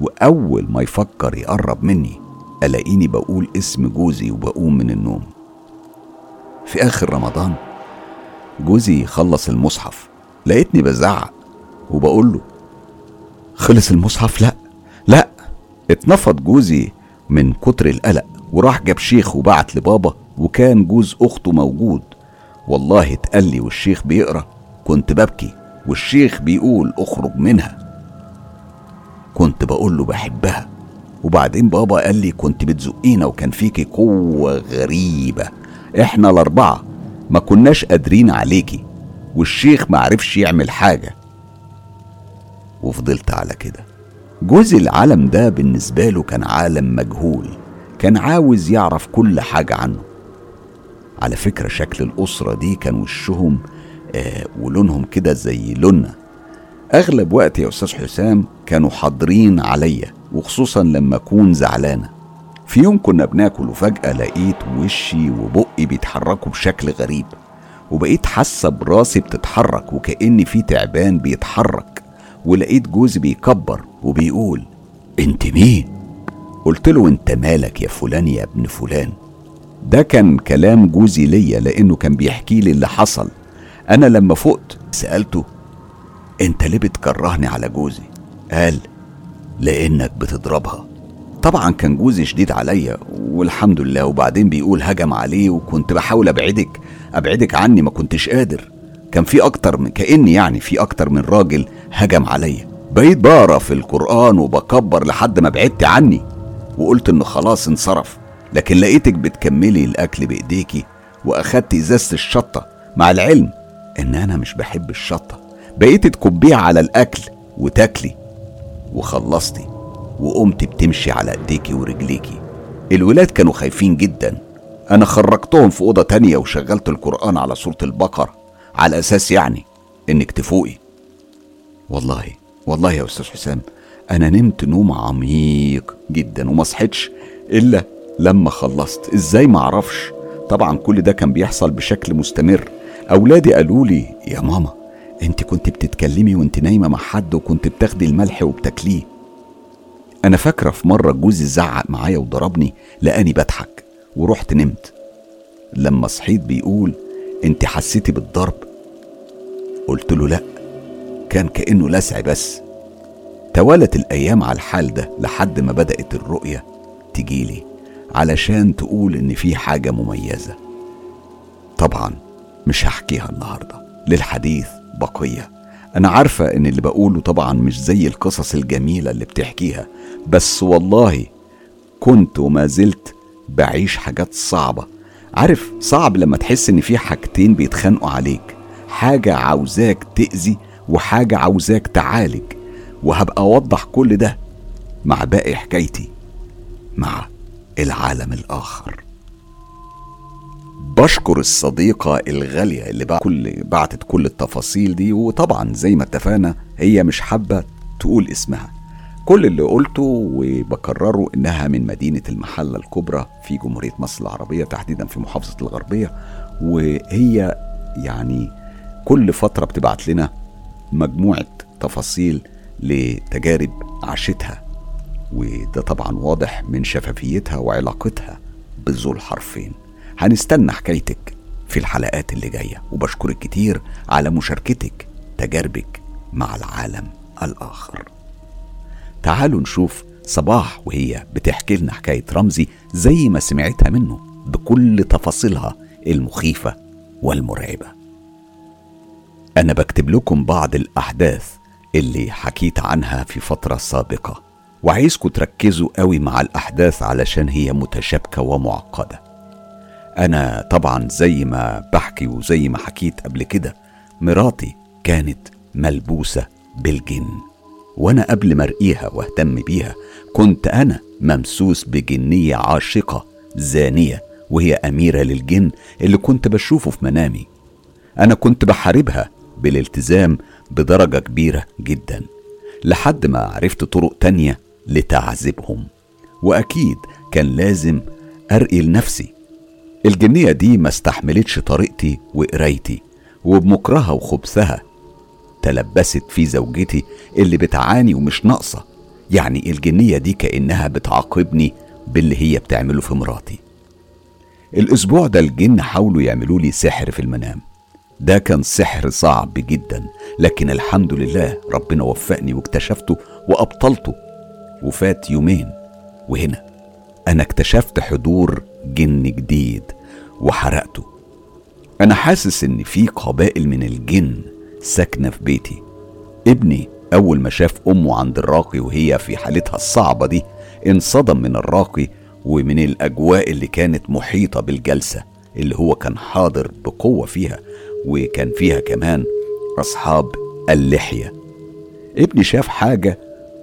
وأول 0.02 0.68
ما 0.70 0.82
يفكر 0.82 1.38
يقرب 1.38 1.84
مني 1.84 2.20
ألاقيني 2.64 3.08
بقول 3.08 3.48
اسم 3.58 3.88
جوزي 3.88 4.32
وبقوم 4.32 4.78
من 4.78 4.92
النوم. 4.92 5.24
في 6.66 6.84
آخر 6.84 7.14
رمضان 7.14 7.54
جوزي 8.60 9.06
خلص 9.06 9.50
المصحف 9.50 10.10
لقيتني 10.46 10.82
بزعق 10.82 11.34
وبقول 11.92 12.34
له 12.34 12.42
خلص 13.56 13.92
المصحف؟ 13.92 14.42
لا 14.42 14.56
لا 15.08 15.28
اتنفض 15.92 16.44
جوزي 16.44 16.92
من 17.30 17.54
كتر 17.54 17.86
القلق. 17.86 18.26
وراح 18.54 18.82
جاب 18.82 18.98
شيخ 18.98 19.36
وبعت 19.36 19.76
لبابا 19.76 20.14
وكان 20.38 20.86
جوز 20.86 21.16
أخته 21.22 21.52
موجود. 21.52 22.02
والله 22.68 23.14
اتقال 23.14 23.52
لي 23.52 23.60
والشيخ 23.60 24.04
بيقرأ 24.08 24.46
كنت 24.86 25.14
ببكي 25.14 25.54
والشيخ 25.88 26.42
بيقول 26.42 26.94
اخرج 26.98 27.32
منها. 27.36 27.85
كنت 29.36 29.64
بقول 29.64 29.98
له 29.98 30.06
بحبها. 30.06 30.68
وبعدين 31.24 31.70
بابا 31.70 31.96
قال 32.06 32.16
لي 32.16 32.32
كنت 32.32 32.66
بتزقينا 32.66 33.26
وكان 33.26 33.52
فيكي 33.52 33.84
قوة 33.84 34.58
غريبة. 34.58 35.50
إحنا 36.02 36.30
الأربعة 36.30 36.84
ما 37.30 37.40
كناش 37.40 37.86
قادرين 37.86 38.30
عليكي 38.30 38.84
والشيخ 39.36 39.86
معرفش 39.90 40.38
يعمل 40.38 40.70
حاجة. 40.70 41.16
وفضلت 42.84 43.32
على 43.32 43.54
كده. 43.54 43.80
جوز 44.42 44.74
العالم 44.74 45.28
ده 45.28 45.50
بالنسبة 45.50 46.10
له 46.10 46.24
كان 46.24 46.44
عالم 46.44 46.96
مجهول 46.96 47.50
كان 48.00 48.18
عاوز 48.18 48.72
يعرف 48.72 49.08
كل 49.08 49.40
حاجة 49.40 49.76
عنه. 49.76 50.00
على 51.22 51.36
فكرة 51.36 51.68
شكل 51.68 52.04
الأسرة 52.04 52.56
دي 52.56 52.76
كان 52.76 52.96
وشهم 52.96 53.60
آه 54.16 54.46
ولونهم 54.62 55.04
كده 55.04 55.34
زي 55.34 55.74
لوننا. 55.74 56.14
أغلب 56.96 57.34
وقت 57.34 57.60
يا 57.60 57.68
أستاذ 57.68 57.96
حسام 57.96 58.46
كانوا 58.66 58.90
حاضرين 58.90 59.60
عليا 59.60 60.12
وخصوصا 60.34 60.84
لما 60.84 61.16
أكون 61.16 61.54
زعلانة 61.54 62.10
في 62.68 62.80
يوم 62.80 63.00
كنا 63.04 63.26
بناكل 63.26 63.70
وفجأة 63.70 64.12
لقيت 64.14 64.56
وشي 64.78 65.30
وبقي 65.30 65.86
بيتحركوا 65.86 66.52
بشكل 66.52 66.90
غريب 66.92 67.26
وبقيت 67.92 68.26
حاسة 68.26 68.70
براسي 68.70 69.20
بتتحرك 69.20 69.94
وكأن 69.94 70.44
في 70.44 70.62
تعبان 70.62 71.18
بيتحرك 71.18 72.04
ولقيت 72.46 72.88
جوزي 72.88 73.20
بيكبر 73.20 73.82
وبيقول 74.04 74.66
أنت 75.20 75.46
مين؟ 75.48 75.86
قلت 76.66 76.90
له 76.90 77.08
أنت 77.08 77.32
مالك 77.32 77.82
يا 77.82 77.88
فلان 77.88 78.28
يا 78.28 78.44
ابن 78.44 78.64
فلان؟ 78.68 79.10
ده 79.90 80.02
كان 80.02 80.38
كلام 80.38 80.88
جوزي 80.88 81.26
ليا 81.26 81.60
لأنه 81.60 81.96
كان 81.96 82.16
بيحكي 82.16 82.60
لي 82.60 82.72
اللي 82.72 82.88
حصل. 82.88 83.30
أنا 83.90 84.06
لما 84.06 84.36
فقت 84.36 84.78
سألته 84.92 85.44
انت 86.42 86.64
ليه 86.64 86.78
بتكرهني 86.78 87.48
على 87.48 87.70
جوزي؟ 87.70 88.04
قال 88.52 88.80
لأنك 89.60 90.12
بتضربها. 90.18 90.86
طبعا 91.44 91.72
كان 91.72 91.98
جوزي 91.98 92.26
شديد 92.26 92.52
عليا 92.52 92.98
والحمد 93.20 93.82
لله. 93.82 94.06
وبعدين 94.06 94.50
بيقول 94.50 94.84
هجم 94.84 95.14
عليه 95.14 95.50
وكنت 95.50 95.94
بحاول 95.94 96.28
أبعدك 96.28 96.80
أبعدك 97.14 97.56
عني 97.56 97.82
ما 97.82 97.90
كنتش 97.90 98.30
قادر. 98.30 98.72
كان 99.12 99.24
في 99.24 99.42
أكتر 99.42 99.78
من 99.78 99.90
كأني 99.90 100.34
يعني 100.34 100.60
في 100.60 100.82
أكتر 100.82 101.10
من 101.10 101.22
راجل 101.22 101.66
هجم 101.92 102.26
عليا. 102.26 102.68
بقيت 102.92 103.18
بقرأ 103.18 103.60
في 103.60 103.74
القرآن 103.74 104.40
وبكبر 104.40 105.08
لحد 105.08 105.40
ما 105.40 105.50
بعدت 105.50 105.84
عني. 105.84 106.22
وقلت 106.78 107.10
إنه 107.10 107.24
خلاص 107.24 107.68
انصرف. 107.68 108.18
لكن 108.54 108.78
لقيتك 108.78 109.14
بتكملي 109.14 109.86
الأكل 109.86 110.26
بإيديكي 110.26 110.86
واخدت 111.26 111.74
إزازة 111.74 112.14
الشطة. 112.14 112.66
مع 112.98 113.12
العلم 113.12 113.52
إن 114.00 114.16
أنا 114.16 114.38
مش 114.38 114.54
بحب 114.54 114.90
الشطة. 114.90 115.45
بقيت 115.78 116.08
تكبيها 116.08 116.58
على 116.58 116.80
الأكل 116.80 117.22
وتاكلي. 117.58 118.16
وخلصتي 118.94 119.66
وقمت 120.20 120.64
بتمشي 120.64 121.12
على 121.12 121.32
ايديكي 121.32 121.74
ورجليكي. 121.74 122.42
الولاد 122.92 123.32
كانوا 123.32 123.54
خايفين 123.54 123.98
جدا. 123.98 124.38
أنا 124.92 125.06
خرجتهم 125.06 125.70
في 125.70 125.82
أوضة 125.82 126.02
تانية 126.02 126.38
وشغلت 126.38 126.90
القرآن 126.90 127.38
على 127.38 127.56
سورة 127.56 127.78
البقرة 127.84 128.34
على 128.76 129.00
أساس 129.00 129.32
يعني 129.32 129.64
إنك 130.10 130.32
تفوقي. 130.32 130.78
والله 131.90 132.24
والله 132.68 132.92
يا 132.92 133.06
أستاذ 133.06 133.26
حسام 133.26 133.62
أنا 134.12 134.30
نمت 134.30 134.66
نوم 134.66 134.92
عميق 134.92 135.96
جدا 136.12 136.50
وما 136.50 136.64
صحيتش 136.64 137.12
إلا 137.50 137.84
لما 138.20 138.50
خلصت. 138.50 139.14
إزاي 139.14 139.48
معرفش 139.48 140.12
طبعا 140.50 140.78
كل 140.78 141.02
ده 141.02 141.12
كان 141.12 141.34
بيحصل 141.34 141.72
بشكل 141.72 142.14
مستمر. 142.14 142.70
أولادي 143.12 143.54
قالوا 143.54 143.88
لي 143.88 144.06
يا 144.28 144.42
ماما 144.42 144.74
انت 145.24 145.44
كنت 145.44 145.70
بتتكلمي 145.70 146.36
وانت 146.36 146.60
نايمة 146.60 146.88
مع 146.88 146.98
حد 146.98 147.34
وكنت 147.34 147.68
بتاخدي 147.68 148.06
الملح 148.06 148.44
وبتاكليه. 148.44 149.02
أنا 150.26 150.38
فاكرة 150.38 150.70
في 150.70 150.88
مرة 150.88 151.12
جوزي 151.12 151.46
زعق 151.46 151.90
معايا 151.90 152.18
وضربني 152.18 152.74
لقاني 153.02 153.34
بضحك 153.34 153.84
ورحت 154.16 154.54
نمت. 154.54 154.94
لما 155.74 156.08
صحيت 156.08 156.42
بيقول 156.42 156.94
انت 157.44 157.66
حسيتي 157.66 158.12
بالضرب؟ 158.12 158.54
قلت 159.88 160.14
له 160.14 160.28
لا 160.28 160.40
كان 161.30 161.48
كأنه 161.48 161.90
لسع 161.90 162.20
بس. 162.22 162.62
توالت 163.54 163.96
الأيام 163.96 164.44
على 164.44 164.56
الحال 164.56 164.94
ده 164.94 165.10
لحد 165.20 165.60
ما 165.60 165.72
بدأت 165.72 166.14
الرؤية 166.16 166.64
تجيلي 167.14 167.64
علشان 168.16 168.76
تقول 168.76 169.16
إن 169.16 169.34
في 169.34 169.56
حاجة 169.56 169.92
مميزة. 169.92 170.56
طبعا 171.78 172.14
مش 172.68 172.86
هحكيها 172.86 173.30
النهارده 173.30 173.76
للحديث. 174.08 174.68
بقية. 175.00 175.52
أنا 175.96 176.10
عارفة 176.10 176.46
إن 176.46 176.66
اللي 176.66 176.82
بقوله 176.82 177.22
طبعا 177.22 177.54
مش 177.54 177.82
زي 177.82 178.08
القصص 178.08 178.56
الجميلة 178.56 179.12
اللي 179.12 179.26
بتحكيها 179.26 179.88
بس 180.28 180.64
والله 180.64 181.26
كنت 182.00 182.40
وما 182.40 182.66
زلت 182.66 183.16
بعيش 183.50 183.98
حاجات 183.98 184.34
صعبة. 184.34 184.86
عارف 185.34 185.72
صعب 185.80 186.18
لما 186.18 186.38
تحس 186.38 186.70
إن 186.70 186.82
في 186.82 186.98
حاجتين 186.98 187.54
بيتخانقوا 187.54 188.10
عليك 188.10 188.56
حاجة 188.90 189.36
عاوزاك 189.36 190.04
تأذي 190.16 190.58
وحاجة 190.90 191.38
عاوزاك 191.38 191.88
تعالج 191.88 192.42
وهبقى 193.04 193.42
أوضح 193.42 193.84
كل 193.84 194.18
ده 194.18 194.38
مع 195.06 195.24
باقي 195.24 195.56
حكايتي 195.56 196.10
مع 196.98 197.28
العالم 197.80 198.34
الآخر. 198.34 198.96
بشكر 200.98 201.40
الصديقة 201.40 202.20
الغالية 202.28 202.90
اللي 202.90 203.06
بعت 203.06 203.24
كل 203.24 203.64
بعتت 203.64 204.04
كل 204.04 204.26
التفاصيل 204.26 204.96
دي 204.96 205.14
وطبعا 205.14 205.74
زي 205.74 205.96
ما 205.96 206.04
اتفقنا 206.04 206.56
هي 206.78 207.04
مش 207.04 207.22
حابة 207.22 207.64
تقول 208.00 208.28
اسمها. 208.32 208.72
كل 209.26 209.46
اللي 209.46 209.64
قلته 209.64 210.02
وبكرره 210.34 211.28
إنها 211.36 211.68
من 211.68 211.86
مدينة 211.86 212.22
المحلة 212.30 212.78
الكبرى 212.78 213.26
في 213.48 213.58
جمهورية 213.58 213.92
مصر 214.00 214.22
العربية 214.22 214.64
تحديدا 214.66 215.06
في 215.06 215.20
محافظة 215.20 215.56
الغربية 215.62 216.12
وهي 216.62 217.56
يعني 217.98 218.50
كل 219.06 219.34
فترة 219.34 219.66
بتبعت 219.66 220.08
لنا 220.08 220.30
مجموعة 220.92 221.46
تفاصيل 221.80 222.42
لتجارب 222.80 223.72
عاشتها 224.04 224.62
وده 225.34 225.82
طبعا 225.82 226.12
واضح 226.18 226.64
من 226.64 226.84
شفافيتها 226.84 227.58
وعلاقتها 227.58 228.40
بذو 228.88 229.12
الحرفين. 229.12 229.72
هنستنى 230.20 230.72
حكايتك 230.72 231.36
في 231.68 231.80
الحلقات 231.80 232.34
اللي 232.34 232.50
جاية. 232.50 232.82
وبشكرك 232.92 233.40
كتير 233.40 233.82
على 234.10 234.30
مشاركتك 234.30 235.08
تجاربك 235.38 236.02
مع 236.34 236.56
العالم 236.56 237.08
الآخر. 237.44 238.04
تعالوا 239.24 239.62
نشوف 239.62 240.04
صباح 240.24 240.82
وهي 240.86 241.26
بتحكي 241.34 241.78
لنا 241.78 241.94
حكاية 241.94 242.26
رمزي 242.34 242.68
زي 242.94 243.30
ما 243.30 243.40
سمعتها 243.40 243.90
منه 243.90 244.20
بكل 244.46 245.06
تفاصيلها 245.10 245.76
المخيفة 246.08 246.76
والمرعبة. 247.22 247.86
أنا 249.58 249.74
بكتب 249.74 250.10
لكم 250.10 250.46
بعض 250.46 250.76
الأحداث 250.76 251.54
اللي 251.96 252.32
حكيت 252.32 252.80
عنها 252.80 253.24
في 253.24 253.40
فترة 253.40 253.78
سابقة. 253.78 254.44
وعايزكم 254.84 255.30
تركزوا 255.30 255.90
قوي 255.98 256.20
مع 256.20 256.42
الأحداث 256.42 257.04
علشان 257.04 257.50
هي 257.50 257.74
متشابكة 257.74 258.42
ومعقدة. 258.42 259.25
أنا 260.18 260.68
طبعا 260.72 261.08
زي 261.10 261.46
ما 261.46 261.90
بحكي 261.94 262.28
وزي 262.28 262.70
ما 262.70 262.78
حكيت 262.78 263.22
قبل 263.22 263.44
كده 263.44 263.76
مراتي 264.22 264.76
كانت 265.04 265.48
ملبوسة 265.76 266.48
بالجن. 266.78 267.28
وأنا 267.98 268.24
قبل 268.30 268.56
ما 268.56 268.64
أرقيها 268.64 269.10
وأهتم 269.14 269.56
بيها 269.56 269.96
كنت 270.34 270.68
أنا 270.68 271.00
ممسوس 271.22 271.84
بجنية 271.84 272.56
عاشقة 272.56 273.26
زانية 273.56 274.24
وهي 274.50 274.74
أميرة 274.74 275.22
للجن 275.24 275.72
اللي 276.02 276.18
كنت 276.18 276.48
بشوفه 276.48 276.92
في 276.92 277.06
منامي. 277.06 277.46
أنا 278.20 278.34
كنت 278.34 278.66
بحاربها 278.66 279.30
بالالتزام 279.58 280.38
بدرجة 280.72 281.20
كبيرة 281.20 281.64
جدا 281.82 282.22
لحد 282.84 283.26
ما 283.26 283.40
عرفت 283.40 283.84
طرق 283.84 284.18
تانية 284.20 284.60
لتعذيبهم. 284.88 285.88
وأكيد 286.44 286.98
كان 287.32 287.46
لازم 287.46 288.02
أرقي 288.52 288.82
لنفسي 288.82 289.35
الجنية 290.06 290.52
دي 290.52 290.78
ما 290.78 290.90
استحملتش 290.90 291.60
طريقتي 291.60 292.20
وقرايتي 292.34 293.02
وبمكرها 293.46 294.12
وخبثها 294.12 294.82
تلبست 295.62 296.24
في 296.30 296.46
زوجتي 296.46 297.04
اللي 297.38 297.58
بتعاني 297.58 298.14
ومش 298.14 298.46
ناقصة 298.46 298.84
يعني 299.32 299.72
الجنية 299.72 300.18
دي 300.18 300.34
كأنها 300.34 300.88
بتعاقبني 300.88 301.74
باللي 302.08 302.42
هي 302.42 302.60
بتعمله 302.60 303.02
في 303.02 303.14
مراتي. 303.14 303.60
الأسبوع 304.74 305.28
ده 305.28 305.40
الجن 305.40 305.82
حاولوا 305.82 306.22
يعملوا 306.22 306.60
لي 306.60 306.72
سحر 306.72 307.12
في 307.12 307.20
المنام. 307.20 307.62
ده 308.20 308.38
كان 308.38 308.64
سحر 308.64 309.10
صعب 309.10 309.54
جدا 309.54 310.04
لكن 310.40 310.70
الحمد 310.70 311.14
لله 311.14 311.58
ربنا 311.74 312.04
وفقني 312.04 312.54
واكتشفته 312.54 313.18
وأبطلته 313.50 314.14
وفات 314.84 315.30
يومين 315.30 315.70
وهنا 316.30 316.66
أنا 317.28 317.44
اكتشفت 317.44 318.00
حضور 318.00 318.64
جن 318.86 319.24
جديد 319.24 319.84
وحرقته. 320.42 321.04
أنا 322.02 322.14
حاسس 322.14 322.64
إن 322.64 322.84
في 322.84 323.08
قبائل 323.08 323.70
من 323.70 323.84
الجن 323.84 324.42
ساكنة 324.82 325.30
في 325.30 325.44
بيتي. 325.44 325.82
ابني 326.48 326.90
أول 327.14 327.40
ما 327.40 327.50
شاف 327.50 327.74
أمه 327.88 328.20
عند 328.20 328.38
الراقي 328.40 328.80
وهي 328.80 329.20
في 329.20 329.38
حالتها 329.38 329.76
الصعبة 329.76 330.26
دي 330.26 330.44
انصدم 330.88 331.38
من 331.42 331.56
الراقي 331.56 332.08
ومن 332.46 332.80
الأجواء 332.80 333.52
اللي 333.52 333.68
كانت 333.68 334.10
محيطة 334.10 334.60
بالجلسة 334.60 335.24
اللي 335.58 335.76
هو 335.76 335.96
كان 335.96 336.18
حاضر 336.18 336.72
بقوة 336.86 337.26
فيها 337.26 337.60
وكان 338.06 338.52
فيها 338.58 338.80
كمان 338.80 339.24
أصحاب 339.80 340.32
اللحية. 340.70 341.34
ابني 342.18 342.44
شاف 342.44 342.68
حاجة 342.68 343.20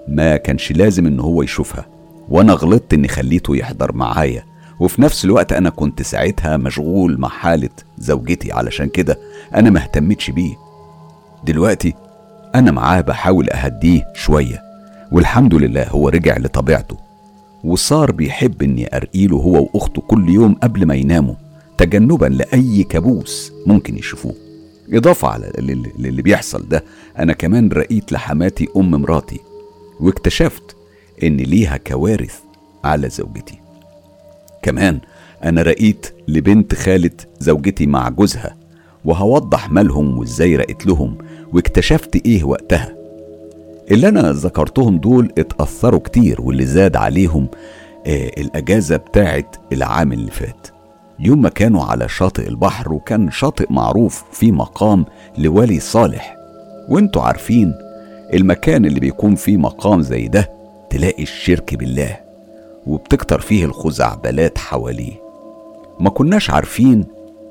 ما 0.09 0.37
كانش 0.37 0.73
لازم 0.73 1.07
إن 1.07 1.21
هو 1.21 1.43
يشوفها 1.43 1.87
وأنا 2.29 2.53
غلطت 2.53 2.95
إني 2.95 3.09
خليته 3.09 3.57
يحضر 3.57 3.93
معايا. 3.93 4.45
وفي 4.81 5.03
نفس 5.03 5.25
الوقت 5.25 5.53
أنا 5.53 5.71
كنت 5.71 6.03
ساعتها 6.03 6.57
مشغول 6.57 7.21
مع 7.21 7.29
حالة 7.29 7.69
زوجتي 7.99 8.53
علشان 8.53 8.89
كده 8.89 9.19
أنا 9.55 9.71
ما 9.71 9.81
اهتمتش 9.83 10.31
بيه. 10.31 10.55
دلوقتي 11.45 11.95
أنا 12.55 12.71
معاه 12.71 13.01
بحاول 13.01 13.51
أهديه 13.51 14.09
شوية 14.15 14.63
والحمد 15.13 15.55
لله 15.55 15.89
هو 15.89 16.09
رجع 16.09 16.37
لطبيعته 16.39 16.97
وصار 17.65 18.13
بيحب 18.13 18.63
إني 18.63 18.97
أرقيله 18.97 19.37
هو 19.37 19.69
وأخته 19.75 20.03
كل 20.03 20.29
يوم 20.29 20.55
قبل 20.55 20.87
ما 20.87 20.95
يناموا 20.95 21.35
تجنبا 21.79 22.27
لأي 22.27 22.83
كابوس 22.83 23.53
ممكن 23.67 23.99
يشوفوه. 23.99 24.35
إضافة 24.93 25.29
على 25.29 25.53
اللي 25.99 26.23
بيحصل 26.23 26.69
ده 26.69 26.85
أنا 27.19 27.33
كمان 27.33 27.69
رقيت 27.69 28.13
لحماتي 28.13 28.69
أم 28.77 28.91
مراتي 28.91 29.41
واكتشفت 30.01 30.77
إن 31.23 31.37
ليها 31.37 31.77
كوارث 31.77 32.39
على 32.85 33.09
زوجتي. 33.09 33.62
كمان 34.63 35.01
أنا 35.45 35.63
رقيت 35.63 36.07
لبنت 36.29 36.75
خالة 36.75 37.11
زوجتي 37.41 37.87
مع 37.87 38.09
جوزها 38.09 38.57
وهوضح 39.05 39.71
مالهم 39.71 40.19
وإزاي 40.19 40.57
رقيت 40.57 40.87
لهم 40.87 41.19
واكتشفت 41.53 42.27
إيه 42.27 42.45
وقتها. 42.45 42.97
اللي 43.91 44.09
أنا 44.09 44.33
ذكرتهم 44.33 44.99
دول 44.99 45.33
اتأثروا 45.39 46.01
كتير 46.01 46.41
واللي 46.41 46.67
زاد 46.67 46.97
عليهم 46.97 47.49
آه 48.07 48.29
الأجازة 48.39 48.97
بتاعت 48.97 49.57
العام 49.73 50.13
اللي 50.13 50.31
فات. 50.31 50.67
يوم 51.19 51.43
ما 51.43 51.49
كانوا 51.49 51.85
على 51.85 52.09
شاطئ 52.09 52.49
البحر 52.49 52.93
وكان 52.93 53.31
شاطئ 53.31 53.67
معروف 53.71 54.25
في 54.33 54.53
مقام 54.53 55.05
لولي 55.39 55.81
صالح. 55.81 56.37
وأنتوا 56.89 57.23
عارفين 57.23 57.75
المكان 58.35 58.87
اللي 58.87 59.01
بيكون 59.01 59.35
فيه 59.35 59.57
مقام 59.57 60.03
زي 60.03 60.29
ده 60.29 60.51
تلاقي 60.91 61.23
الشرك 61.23 61.75
بالله. 61.75 62.22
وبتكتر 62.87 63.41
فيه 63.41 63.65
الخزعبلات 63.65 64.59
حواليه. 64.59 65.23
ما 66.01 66.11
كناش 66.11 66.51
عارفين 66.51 67.05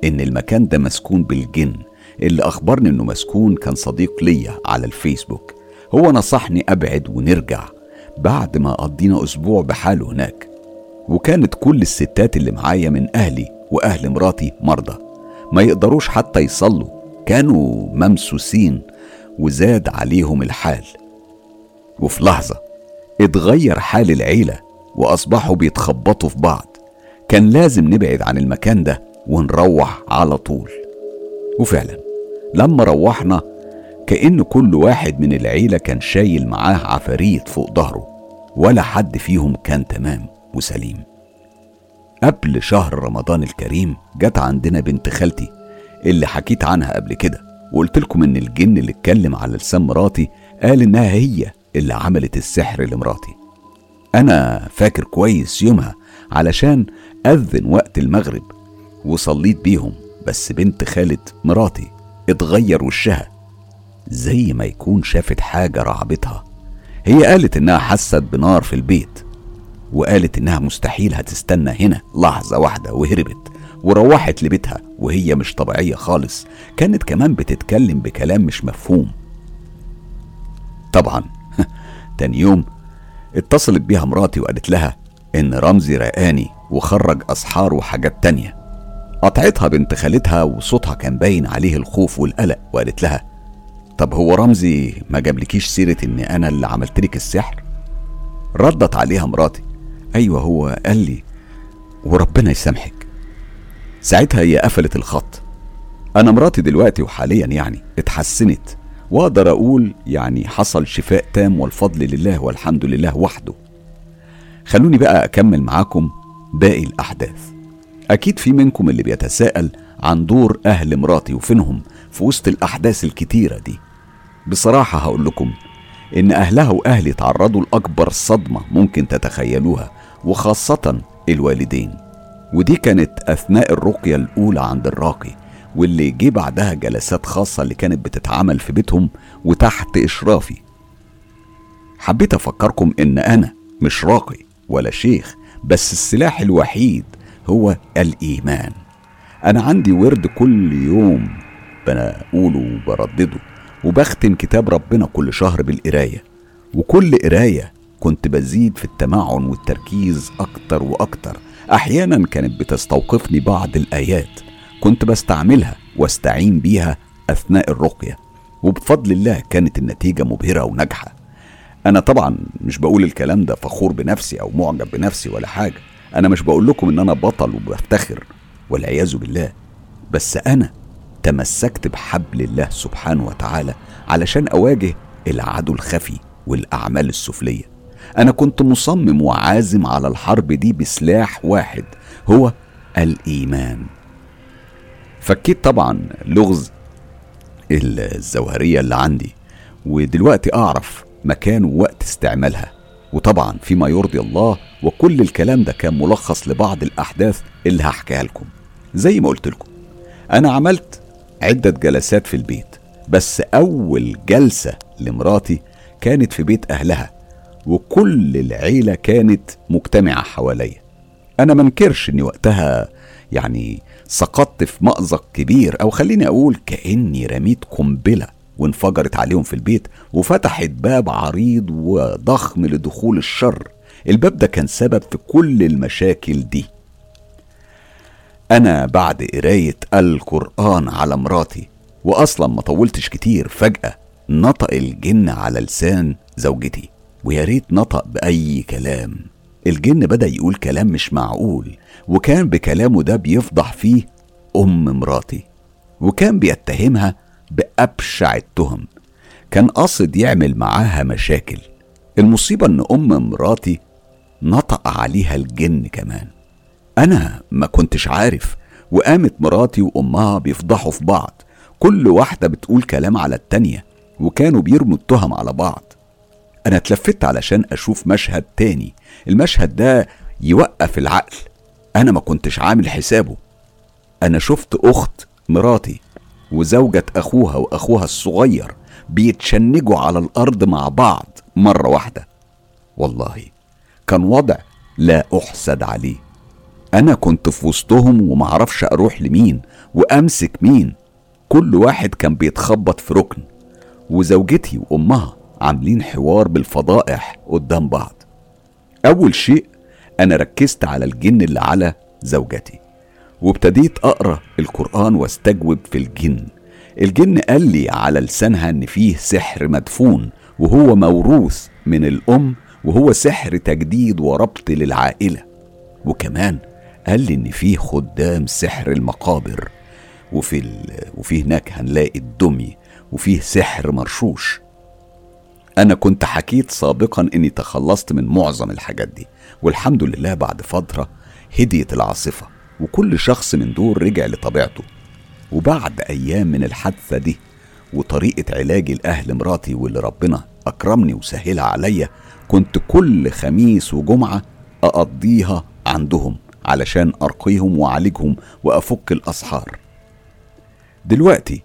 إن 0.03 0.21
المكان 0.21 0.67
ده 0.67 0.77
مسكون 0.77 1.23
بالجن 1.23 1.73
اللي 2.21 2.43
أخبرني 2.43 2.89
إنه 2.89 3.03
مسكون 3.03 3.55
كان 3.55 3.75
صديق 3.75 4.23
ليا 4.23 4.53
على 4.65 4.85
الفيسبوك. 4.85 5.53
هو 5.95 6.11
نصحني 6.11 6.65
أبعد 6.69 7.09
ونرجع 7.09 7.63
بعد 8.17 8.57
ما 8.57 8.73
قضينا 8.73 9.23
أسبوع 9.23 9.61
بحاله 9.61 10.11
هناك. 10.11 10.47
وكانت 11.07 11.55
كل 11.55 11.81
الستات 11.81 12.37
اللي 12.37 12.51
معايا 12.51 12.89
من 12.89 13.07
أهلي 13.15 13.47
وأهل 13.71 14.09
مراتي 14.09 14.51
مرضى. 14.61 14.97
ما 15.51 15.61
يقدروش 15.61 16.07
حتى 16.07 16.39
يصلوا 16.39 16.87
كانوا 17.25 17.89
ممسوسين 17.93 18.81
وزاد 19.39 19.89
عليهم 19.89 20.41
الحال. 20.41 20.83
وفي 21.99 22.23
لحظة 22.23 22.55
اتغير 23.21 23.79
حال 23.79 24.11
العيلة 24.11 24.59
وأصبحوا 24.95 25.55
بيتخبطوا 25.55 26.29
في 26.29 26.37
بعض. 26.37 26.77
كان 27.29 27.49
لازم 27.49 27.93
نبعد 27.93 28.21
عن 28.21 28.37
المكان 28.37 28.83
ده 28.83 29.01
ونروح 29.27 30.03
على 30.07 30.37
طول. 30.37 30.69
وفعلا 31.59 31.97
لما 32.53 32.83
روحنا 32.83 33.41
كأن 34.07 34.41
كل 34.41 34.75
واحد 34.75 35.19
من 35.19 35.33
العيلة 35.33 35.77
كان 35.77 36.01
شايل 36.01 36.47
معاه 36.47 36.93
عفاريت 36.95 37.49
فوق 37.49 37.75
ظهره 37.75 38.07
ولا 38.55 38.81
حد 38.81 39.17
فيهم 39.17 39.55
كان 39.55 39.87
تمام 39.87 40.25
وسليم. 40.53 40.97
قبل 42.23 42.61
شهر 42.61 42.93
رمضان 43.03 43.43
الكريم 43.43 43.95
جت 44.17 44.37
عندنا 44.37 44.79
بنت 44.79 45.09
خالتي 45.09 45.49
اللي 46.05 46.27
حكيت 46.27 46.63
عنها 46.63 46.93
قبل 46.95 47.13
كده 47.13 47.41
وقلت 47.73 47.97
لكم 47.97 48.23
إن 48.23 48.37
الجن 48.37 48.77
اللي 48.77 48.91
اتكلم 48.91 49.35
على 49.35 49.57
لسان 49.57 49.81
مراتي 49.81 50.29
قال 50.63 50.81
إنها 50.81 51.11
هي 51.11 51.51
اللي 51.75 51.93
عملت 51.93 52.37
السحر 52.37 52.83
لمراتي. 52.83 53.40
أنا 54.15 54.67
فاكر 54.71 55.03
كويس 55.03 55.61
يومها 55.61 55.95
علشان 56.31 56.85
أذن 57.25 57.65
وقت 57.65 57.97
المغرب 57.97 58.43
وصليت 59.05 59.63
بيهم 59.63 59.93
بس 60.27 60.51
بنت 60.51 60.83
خالة 60.83 61.17
مراتي 61.43 61.91
اتغير 62.29 62.83
وشها 62.83 63.31
زي 64.07 64.53
ما 64.53 64.65
يكون 64.65 65.03
شافت 65.03 65.39
حاجة 65.39 65.83
رعبتها. 65.83 66.43
هي 67.05 67.25
قالت 67.25 67.57
إنها 67.57 67.77
حست 67.77 68.15
بنار 68.15 68.61
في 68.61 68.73
البيت 68.73 69.25
وقالت 69.93 70.37
إنها 70.37 70.59
مستحيل 70.59 71.13
هتستنى 71.15 71.69
هنا. 71.69 72.01
لحظة 72.15 72.57
واحدة 72.57 72.93
وهربت 72.93 73.51
وروحت 73.83 74.43
لبيتها 74.43 74.81
وهي 74.99 75.35
مش 75.35 75.55
طبيعية 75.55 75.95
خالص. 75.95 76.47
كانت 76.77 77.03
كمان 77.03 77.33
بتتكلم 77.33 77.99
بكلام 77.99 78.41
مش 78.41 78.65
مفهوم. 78.65 79.11
طبعا 80.93 81.23
تاني 82.17 82.39
يوم 82.39 82.65
اتصلت 83.35 83.81
بيها 83.81 84.05
مراتي 84.05 84.39
وقالت 84.39 84.69
لها 84.69 84.97
إن 85.35 85.53
رمزي 85.53 85.97
رقاني 85.97 86.49
وخرج 86.71 87.23
اسحار 87.29 87.73
وحاجات 87.73 88.23
تانية. 88.23 88.55
قطعتها 89.23 89.67
بنت 89.67 89.93
خالتها 89.93 90.43
وصوتها 90.43 90.93
كان 90.93 91.17
باين 91.17 91.47
عليه 91.47 91.77
الخوف 91.77 92.19
والقلق 92.19 92.59
وقالت 92.73 93.03
لها 93.03 93.25
طب 93.97 94.13
هو 94.13 94.33
رمزي 94.35 94.93
ما 95.09 95.19
جابلكيش 95.19 95.67
سيرة 95.67 95.97
إن 96.03 96.19
أنا 96.19 96.47
اللي 96.47 96.67
عملت 96.67 96.99
لك 96.99 97.15
السحر؟ 97.15 97.63
ردت 98.55 98.95
عليها 98.95 99.25
مراتي 99.25 99.61
أيوه 100.15 100.41
هو 100.41 100.77
قال 100.85 100.97
لي 100.97 101.23
وربنا 102.03 102.51
يسامحك. 102.51 102.93
ساعتها 104.01 104.41
هي 104.41 104.57
قفلت 104.57 104.95
الخط. 104.95 105.41
أنا 106.15 106.31
مراتي 106.31 106.61
دلوقتي 106.61 107.01
وحاليا 107.01 107.47
يعني 107.47 107.83
اتحسنت. 107.99 108.69
واقدر 109.11 109.49
أقول 109.49 109.93
يعني 110.07 110.47
حصل 110.47 110.87
شفاء 110.87 111.25
تام 111.33 111.59
والفضل 111.59 111.99
لله 112.05 112.41
والحمد 112.41 112.85
لله 112.85 113.17
وحده. 113.17 113.53
خلوني 114.65 114.97
بقى 114.97 115.23
أكمل 115.25 115.61
معاكم 115.61 116.09
باقي 116.53 116.83
الأحداث. 116.83 117.49
أكيد 118.11 118.39
في 118.39 118.51
منكم 118.51 118.89
اللي 118.89 119.03
بيتساءل 119.03 119.69
عن 120.03 120.25
دور 120.25 120.59
أهل 120.65 120.97
مراتي 120.97 121.33
وفينهم 121.33 121.81
في 122.11 122.23
وسط 122.23 122.47
الأحداث 122.47 123.03
الكتيرة 123.03 123.57
دي. 123.57 123.79
بصراحة 124.47 124.99
هقول 124.99 125.25
لكم 125.25 125.51
إن 126.17 126.31
أهلها 126.31 126.69
وأهلي 126.69 127.13
تعرضوا 127.13 127.61
لأكبر 127.61 128.09
صدمة 128.09 128.61
ممكن 128.71 129.07
تتخيلوها 129.07 129.91
وخاصة 130.25 131.01
الوالدين. 131.29 131.93
ودي 132.53 132.75
كانت 132.75 133.19
أثناء 133.19 133.73
الرقية 133.73 134.15
الأولى 134.15 134.61
عند 134.61 134.87
الراقي. 134.87 135.40
واللي 135.75 136.11
جه 136.11 136.29
بعدها 136.29 136.73
جلسات 136.73 137.25
خاصة 137.25 137.63
اللي 137.63 137.75
كانت 137.75 138.05
بتتعمل 138.05 138.59
في 138.59 138.73
بيتهم 138.73 139.09
وتحت 139.45 139.97
إشرافي. 139.97 140.57
حبيت 141.99 142.33
أفكركم 142.33 142.93
إن 142.99 143.17
أنا 143.17 143.53
مش 143.81 144.05
راقي 144.05 144.37
ولا 144.69 144.91
شيخ 144.91 145.35
بس 145.63 145.93
السلاح 145.93 146.41
الوحيد 146.41 147.05
هو 147.47 147.77
الإيمان. 147.97 148.71
أنا 149.45 149.61
عندي 149.61 149.91
ورد 149.91 150.27
كل 150.27 150.73
يوم 150.73 151.29
بقوله 151.87 152.79
وبردده 152.87 153.37
وبختم 153.83 154.35
كتاب 154.35 154.69
ربنا 154.69 155.05
كل 155.05 155.33
شهر 155.33 155.61
بالقراية. 155.61 156.23
وكل 156.73 157.17
قراية 157.17 157.73
كنت 157.99 158.27
بزيد 158.27 158.77
في 158.77 158.85
التمعن 158.85 159.43
والتركيز 159.43 160.31
أكتر 160.39 160.83
وأكتر. 160.83 161.37
أحيانا 161.71 162.27
كانت 162.27 162.59
بتستوقفني 162.59 163.39
بعض 163.39 163.75
الآيات. 163.75 164.50
كنت 164.81 165.05
بستعملها 165.05 165.75
واستعين 165.97 166.59
بيها 166.59 166.97
أثناء 167.29 167.71
الرقية. 167.71 168.17
وبفضل 168.63 169.11
الله 169.11 169.43
كانت 169.49 169.77
النتيجة 169.77 170.23
مبهرة 170.23 170.63
وناجحة. 170.63 171.15
أنا 171.85 171.99
طبعا 171.99 172.37
مش 172.61 172.77
بقول 172.77 173.03
الكلام 173.03 173.45
ده 173.45 173.55
فخور 173.55 173.91
بنفسي 173.91 174.41
أو 174.41 174.51
معجب 174.55 174.91
بنفسي 174.91 175.29
ولا 175.29 175.47
حاجة. 175.47 175.79
أنا 176.15 176.27
مش 176.27 176.41
بقول 176.41 176.67
لكم 176.67 176.89
إن 176.89 176.99
أنا 176.99 177.13
بطل 177.13 177.55
وبفتخر 177.55 178.23
والعياذ 178.69 179.17
بالله. 179.17 179.51
بس 180.11 180.37
أنا 180.37 180.69
تمسكت 181.23 181.87
بحبل 181.87 182.41
الله 182.41 182.67
سبحانه 182.69 183.25
وتعالى 183.27 183.73
علشان 184.07 184.47
أواجه 184.47 184.93
العدو 185.27 185.73
الخفي 185.73 186.19
والأعمال 186.47 187.09
السفلية. 187.09 187.63
أنا 188.17 188.31
كنت 188.31 188.61
مصمم 188.61 189.21
وعازم 189.21 189.87
على 189.87 190.07
الحرب 190.07 190.53
دي 190.53 190.73
بسلاح 190.73 191.45
واحد 191.45 191.85
هو 192.27 192.53
الإيمان. 192.97 193.85
فكيت 195.21 195.63
طبعا 195.63 195.99
لغز 196.25 196.71
الزوهرية 197.71 198.79
اللي 198.79 198.95
عندي. 198.95 199.35
ودلوقتي 199.85 200.55
أعرف 200.55 201.05
مكان 201.25 201.63
ووقت 201.63 202.03
استعمالها. 202.03 202.71
وطبعا 203.13 203.57
فيما 203.61 203.87
يرضي 203.87 204.19
الله 204.19 204.57
وكل 204.83 205.21
الكلام 205.21 205.63
ده 205.63 205.71
كان 205.71 205.99
ملخص 205.99 206.47
لبعض 206.47 206.83
الأحداث 206.83 207.41
اللي 207.67 207.83
هحكيها 207.83 208.23
لكم. 208.23 208.45
زي 208.95 209.19
ما 209.19 209.29
قلت 209.29 209.47
لكم 209.47 209.67
أنا 210.31 210.51
عملت 210.51 211.01
عدة 211.41 211.69
جلسات 211.69 212.27
في 212.27 212.33
البيت 212.37 212.75
بس 213.09 213.41
أول 213.41 214.17
جلسة 214.27 214.73
لمراتي 214.99 215.61
كانت 216.01 216.33
في 216.33 216.43
بيت 216.43 216.71
أهلها 216.71 217.11
وكل 217.65 218.37
العيلة 218.37 218.95
كانت 218.95 219.51
مجتمعة 219.69 220.23
حواليا. 220.23 220.81
أنا 221.39 221.53
منكرش 221.53 222.09
إني 222.09 222.21
وقتها 222.21 222.89
يعني 223.31 223.81
سقطت 224.11 224.63
في 224.63 224.85
مأزق 224.85 225.25
كبير 225.33 225.77
أو 225.81 225.89
خليني 225.89 226.27
أقول 226.27 226.57
كأني 226.65 227.25
رميت 227.25 227.65
قنبلة 227.71 228.27
وانفجرت 228.57 229.15
عليهم 229.15 229.43
في 229.43 229.53
البيت 229.53 229.87
وفتحت 230.13 230.69
باب 230.69 231.09
عريض 231.09 231.69
وضخم 231.69 232.65
لدخول 232.65 233.17
الشر. 233.17 233.67
الباب 234.09 234.37
ده 234.37 234.47
كان 234.47 234.67
سبب 234.67 235.01
في 235.11 235.17
كل 235.17 235.63
المشاكل 235.63 236.41
دي. 236.49 236.65
أنا 238.51 238.85
بعد 238.85 239.23
قراية 239.33 239.77
القرآن 239.93 240.89
على 240.89 241.17
مراتي 241.17 241.69
واصلا 242.03 242.47
ما 242.47 242.61
طولتش 242.61 243.09
كتير 243.09 243.47
فجأة 243.47 243.95
نطق 244.29 244.73
الجن 244.73 245.29
على 245.29 245.59
لسان 245.59 246.15
زوجتي 246.37 246.89
ويا 247.23 247.43
ريت 247.43 247.63
نطق 247.71 248.07
بأي 248.07 248.61
كلام. 248.69 249.30
الجن 249.67 249.99
بدأ 249.99 250.27
يقول 250.27 250.55
كلام 250.55 250.87
مش 250.87 251.13
معقول 251.13 251.77
وكان 252.07 252.49
بكلامه 252.49 253.03
ده 253.03 253.15
بيفضح 253.15 253.73
فيه 253.73 254.05
أم 254.55 254.85
مراتي 254.85 255.43
وكان 256.01 256.39
بيتهمها 256.39 257.15
بأبشع 257.51 258.35
التهم. 258.35 258.87
كان 259.51 259.67
قاصد 259.67 260.15
يعمل 260.15 260.57
معاها 260.57 261.03
مشاكل. 261.03 261.57
المصيبة 262.19 262.65
إن 262.65 262.83
أم 262.91 263.29
مراتي 263.29 263.79
نطق 264.41 264.87
عليها 264.87 265.35
الجن 265.35 265.87
كمان. 265.87 266.27
أنا 266.97 267.41
ما 267.51 267.67
كنتش 267.67 268.07
عارف 268.07 268.55
وقامت 268.91 269.33
مراتي 269.39 269.81
وأمها 269.81 270.37
بيفضحوا 270.37 270.91
في 270.91 271.05
بعض. 271.05 271.41
كل 271.79 272.07
واحدة 272.07 272.47
بتقول 272.47 272.81
كلام 272.83 273.17
على 273.17 273.35
التانية 273.35 273.85
وكانوا 274.19 274.61
بيرموا 274.61 274.97
التهم 274.97 275.33
على 275.33 275.53
بعض. 275.53 275.90
أنا 276.67 276.75
اتلفت 276.77 277.23
علشان 277.23 277.63
أشوف 277.71 278.07
مشهد 278.07 278.43
تاني. 278.57 278.93
المشهد 279.27 279.75
ده 279.75 280.07
يوقف 280.41 280.97
العقل. 280.97 281.37
أنا 281.95 282.11
ما 282.11 282.19
كنتش 282.19 282.59
عامل 282.59 282.89
حسابه. 282.89 283.37
أنا 284.23 284.39
شفت 284.39 284.75
أخت 284.75 285.27
مراتي 285.49 286.01
وزوجة 286.51 287.05
أخوها 287.15 287.55
وأخوها 287.55 288.03
الصغير 288.03 288.75
بيتشنجوا 289.09 289.97
على 289.97 290.19
الأرض 290.19 290.63
مع 290.63 290.87
بعض 290.87 291.39
مرة 291.55 291.89
واحدة. 291.89 292.27
والله 292.97 293.43
كان 294.07 294.23
وضع 294.23 294.55
لا 294.97 295.25
أحسد 295.37 295.83
عليه. 295.83 296.15
أنا 296.93 297.13
كنت 297.13 297.49
في 297.49 297.67
وسطهم 297.67 298.29
ومعرفش 298.29 298.83
أروح 298.83 299.21
لمين 299.21 299.61
وأمسك 299.95 300.51
مين. 300.61 300.95
كل 301.49 301.75
واحد 301.75 302.15
كان 302.15 302.35
بيتخبط 302.35 302.99
في 302.99 303.13
ركن. 303.13 303.41
وزوجتي 304.09 304.79
وأمها 304.89 305.35
عاملين 305.61 306.03
حوار 306.03 306.47
بالفضائح 306.47 307.35
قدام 307.47 307.89
بعض. 307.89 308.23
أول 309.05 309.35
شيء 309.35 309.65
أنا 310.19 310.35
ركزت 310.35 310.85
على 310.85 311.05
الجن 311.05 311.41
اللي 311.41 311.59
على 311.59 311.93
زوجتي 312.21 312.79
وابتديت 313.41 313.99
أقرأ 313.99 314.39
القرآن 314.59 315.15
واستجوب 315.15 315.79
في 315.91 315.97
الجن. 315.97 316.45
الجن 317.01 317.37
قال 317.37 317.71
لي 317.71 317.89
على 317.89 318.19
لسانها 318.19 318.69
إن 318.69 318.85
فيه 318.85 319.15
سحر 319.15 319.67
مدفون 319.67 320.29
وهو 320.59 320.95
موروث 320.95 321.67
من 321.85 322.05
الأم 322.05 322.55
وهو 322.83 323.11
سحر 323.11 323.57
تجديد 323.57 324.19
وربط 324.19 324.69
للعائلة. 324.69 325.43
وكمان 326.05 326.59
قال 327.07 327.21
لي 327.21 327.33
إن 327.33 327.49
فيه 327.49 327.77
خدام 327.77 328.47
سحر 328.47 328.91
المقابر 328.91 329.69
وفي 330.33 330.57
ال... 330.59 330.85
وفي 331.17 331.43
هناك 331.43 331.71
هنلاقي 331.71 332.19
الدمي 332.19 332.77
وفيه 333.11 333.39
سحر 333.39 333.91
مرشوش. 333.91 334.60
أنا 335.77 335.93
كنت 335.93 336.25
حكيت 336.25 336.71
سابقا 336.71 337.29
إني 337.33 337.49
تخلصت 337.49 338.13
من 338.13 338.25
معظم 338.25 338.71
الحاجات 338.71 339.07
دي 339.07 339.27
والحمد 339.61 340.03
لله 340.03 340.33
بعد 340.33 340.61
فترة 340.61 341.09
هديت 341.59 341.93
العاصفة 341.93 342.47
وكل 342.79 343.19
شخص 343.19 343.55
من 343.55 343.73
دول 343.73 344.01
رجع 344.01 344.25
لطبيعته. 344.25 344.83
وبعد 345.51 346.01
أيام 346.01 346.47
من 346.47 346.63
الحادثة 346.63 347.17
دي 347.17 347.37
وطريقة 347.93 348.57
علاجي 348.57 348.93
لأهل 348.93 349.33
مراتي 349.33 349.73
واللي 349.73 349.99
ربنا 349.99 350.43
أكرمني 350.67 351.13
وسهلها 351.13 351.63
عليا 351.63 352.09
كنت 352.47 352.77
كل 352.87 353.31
خميس 353.31 353.93
وجمعة 353.93 354.41
أقضيها 354.83 355.63
عندهم 355.87 356.37
علشان 356.65 357.13
أرقيهم 357.21 357.79
وأعالجهم 357.79 358.35
وأفك 358.63 359.11
الأسحار. 359.11 359.79
دلوقتي 361.05 361.63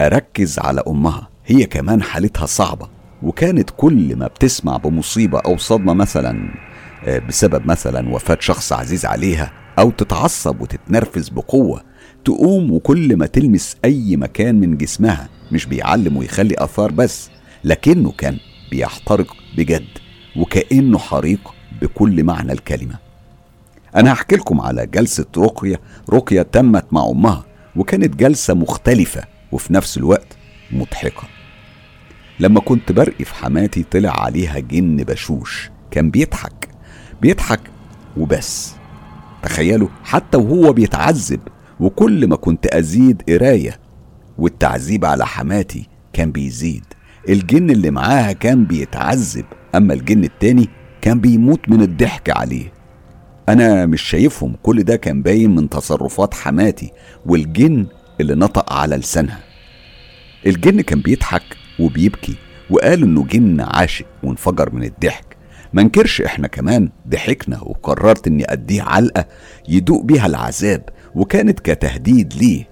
أركز 0.00 0.58
على 0.58 0.82
أمها. 0.88 1.33
هي 1.46 1.66
كمان 1.66 2.02
حالتها 2.02 2.46
صعبة 2.46 2.88
وكانت 3.22 3.70
كل 3.76 4.16
ما 4.16 4.26
بتسمع 4.26 4.76
بمصيبة 4.76 5.38
أو 5.38 5.56
صدمة 5.56 5.94
مثلا 5.94 6.54
آه، 7.04 7.18
بسبب 7.18 7.66
مثلا 7.66 8.08
وفاة 8.14 8.38
شخص 8.40 8.72
عزيز 8.72 9.06
عليها 9.06 9.52
أو 9.78 9.90
تتعصب 9.90 10.60
وتتنرفز 10.60 11.28
بقوة 11.28 11.82
تقوم 12.24 12.70
وكل 12.72 13.16
ما 13.16 13.26
تلمس 13.26 13.76
أي 13.84 14.16
مكان 14.16 14.60
من 14.60 14.76
جسمها 14.76 15.28
مش 15.52 15.66
بيعلم 15.66 16.16
ويخلي 16.16 16.54
آثار 16.58 16.92
بس 16.92 17.30
لكنه 17.64 18.12
كان 18.12 18.38
بيحترق 18.70 19.36
بجد 19.56 19.88
وكأنه 20.36 20.98
حريق 20.98 21.54
بكل 21.82 22.24
معنى 22.24 22.52
الكلمة. 22.52 22.98
أنا 23.96 24.12
هحكي 24.12 24.36
لكم 24.36 24.60
على 24.60 24.86
جلسة 24.86 25.26
رقية 25.38 25.80
رقية 26.10 26.42
تمت 26.42 26.92
مع 26.92 27.06
أمها 27.10 27.44
وكانت 27.76 28.16
جلسة 28.16 28.54
مختلفة 28.54 29.24
وفي 29.52 29.72
نفس 29.72 29.96
الوقت 29.98 30.36
مضحكة. 30.70 31.22
لما 32.40 32.60
كنت 32.60 32.92
برقي 32.92 33.24
في 33.24 33.34
حماتي 33.34 33.82
طلع 33.82 34.22
عليها 34.22 34.58
جن 34.58 34.96
بشوش. 34.96 35.70
كان 35.90 36.10
بيضحك 36.10 36.68
بيضحك 37.22 37.60
وبس. 38.16 38.74
تخيلوا 39.42 39.88
حتى 40.04 40.38
وهو 40.38 40.72
بيتعذب 40.72 41.40
وكل 41.80 42.26
ما 42.26 42.36
كنت 42.36 42.66
أزيد 42.66 43.22
قراية 43.28 43.80
والتعذيب 44.38 45.04
على 45.04 45.26
حماتي 45.26 45.88
كان 46.12 46.32
بيزيد. 46.32 46.84
الجن 47.28 47.70
اللي 47.70 47.90
معاها 47.90 48.32
كان 48.32 48.64
بيتعذب 48.64 49.44
أما 49.74 49.94
الجن 49.94 50.24
التاني 50.24 50.68
كان 51.00 51.20
بيموت 51.20 51.68
من 51.68 51.82
الضحك 51.82 52.30
عليه. 52.30 52.72
أنا 53.48 53.86
مش 53.86 54.02
شايفهم 54.02 54.56
كل 54.62 54.82
ده 54.82 54.96
كان 54.96 55.22
باين 55.22 55.54
من 55.54 55.68
تصرفات 55.68 56.34
حماتي 56.34 56.92
والجن 57.26 57.86
اللي 58.20 58.34
نطق 58.34 58.72
على 58.72 58.96
لسانها. 58.96 59.40
الجن 60.46 60.80
كان 60.80 61.00
بيضحك 61.00 61.42
وبيبكي 61.80 62.34
وقال 62.70 63.02
إنه 63.02 63.24
جن 63.24 63.60
عاشق 63.60 64.06
وانفجر 64.22 64.74
من 64.74 64.84
الضحك. 64.84 65.36
ما 65.72 65.82
انكرش 65.82 66.20
إحنا 66.20 66.46
كمان 66.48 66.88
ضحكنا 67.08 67.60
وقررت 67.62 68.26
إني 68.26 68.52
أديه 68.52 68.82
علقة 68.82 69.24
يدوق 69.68 70.02
بيها 70.04 70.26
العذاب 70.26 70.88
وكانت 71.14 71.60
كتهديد 71.60 72.34
ليه. 72.34 72.68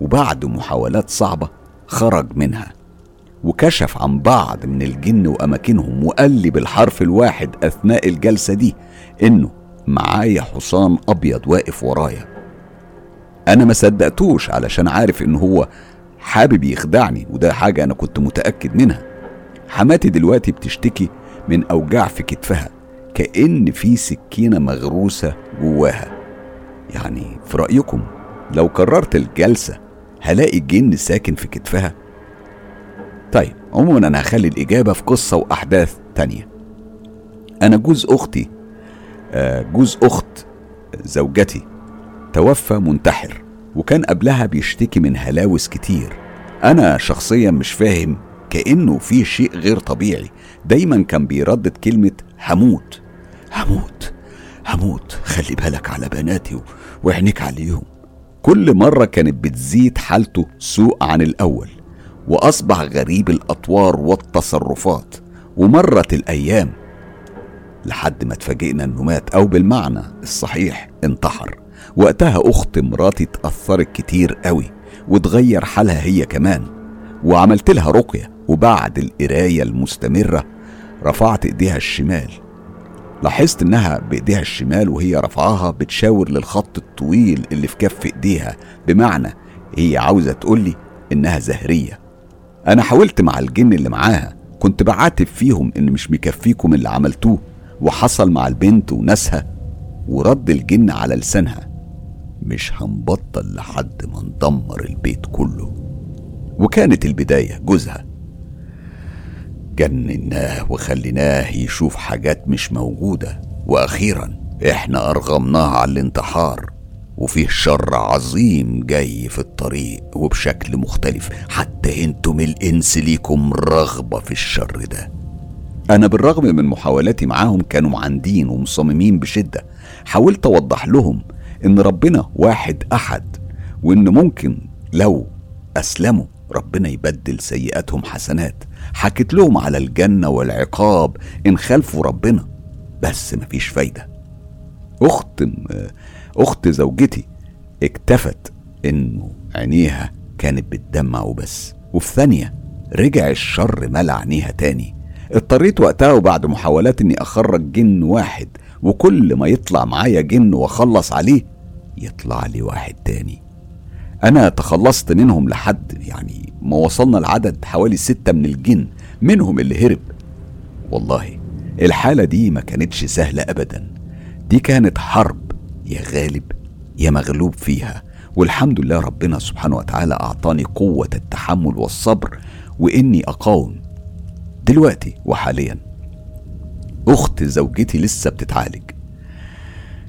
وبعد 0.00 0.44
محاولات 0.44 1.10
صعبة 1.10 1.48
خرج 1.86 2.26
منها 2.36 2.72
وكشف 3.44 4.02
عن 4.02 4.18
بعض 4.18 4.66
من 4.66 4.82
الجن 4.82 5.26
وأماكنهم 5.26 6.04
وقال 6.06 6.30
لي 6.30 6.50
بالحرف 6.50 7.02
الواحد 7.02 7.64
أثناء 7.64 8.08
الجلسة 8.08 8.54
دي 8.54 8.74
إنه 9.22 9.50
معايا 9.86 10.42
حصان 10.42 10.98
أبيض 11.08 11.40
واقف 11.46 11.84
ورايا. 11.84 12.28
أنا 13.48 13.64
ما 13.64 13.72
صدقتوش 13.72 14.50
علشان 14.50 14.88
عارف 14.88 15.22
إن 15.22 15.34
هو 15.34 15.68
حابب 16.20 16.64
يخدعني 16.64 17.26
وده 17.30 17.52
حاجة 17.52 17.84
أنا 17.84 17.94
كنت 17.94 18.18
متأكد 18.18 18.82
منها. 18.82 19.02
حماتي 19.68 20.08
دلوقتي 20.10 20.52
بتشتكي 20.52 21.08
من 21.48 21.64
أوجاع 21.66 22.06
في 22.06 22.22
كتفها 22.22 22.68
كأن 23.14 23.70
في 23.70 23.96
سكينة 23.96 24.58
مغروسة 24.58 25.34
جواها. 25.60 26.12
يعني 26.94 27.38
في 27.46 27.56
رأيكم 27.56 28.02
لو 28.54 28.68
كررت 28.68 29.16
الجلسة 29.16 29.78
هلاقي 30.22 30.58
الجن 30.58 30.96
ساكن 30.96 31.34
في 31.34 31.48
كتفها؟ 31.48 31.94
طيب 33.32 33.52
عموما 33.72 34.06
أنا 34.06 34.20
هخلي 34.20 34.48
الإجابة 34.48 34.92
في 34.92 35.02
قصة 35.02 35.36
وأحداث 35.36 35.96
تانية. 36.14 36.48
أنا 37.62 37.76
جوز 37.76 38.06
أختي 38.10 38.50
آه، 39.32 39.62
جوز 39.62 39.98
أخت 40.02 40.46
زوجتي 41.04 41.66
توفى 42.32 42.74
منتحر. 42.74 43.42
وكان 43.76 44.04
قبلها 44.04 44.46
بيشتكي 44.46 45.00
من 45.00 45.16
هلاوس 45.16 45.68
كتير. 45.68 46.16
أنا 46.64 46.98
شخصيا 46.98 47.50
مش 47.50 47.72
فاهم 47.72 48.18
كأنه 48.50 48.98
في 48.98 49.24
شيء 49.24 49.56
غير 49.56 49.78
طبيعي. 49.78 50.30
دايما 50.64 51.02
كان 51.02 51.26
بيردد 51.26 51.76
كلمة 51.76 52.12
هموت 52.46 53.00
هموت 53.52 54.12
هموت 54.66 55.12
خلي 55.24 55.54
بالك 55.54 55.90
على 55.90 56.08
بناتي 56.08 56.60
وعينيك 57.02 57.42
عليهم 57.42 57.82
كل 58.42 58.74
مرة 58.76 59.04
كانت 59.04 59.44
بتزيد 59.44 59.98
حالته 59.98 60.46
سوء 60.58 60.96
عن 61.04 61.22
الأول 61.22 61.68
وأصبح 62.28 62.80
غريب 62.80 63.30
الأطوار 63.30 64.00
والتصرفات. 64.00 65.14
ومرت 65.56 66.14
الأيام 66.14 66.72
لحد 67.86 68.24
ما 68.24 68.32
اتفاجئنا 68.34 68.84
إنه 68.84 69.02
مات 69.02 69.30
أو 69.34 69.46
بالمعنى 69.46 70.02
الصحيح 70.22 70.90
انتحر. 71.04 71.60
وقتها 71.96 72.40
أخت 72.44 72.78
مراتي 72.78 73.24
اتاثرت 73.24 73.92
كتير 73.92 74.38
قوي 74.44 74.70
وتغير 75.08 75.64
حالها 75.64 76.02
هي 76.02 76.26
كمان 76.26 76.62
وعملت 77.24 77.70
لها 77.70 77.90
رقية 77.90 78.30
وبعد 78.48 78.98
القراية 78.98 79.62
المستمرة 79.62 80.44
رفعت 81.04 81.46
إيديها 81.46 81.76
الشمال. 81.76 82.30
لاحظت 83.22 83.62
إنها 83.62 83.98
بإيديها 83.98 84.40
الشمال 84.40 84.88
وهي 84.88 85.16
رفعاها 85.16 85.70
بتشاور 85.70 86.30
للخط 86.30 86.78
الطويل 86.78 87.46
اللي 87.52 87.66
في 87.66 87.76
كف 87.76 88.06
إيديها 88.06 88.56
بمعنى 88.86 89.34
هي 89.78 89.98
عاوزة 89.98 90.32
تقولي 90.32 90.74
إنها 91.12 91.38
زهرية. 91.38 91.98
أنا 92.66 92.82
حاولت 92.82 93.20
مع 93.20 93.38
الجن 93.38 93.72
اللي 93.72 93.88
معاها 93.88 94.36
كنت 94.60 94.82
بعاتب 94.82 95.26
فيهم 95.26 95.72
إن 95.76 95.90
مش 95.92 96.10
مكفيكم 96.10 96.74
اللي 96.74 96.88
عملتوه 96.88 97.38
وحصل 97.80 98.30
مع 98.30 98.48
البنت 98.48 98.92
وناسها 98.92 99.46
ورد 100.08 100.50
الجن 100.50 100.90
على 100.90 101.14
لسانها. 101.14 101.69
مش 102.42 102.72
هنبطل 102.82 103.54
لحد 103.54 104.06
ما 104.12 104.22
ندمر 104.22 104.84
البيت 104.84 105.26
كله. 105.32 105.72
وكانت 106.58 107.04
البداية 107.04 107.58
جوزها. 107.58 108.06
جنناه 109.76 110.72
وخليناه 110.72 111.48
يشوف 111.50 111.96
حاجات 111.96 112.48
مش 112.48 112.72
موجودة. 112.72 113.40
وأخيرا 113.66 114.40
إحنا 114.70 115.10
أرغمناه 115.10 115.68
على 115.68 115.90
الانتحار. 115.92 116.70
وفيه 117.16 117.48
شر 117.48 117.94
عظيم 117.94 118.80
جاي 118.86 119.28
في 119.28 119.38
الطريق 119.38 120.16
وبشكل 120.16 120.76
مختلف. 120.76 121.30
حتى 121.48 122.04
أنتم 122.04 122.40
الإنس 122.40 122.98
ليكم 122.98 123.52
رغبة 123.52 124.20
في 124.20 124.30
الشر 124.32 124.84
ده. 124.90 125.12
أنا 125.90 126.06
بالرغم 126.06 126.44
من 126.44 126.64
محاولاتي 126.64 127.26
معاهم 127.26 127.60
كانوا 127.60 127.90
معاندين 127.90 128.48
ومصممين 128.48 129.18
بشدة. 129.18 129.64
حاولت 130.04 130.46
أوضح 130.46 130.86
لهم 130.86 131.22
إن 131.64 131.78
ربنا 131.78 132.30
واحد 132.34 132.84
أحد 132.92 133.36
وإن 133.82 134.08
ممكن 134.08 134.68
لو 134.92 135.26
أسلموا 135.76 136.26
ربنا 136.52 136.88
يبدل 136.88 137.40
سيئاتهم 137.40 138.04
حسنات. 138.04 138.64
حكيت 138.94 139.34
لهم 139.34 139.58
على 139.58 139.78
الجنة 139.78 140.28
والعقاب 140.28 141.16
إن 141.46 141.58
خالفوا 141.58 142.02
ربنا 142.02 142.48
بس 143.02 143.34
مفيش 143.34 143.66
فايدة. 143.66 144.08
أخت 145.02 145.44
أخت 146.36 146.68
زوجتي 146.68 147.28
اكتفت 147.82 148.52
إنه 148.84 149.32
عينيها 149.54 150.12
كانت 150.38 150.72
بتدمع 150.72 151.22
وبس. 151.22 151.74
وفي 151.92 152.12
ثانية 152.12 152.54
رجع 152.96 153.30
الشر 153.30 153.88
ملا 153.88 154.14
عينيها 154.14 154.50
تاني. 154.50 154.96
اضطريت 155.32 155.80
وقتها 155.80 156.12
وبعد 156.12 156.46
محاولات 156.46 157.00
إني 157.00 157.22
أخرج 157.22 157.72
جن 157.72 158.02
واحد 158.02 158.48
وكل 158.82 159.34
ما 159.36 159.46
يطلع 159.46 159.84
معايا 159.84 160.20
جن 160.20 160.54
واخلص 160.54 161.12
عليه 161.12 161.44
يطلع 161.98 162.46
لي 162.46 162.62
واحد 162.62 162.94
تاني. 162.94 163.42
أنا 164.24 164.48
تخلصت 164.48 165.12
منهم 165.12 165.48
لحد 165.48 166.02
يعني 166.06 166.52
ما 166.62 166.76
وصلنا 166.76 167.18
لعدد 167.18 167.64
حوالي 167.64 167.96
ستة 167.96 168.32
من 168.32 168.44
الجن 168.44 168.86
منهم 169.22 169.58
اللي 169.58 169.86
هرب. 169.86 170.00
والله 170.90 171.38
الحالة 171.82 172.24
دي 172.24 172.50
ما 172.50 172.60
كانتش 172.60 173.04
سهلة 173.04 173.42
ابدا. 173.42 173.90
دي 174.48 174.58
كانت 174.60 174.98
حرب 174.98 175.52
يا 175.86 176.02
غالب 176.02 176.52
يا 176.98 177.10
مغلوب 177.10 177.54
فيها. 177.54 178.02
والحمد 178.36 178.80
لله 178.80 179.00
ربنا 179.00 179.38
سبحانه 179.38 179.76
وتعالى 179.76 180.14
أعطاني 180.14 180.64
قوة 180.64 181.08
التحمل 181.14 181.76
والصبر 181.76 182.38
وإني 182.78 183.24
أقاوم 183.24 183.76
دلوقتي 184.64 185.14
وحاليا. 185.24 185.89
أخت 187.10 187.42
زوجتي 187.44 187.98
لسه 187.98 188.30
بتتعالج. 188.30 188.82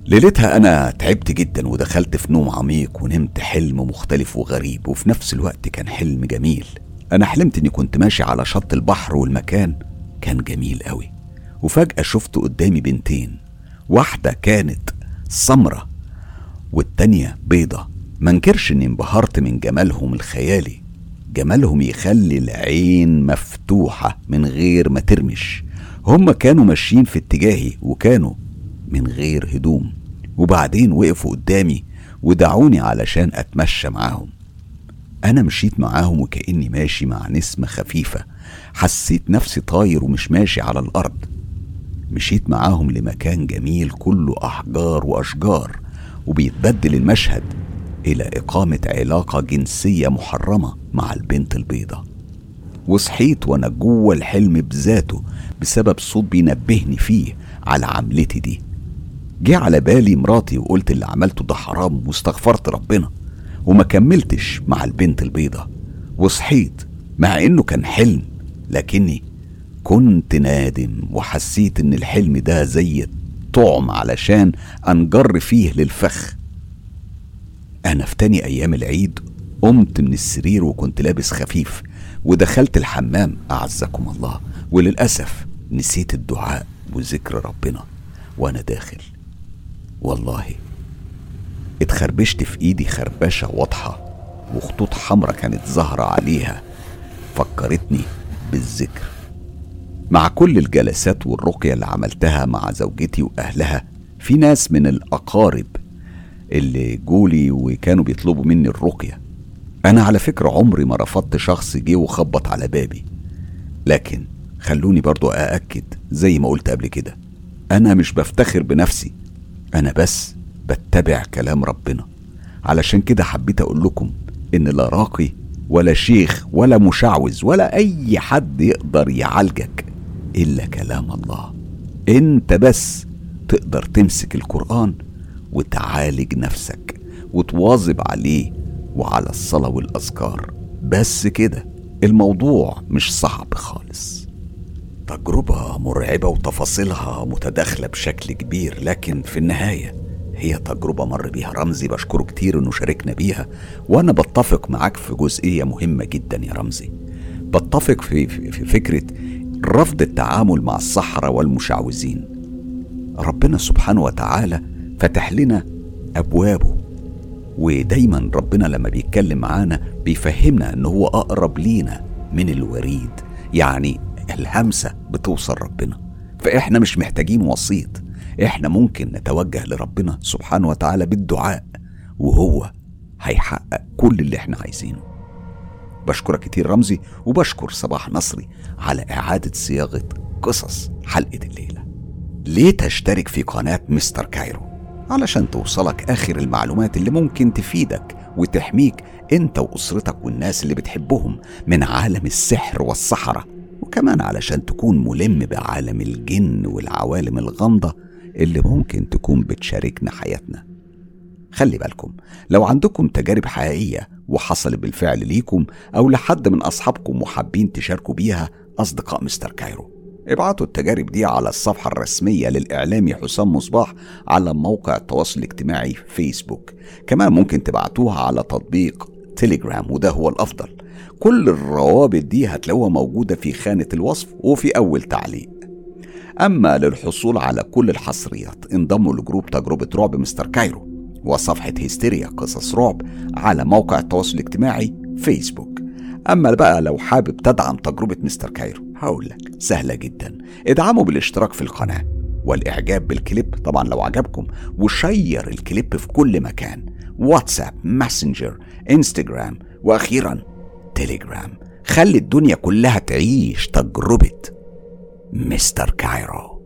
ليلتها 0.05 0.57
أنا 0.57 0.91
تعبت 0.91 1.31
جدا 1.31 1.67
ودخلت 1.67 2.15
في 2.15 2.33
نوم 2.33 2.49
عميق 2.49 3.03
ونمت 3.03 3.39
حلم 3.39 3.81
مختلف 3.81 4.37
وغريب 4.37 4.87
وفي 4.87 5.09
نفس 5.09 5.33
الوقت 5.33 5.69
كان 5.69 5.87
حلم 5.87 6.25
جميل. 6.25 6.65
أنا 7.11 7.25
حلمت 7.25 7.57
إني 7.57 7.69
كنت 7.69 7.97
ماشي 7.97 8.23
على 8.23 8.45
شط 8.45 8.73
البحر 8.73 9.15
والمكان 9.15 9.75
كان 10.21 10.37
جميل 10.37 10.79
قوي. 10.79 11.11
وفجأة 11.61 12.01
شفت 12.01 12.35
قدامي 12.35 12.81
بنتين 12.81 13.37
واحدة 13.89 14.31
كانت 14.41 14.89
سمرة 15.29 15.89
والتانية 16.71 17.37
بيضة. 17.43 17.87
منكرش 18.19 18.71
إني 18.71 18.85
انبهرت 18.85 19.39
من 19.39 19.59
جمالهم 19.59 20.13
الخيالي. 20.13 20.83
جمالهم 21.33 21.81
يخلي 21.81 22.37
العين 22.37 23.25
مفتوحة 23.25 24.17
من 24.27 24.45
غير 24.45 24.89
ما 24.89 24.99
ترمش. 24.99 25.63
هم 26.05 26.31
كانوا 26.31 26.65
ماشيين 26.65 27.03
في 27.03 27.19
اتجاهي 27.19 27.73
وكانوا 27.81 28.33
من 28.87 29.07
غير 29.07 29.49
هدوم 29.55 29.93
وبعدين 30.37 30.91
وقفوا 30.91 31.31
قدامي 31.31 31.83
ودعوني 32.23 32.79
علشان 32.79 33.31
أتمشى 33.33 33.89
معاهم. 33.89 34.27
أنا 35.25 35.41
مشيت 35.41 35.79
معاهم 35.79 36.19
وكأني 36.21 36.69
ماشي 36.69 37.05
مع 37.05 37.27
نسمة 37.29 37.67
خفيفة. 37.67 38.25
حسيت 38.73 39.29
نفسي 39.29 39.61
طاير 39.61 40.03
ومش 40.03 40.31
ماشي 40.31 40.61
على 40.61 40.79
الأرض. 40.79 41.25
مشيت 42.11 42.49
معاهم 42.49 42.91
لمكان 42.91 43.47
جميل 43.47 43.89
كله 43.89 44.35
أحجار 44.43 45.05
وأشجار 45.05 45.79
وبيتبدل 46.27 46.95
المشهد 46.95 47.43
إلى 48.05 48.23
إقامة 48.23 48.79
علاقة 48.85 49.41
جنسية 49.41 50.07
محرمة 50.07 50.75
مع 50.93 51.13
البنت 51.13 51.55
البيضه 51.55 52.03
وصحيت 52.87 53.47
وأنا 53.47 53.67
جوه 53.67 54.15
الحلم 54.15 54.53
بذاته 54.53 55.23
بسبب 55.61 55.99
صوت 55.99 56.23
بينبهني 56.23 56.97
فيه 56.97 57.35
على 57.63 57.85
عملتي 57.85 58.39
دي. 58.39 58.61
جه 59.41 59.57
على 59.57 59.79
بالي 59.79 60.15
مراتي 60.15 60.57
وقلت 60.57 60.91
اللي 60.91 61.05
عملته 61.05 61.43
ده 61.45 61.55
حرام 61.55 62.07
واستغفرت 62.07 62.69
ربنا 62.69 63.09
وما 63.65 63.83
كملتش 63.83 64.61
مع 64.67 64.83
البنت 64.83 65.21
البيضة. 65.21 65.67
وصحيت 66.17 66.81
مع 67.19 67.39
إنه 67.45 67.63
كان 67.63 67.85
حلم 67.85 68.21
لكني 68.69 69.23
كنت 69.83 70.35
نادم 70.35 71.03
وحسيت 71.11 71.79
إن 71.79 71.93
الحلم 71.93 72.37
ده 72.37 72.63
زي 72.63 73.07
طعم 73.53 73.91
علشان 73.91 74.51
أنجر 74.87 75.39
فيه 75.39 75.73
للفخ. 75.73 76.35
أنا 77.85 78.05
في 78.05 78.15
تاني 78.15 78.45
أيام 78.45 78.73
العيد 78.73 79.19
قمت 79.61 80.01
من 80.01 80.13
السرير 80.13 80.63
وكنت 80.63 81.01
لابس 81.01 81.33
خفيف. 81.33 81.83
ودخلت 82.25 82.77
الحمام 82.77 83.37
أعزكم 83.51 84.13
الله. 84.15 84.39
وللأسف 84.71 85.45
نسيت 85.71 86.13
الدعاء 86.13 86.65
وذكر 86.93 87.45
ربنا 87.45 87.83
وأنا 88.37 88.61
داخل. 88.61 88.97
والله 90.01 90.45
اتخربشت 91.81 92.43
في 92.43 92.61
إيدي 92.61 92.85
خربشة 92.85 93.49
واضحة 93.53 93.99
وخطوط 94.55 94.93
حمرة 94.93 95.31
كانت 95.31 95.61
ظاهرة 95.67 96.03
عليها 96.03 96.61
فكرتني 97.35 98.01
بالذكر. 98.51 99.09
مع 100.11 100.27
كل 100.27 100.57
الجلسات 100.57 101.27
والرقية 101.27 101.73
اللي 101.73 101.85
عملتها 101.85 102.45
مع 102.45 102.71
زوجتي 102.71 103.21
وأهلها 103.23 103.83
في 104.19 104.33
ناس 104.33 104.71
من 104.71 104.87
الأقارب 104.87 105.65
اللي 106.51 106.95
جولي 106.95 107.51
وكانوا 107.51 108.03
بيطلبوا 108.03 108.45
مني 108.45 108.69
الرقية. 108.69 109.20
أنا 109.85 110.03
على 110.03 110.19
فكرة 110.19 110.49
عمري 110.49 110.85
ما 110.85 110.95
رفضت 110.95 111.37
شخص 111.37 111.77
جه 111.77 111.95
وخبط 111.95 112.47
على 112.47 112.67
بابي. 112.67 113.05
لكن 113.85 114.23
خلوني 114.59 115.01
برضو 115.01 115.29
أأكد 115.29 115.83
زي 116.11 116.39
ما 116.39 116.49
قلت 116.49 116.69
قبل 116.69 116.87
كده 116.87 117.17
أنا 117.71 117.93
مش 117.93 118.13
بفتخر 118.13 118.63
بنفسي 118.63 119.11
أنا 119.75 119.93
بس 119.97 120.35
بتبع 120.69 121.23
كلام 121.33 121.63
ربنا. 121.63 122.05
علشان 122.63 123.01
كده 123.01 123.23
حبيت 123.23 123.61
أقول 123.61 123.83
لكم 123.83 124.11
إن 124.53 124.67
لا 124.67 124.89
راقي 124.89 125.29
ولا 125.69 125.93
شيخ 125.93 126.47
ولا 126.53 126.77
مشعوذ 126.77 127.39
ولا 127.45 127.75
أي 127.75 128.19
حد 128.19 128.61
يقدر 128.61 129.09
يعالجك 129.09 129.85
إلا 130.35 130.65
كلام 130.65 131.11
الله. 131.11 131.53
أنت 132.09 132.53
بس 132.53 133.05
تقدر 133.47 133.83
تمسك 133.85 134.35
القرآن 134.35 134.93
وتعالج 135.53 136.37
نفسك 136.37 136.99
وتواظب 137.33 138.01
عليه 138.09 138.51
وعلى 138.95 139.29
الصلاة 139.29 139.69
والأذكار. 139.69 140.53
بس 140.83 141.27
كده 141.27 141.65
الموضوع 142.03 142.77
مش 142.89 143.19
صعب 143.19 143.53
خالص. 143.53 144.27
تجربة 145.07 145.77
مرعبة 145.77 146.27
وتفاصيلها 146.27 147.25
متداخلة 147.25 147.87
بشكل 147.87 148.33
كبير 148.33 148.83
لكن 148.83 149.21
في 149.21 149.37
النهاية 149.39 149.95
هي 150.35 150.57
تجربة 150.57 151.05
مر 151.05 151.29
بيها. 151.29 151.51
رمزي 151.51 151.87
بشكره 151.87 152.23
كتير 152.23 152.59
إنه 152.59 152.71
شاركنا 152.71 153.13
بيها 153.13 153.47
وأنا 153.89 154.11
بتفق 154.11 154.69
معاك 154.69 154.97
في 154.97 155.13
جزئية 155.15 155.63
مهمة 155.63 156.05
جدا 156.05 156.45
يا 156.45 156.53
رمزي. 156.53 156.91
بتفق 157.41 158.01
في, 158.01 158.27
في 158.27 158.65
فكرة 158.65 159.03
رفض 159.65 160.01
التعامل 160.01 160.61
مع 160.61 160.75
السحرة 160.75 161.29
والمشعوذين. 161.29 162.27
ربنا 163.17 163.57
سبحانه 163.57 164.01
وتعالى 164.01 164.61
فتح 164.99 165.33
لنا 165.33 165.65
أبوابه 166.15 166.80
ودايما 167.57 168.31
ربنا 168.35 168.65
لما 168.65 168.89
بيتكلم 168.89 169.37
معانا 169.37 169.81
بيفهمنا 170.05 170.73
إن 170.73 170.85
هو 170.85 171.07
أقرب 171.07 171.59
لينا 171.59 172.05
من 172.33 172.49
الوريد. 172.49 173.11
يعني 173.53 173.99
الهمسة 174.39 174.93
بتوصل 175.09 175.53
ربنا. 175.61 176.01
فإحنا 176.39 176.79
مش 176.79 176.97
محتاجين 176.97 177.41
وسيط. 177.41 178.03
إحنا 178.43 178.69
ممكن 178.69 179.07
نتوجه 179.07 179.65
لربنا 179.65 180.17
سبحانه 180.21 180.67
وتعالى 180.67 181.05
بالدعاء 181.05 181.65
وهو 182.19 182.71
هيحقق 183.21 183.81
كل 183.97 184.19
اللي 184.19 184.37
إحنا 184.37 184.57
عايزينه. 184.61 185.03
بشكرك 186.07 186.39
كتير 186.39 186.69
رمزي 186.69 186.99
وبشكر 187.25 187.69
صباح 187.69 188.09
نصري 188.09 188.47
على 188.79 189.05
إعادة 189.11 189.51
صياغة 189.53 190.03
قصص 190.41 190.91
حلقة 191.05 191.39
الليلة. 191.43 191.85
ليه 192.45 192.77
تشترك 192.77 193.27
في 193.27 193.41
قناة 193.41 193.79
مستر 193.89 194.25
كايرو؟ 194.25 194.70
علشان 195.11 195.49
توصلك 195.49 196.09
آخر 196.09 196.37
المعلومات 196.37 196.97
اللي 196.97 197.11
ممكن 197.11 197.53
تفيدك 197.53 198.17
وتحميك 198.37 199.03
انت 199.33 199.59
وأسرتك 199.59 200.25
والناس 200.25 200.63
اللي 200.63 200.75
بتحبهم 200.75 201.39
من 201.67 201.83
عالم 201.83 202.25
السحر 202.25 202.81
والسحرة 202.81 203.45
وكمان 203.81 204.21
علشان 204.21 204.65
تكون 204.65 205.07
ملم 205.07 205.39
بعالم 205.39 206.01
الجن 206.01 206.65
والعوالم 206.65 207.37
الغامضة 207.37 207.95
اللي 208.35 208.61
ممكن 208.61 209.09
تكون 209.09 209.41
بتشاركنا 209.41 210.11
حياتنا. 210.11 210.65
خلي 211.51 211.77
بالكم 211.77 212.13
لو 212.49 212.65
عندكم 212.65 213.07
تجارب 213.07 213.45
حقيقية 213.45 214.09
وحصلت 214.27 214.75
بالفعل 214.79 215.27
ليكم 215.27 215.65
أو 215.95 216.09
لحد 216.09 216.47
من 216.47 216.61
أصحابكم 216.61 217.21
وحابين 217.21 217.71
تشاركوا 217.71 218.15
بيها 218.15 218.49
أصدقاء 218.79 219.23
مستر 219.23 219.51
كايرو. 219.51 220.00
ابعتوا 220.31 220.65
التجارب 220.65 221.05
دي 221.05 221.25
على 221.25 221.49
الصفحة 221.49 221.87
الرسمية 221.91 222.49
للإعلامي 222.49 223.15
حسام 223.15 223.55
مصباح 223.55 223.93
على 224.27 224.53
موقع 224.53 224.97
التواصل 224.97 225.39
الاجتماعي 225.39 225.93
فيسبوك. 226.07 226.71
كمان 227.07 227.33
ممكن 227.33 227.63
تبعتوها 227.63 228.19
على 228.19 228.43
تطبيق 228.43 229.09
تليجرام 229.35 229.91
وده 229.91 230.09
هو 230.09 230.29
الأفضل. 230.29 230.69
كل 231.19 231.49
الروابط 231.49 232.23
دي 232.23 232.47
هتلاقوها 232.47 232.89
موجودة 232.89 233.35
في 233.35 233.53
خانة 233.53 233.87
الوصف 233.93 234.27
وفي 234.39 234.69
أول 234.71 235.01
تعليق. 235.01 235.49
أما 236.41 236.77
للحصول 236.77 237.37
على 237.37 237.63
كل 237.63 237.89
الحصريات 237.89 238.65
انضموا 238.73 239.13
ل 239.13 239.18
group 239.18 239.45
تجربة 239.45 239.87
رعب 239.95 240.15
مستر 240.15 240.47
كايرو 240.47 240.87
وصفحة 241.23 241.73
هيستيريا 241.77 242.27
قصص 242.27 242.75
رعب 242.75 243.01
على 243.35 243.65
موقع 243.65 243.99
التواصل 243.99 244.33
الاجتماعي 244.33 244.93
فيسبوك. 245.17 245.79
أما 246.29 246.51
بقى 246.51 246.81
لو 246.81 246.97
حابب 246.97 247.37
تدعم 247.37 247.75
تجربة 247.75 248.17
مستر 248.23 248.49
كايرو 248.49 248.90
هقول 249.01 249.25
لك 249.25 249.37
سهلة 249.59 249.95
جدا. 249.95 250.37
ادعموا 250.67 251.03
بالاشتراك 251.03 251.53
في 251.53 251.61
القناة 251.61 252.05
والإعجاب 252.45 253.07
بالكليب 253.07 253.55
طبعا 253.63 253.83
لو 253.83 254.01
عجبكم 254.01 254.47
و 254.77 254.89
share 254.89 255.47
الكليب 255.47 255.97
في 255.97 256.07
كل 256.07 256.41
مكان. 256.41 256.85
واتساب 257.19 257.73
ماسنجر 257.83 258.57
إنستجرام 258.91 259.59
وأخيرا 259.83 260.43
تليجرام 260.95 261.57
خلي 261.85 262.17
الدنيا 262.17 262.55
كلها 262.55 262.99
تعيش 262.99 263.67
تجربة 263.67 264.41
مستر 265.33 265.89
كايرو. 265.89 266.60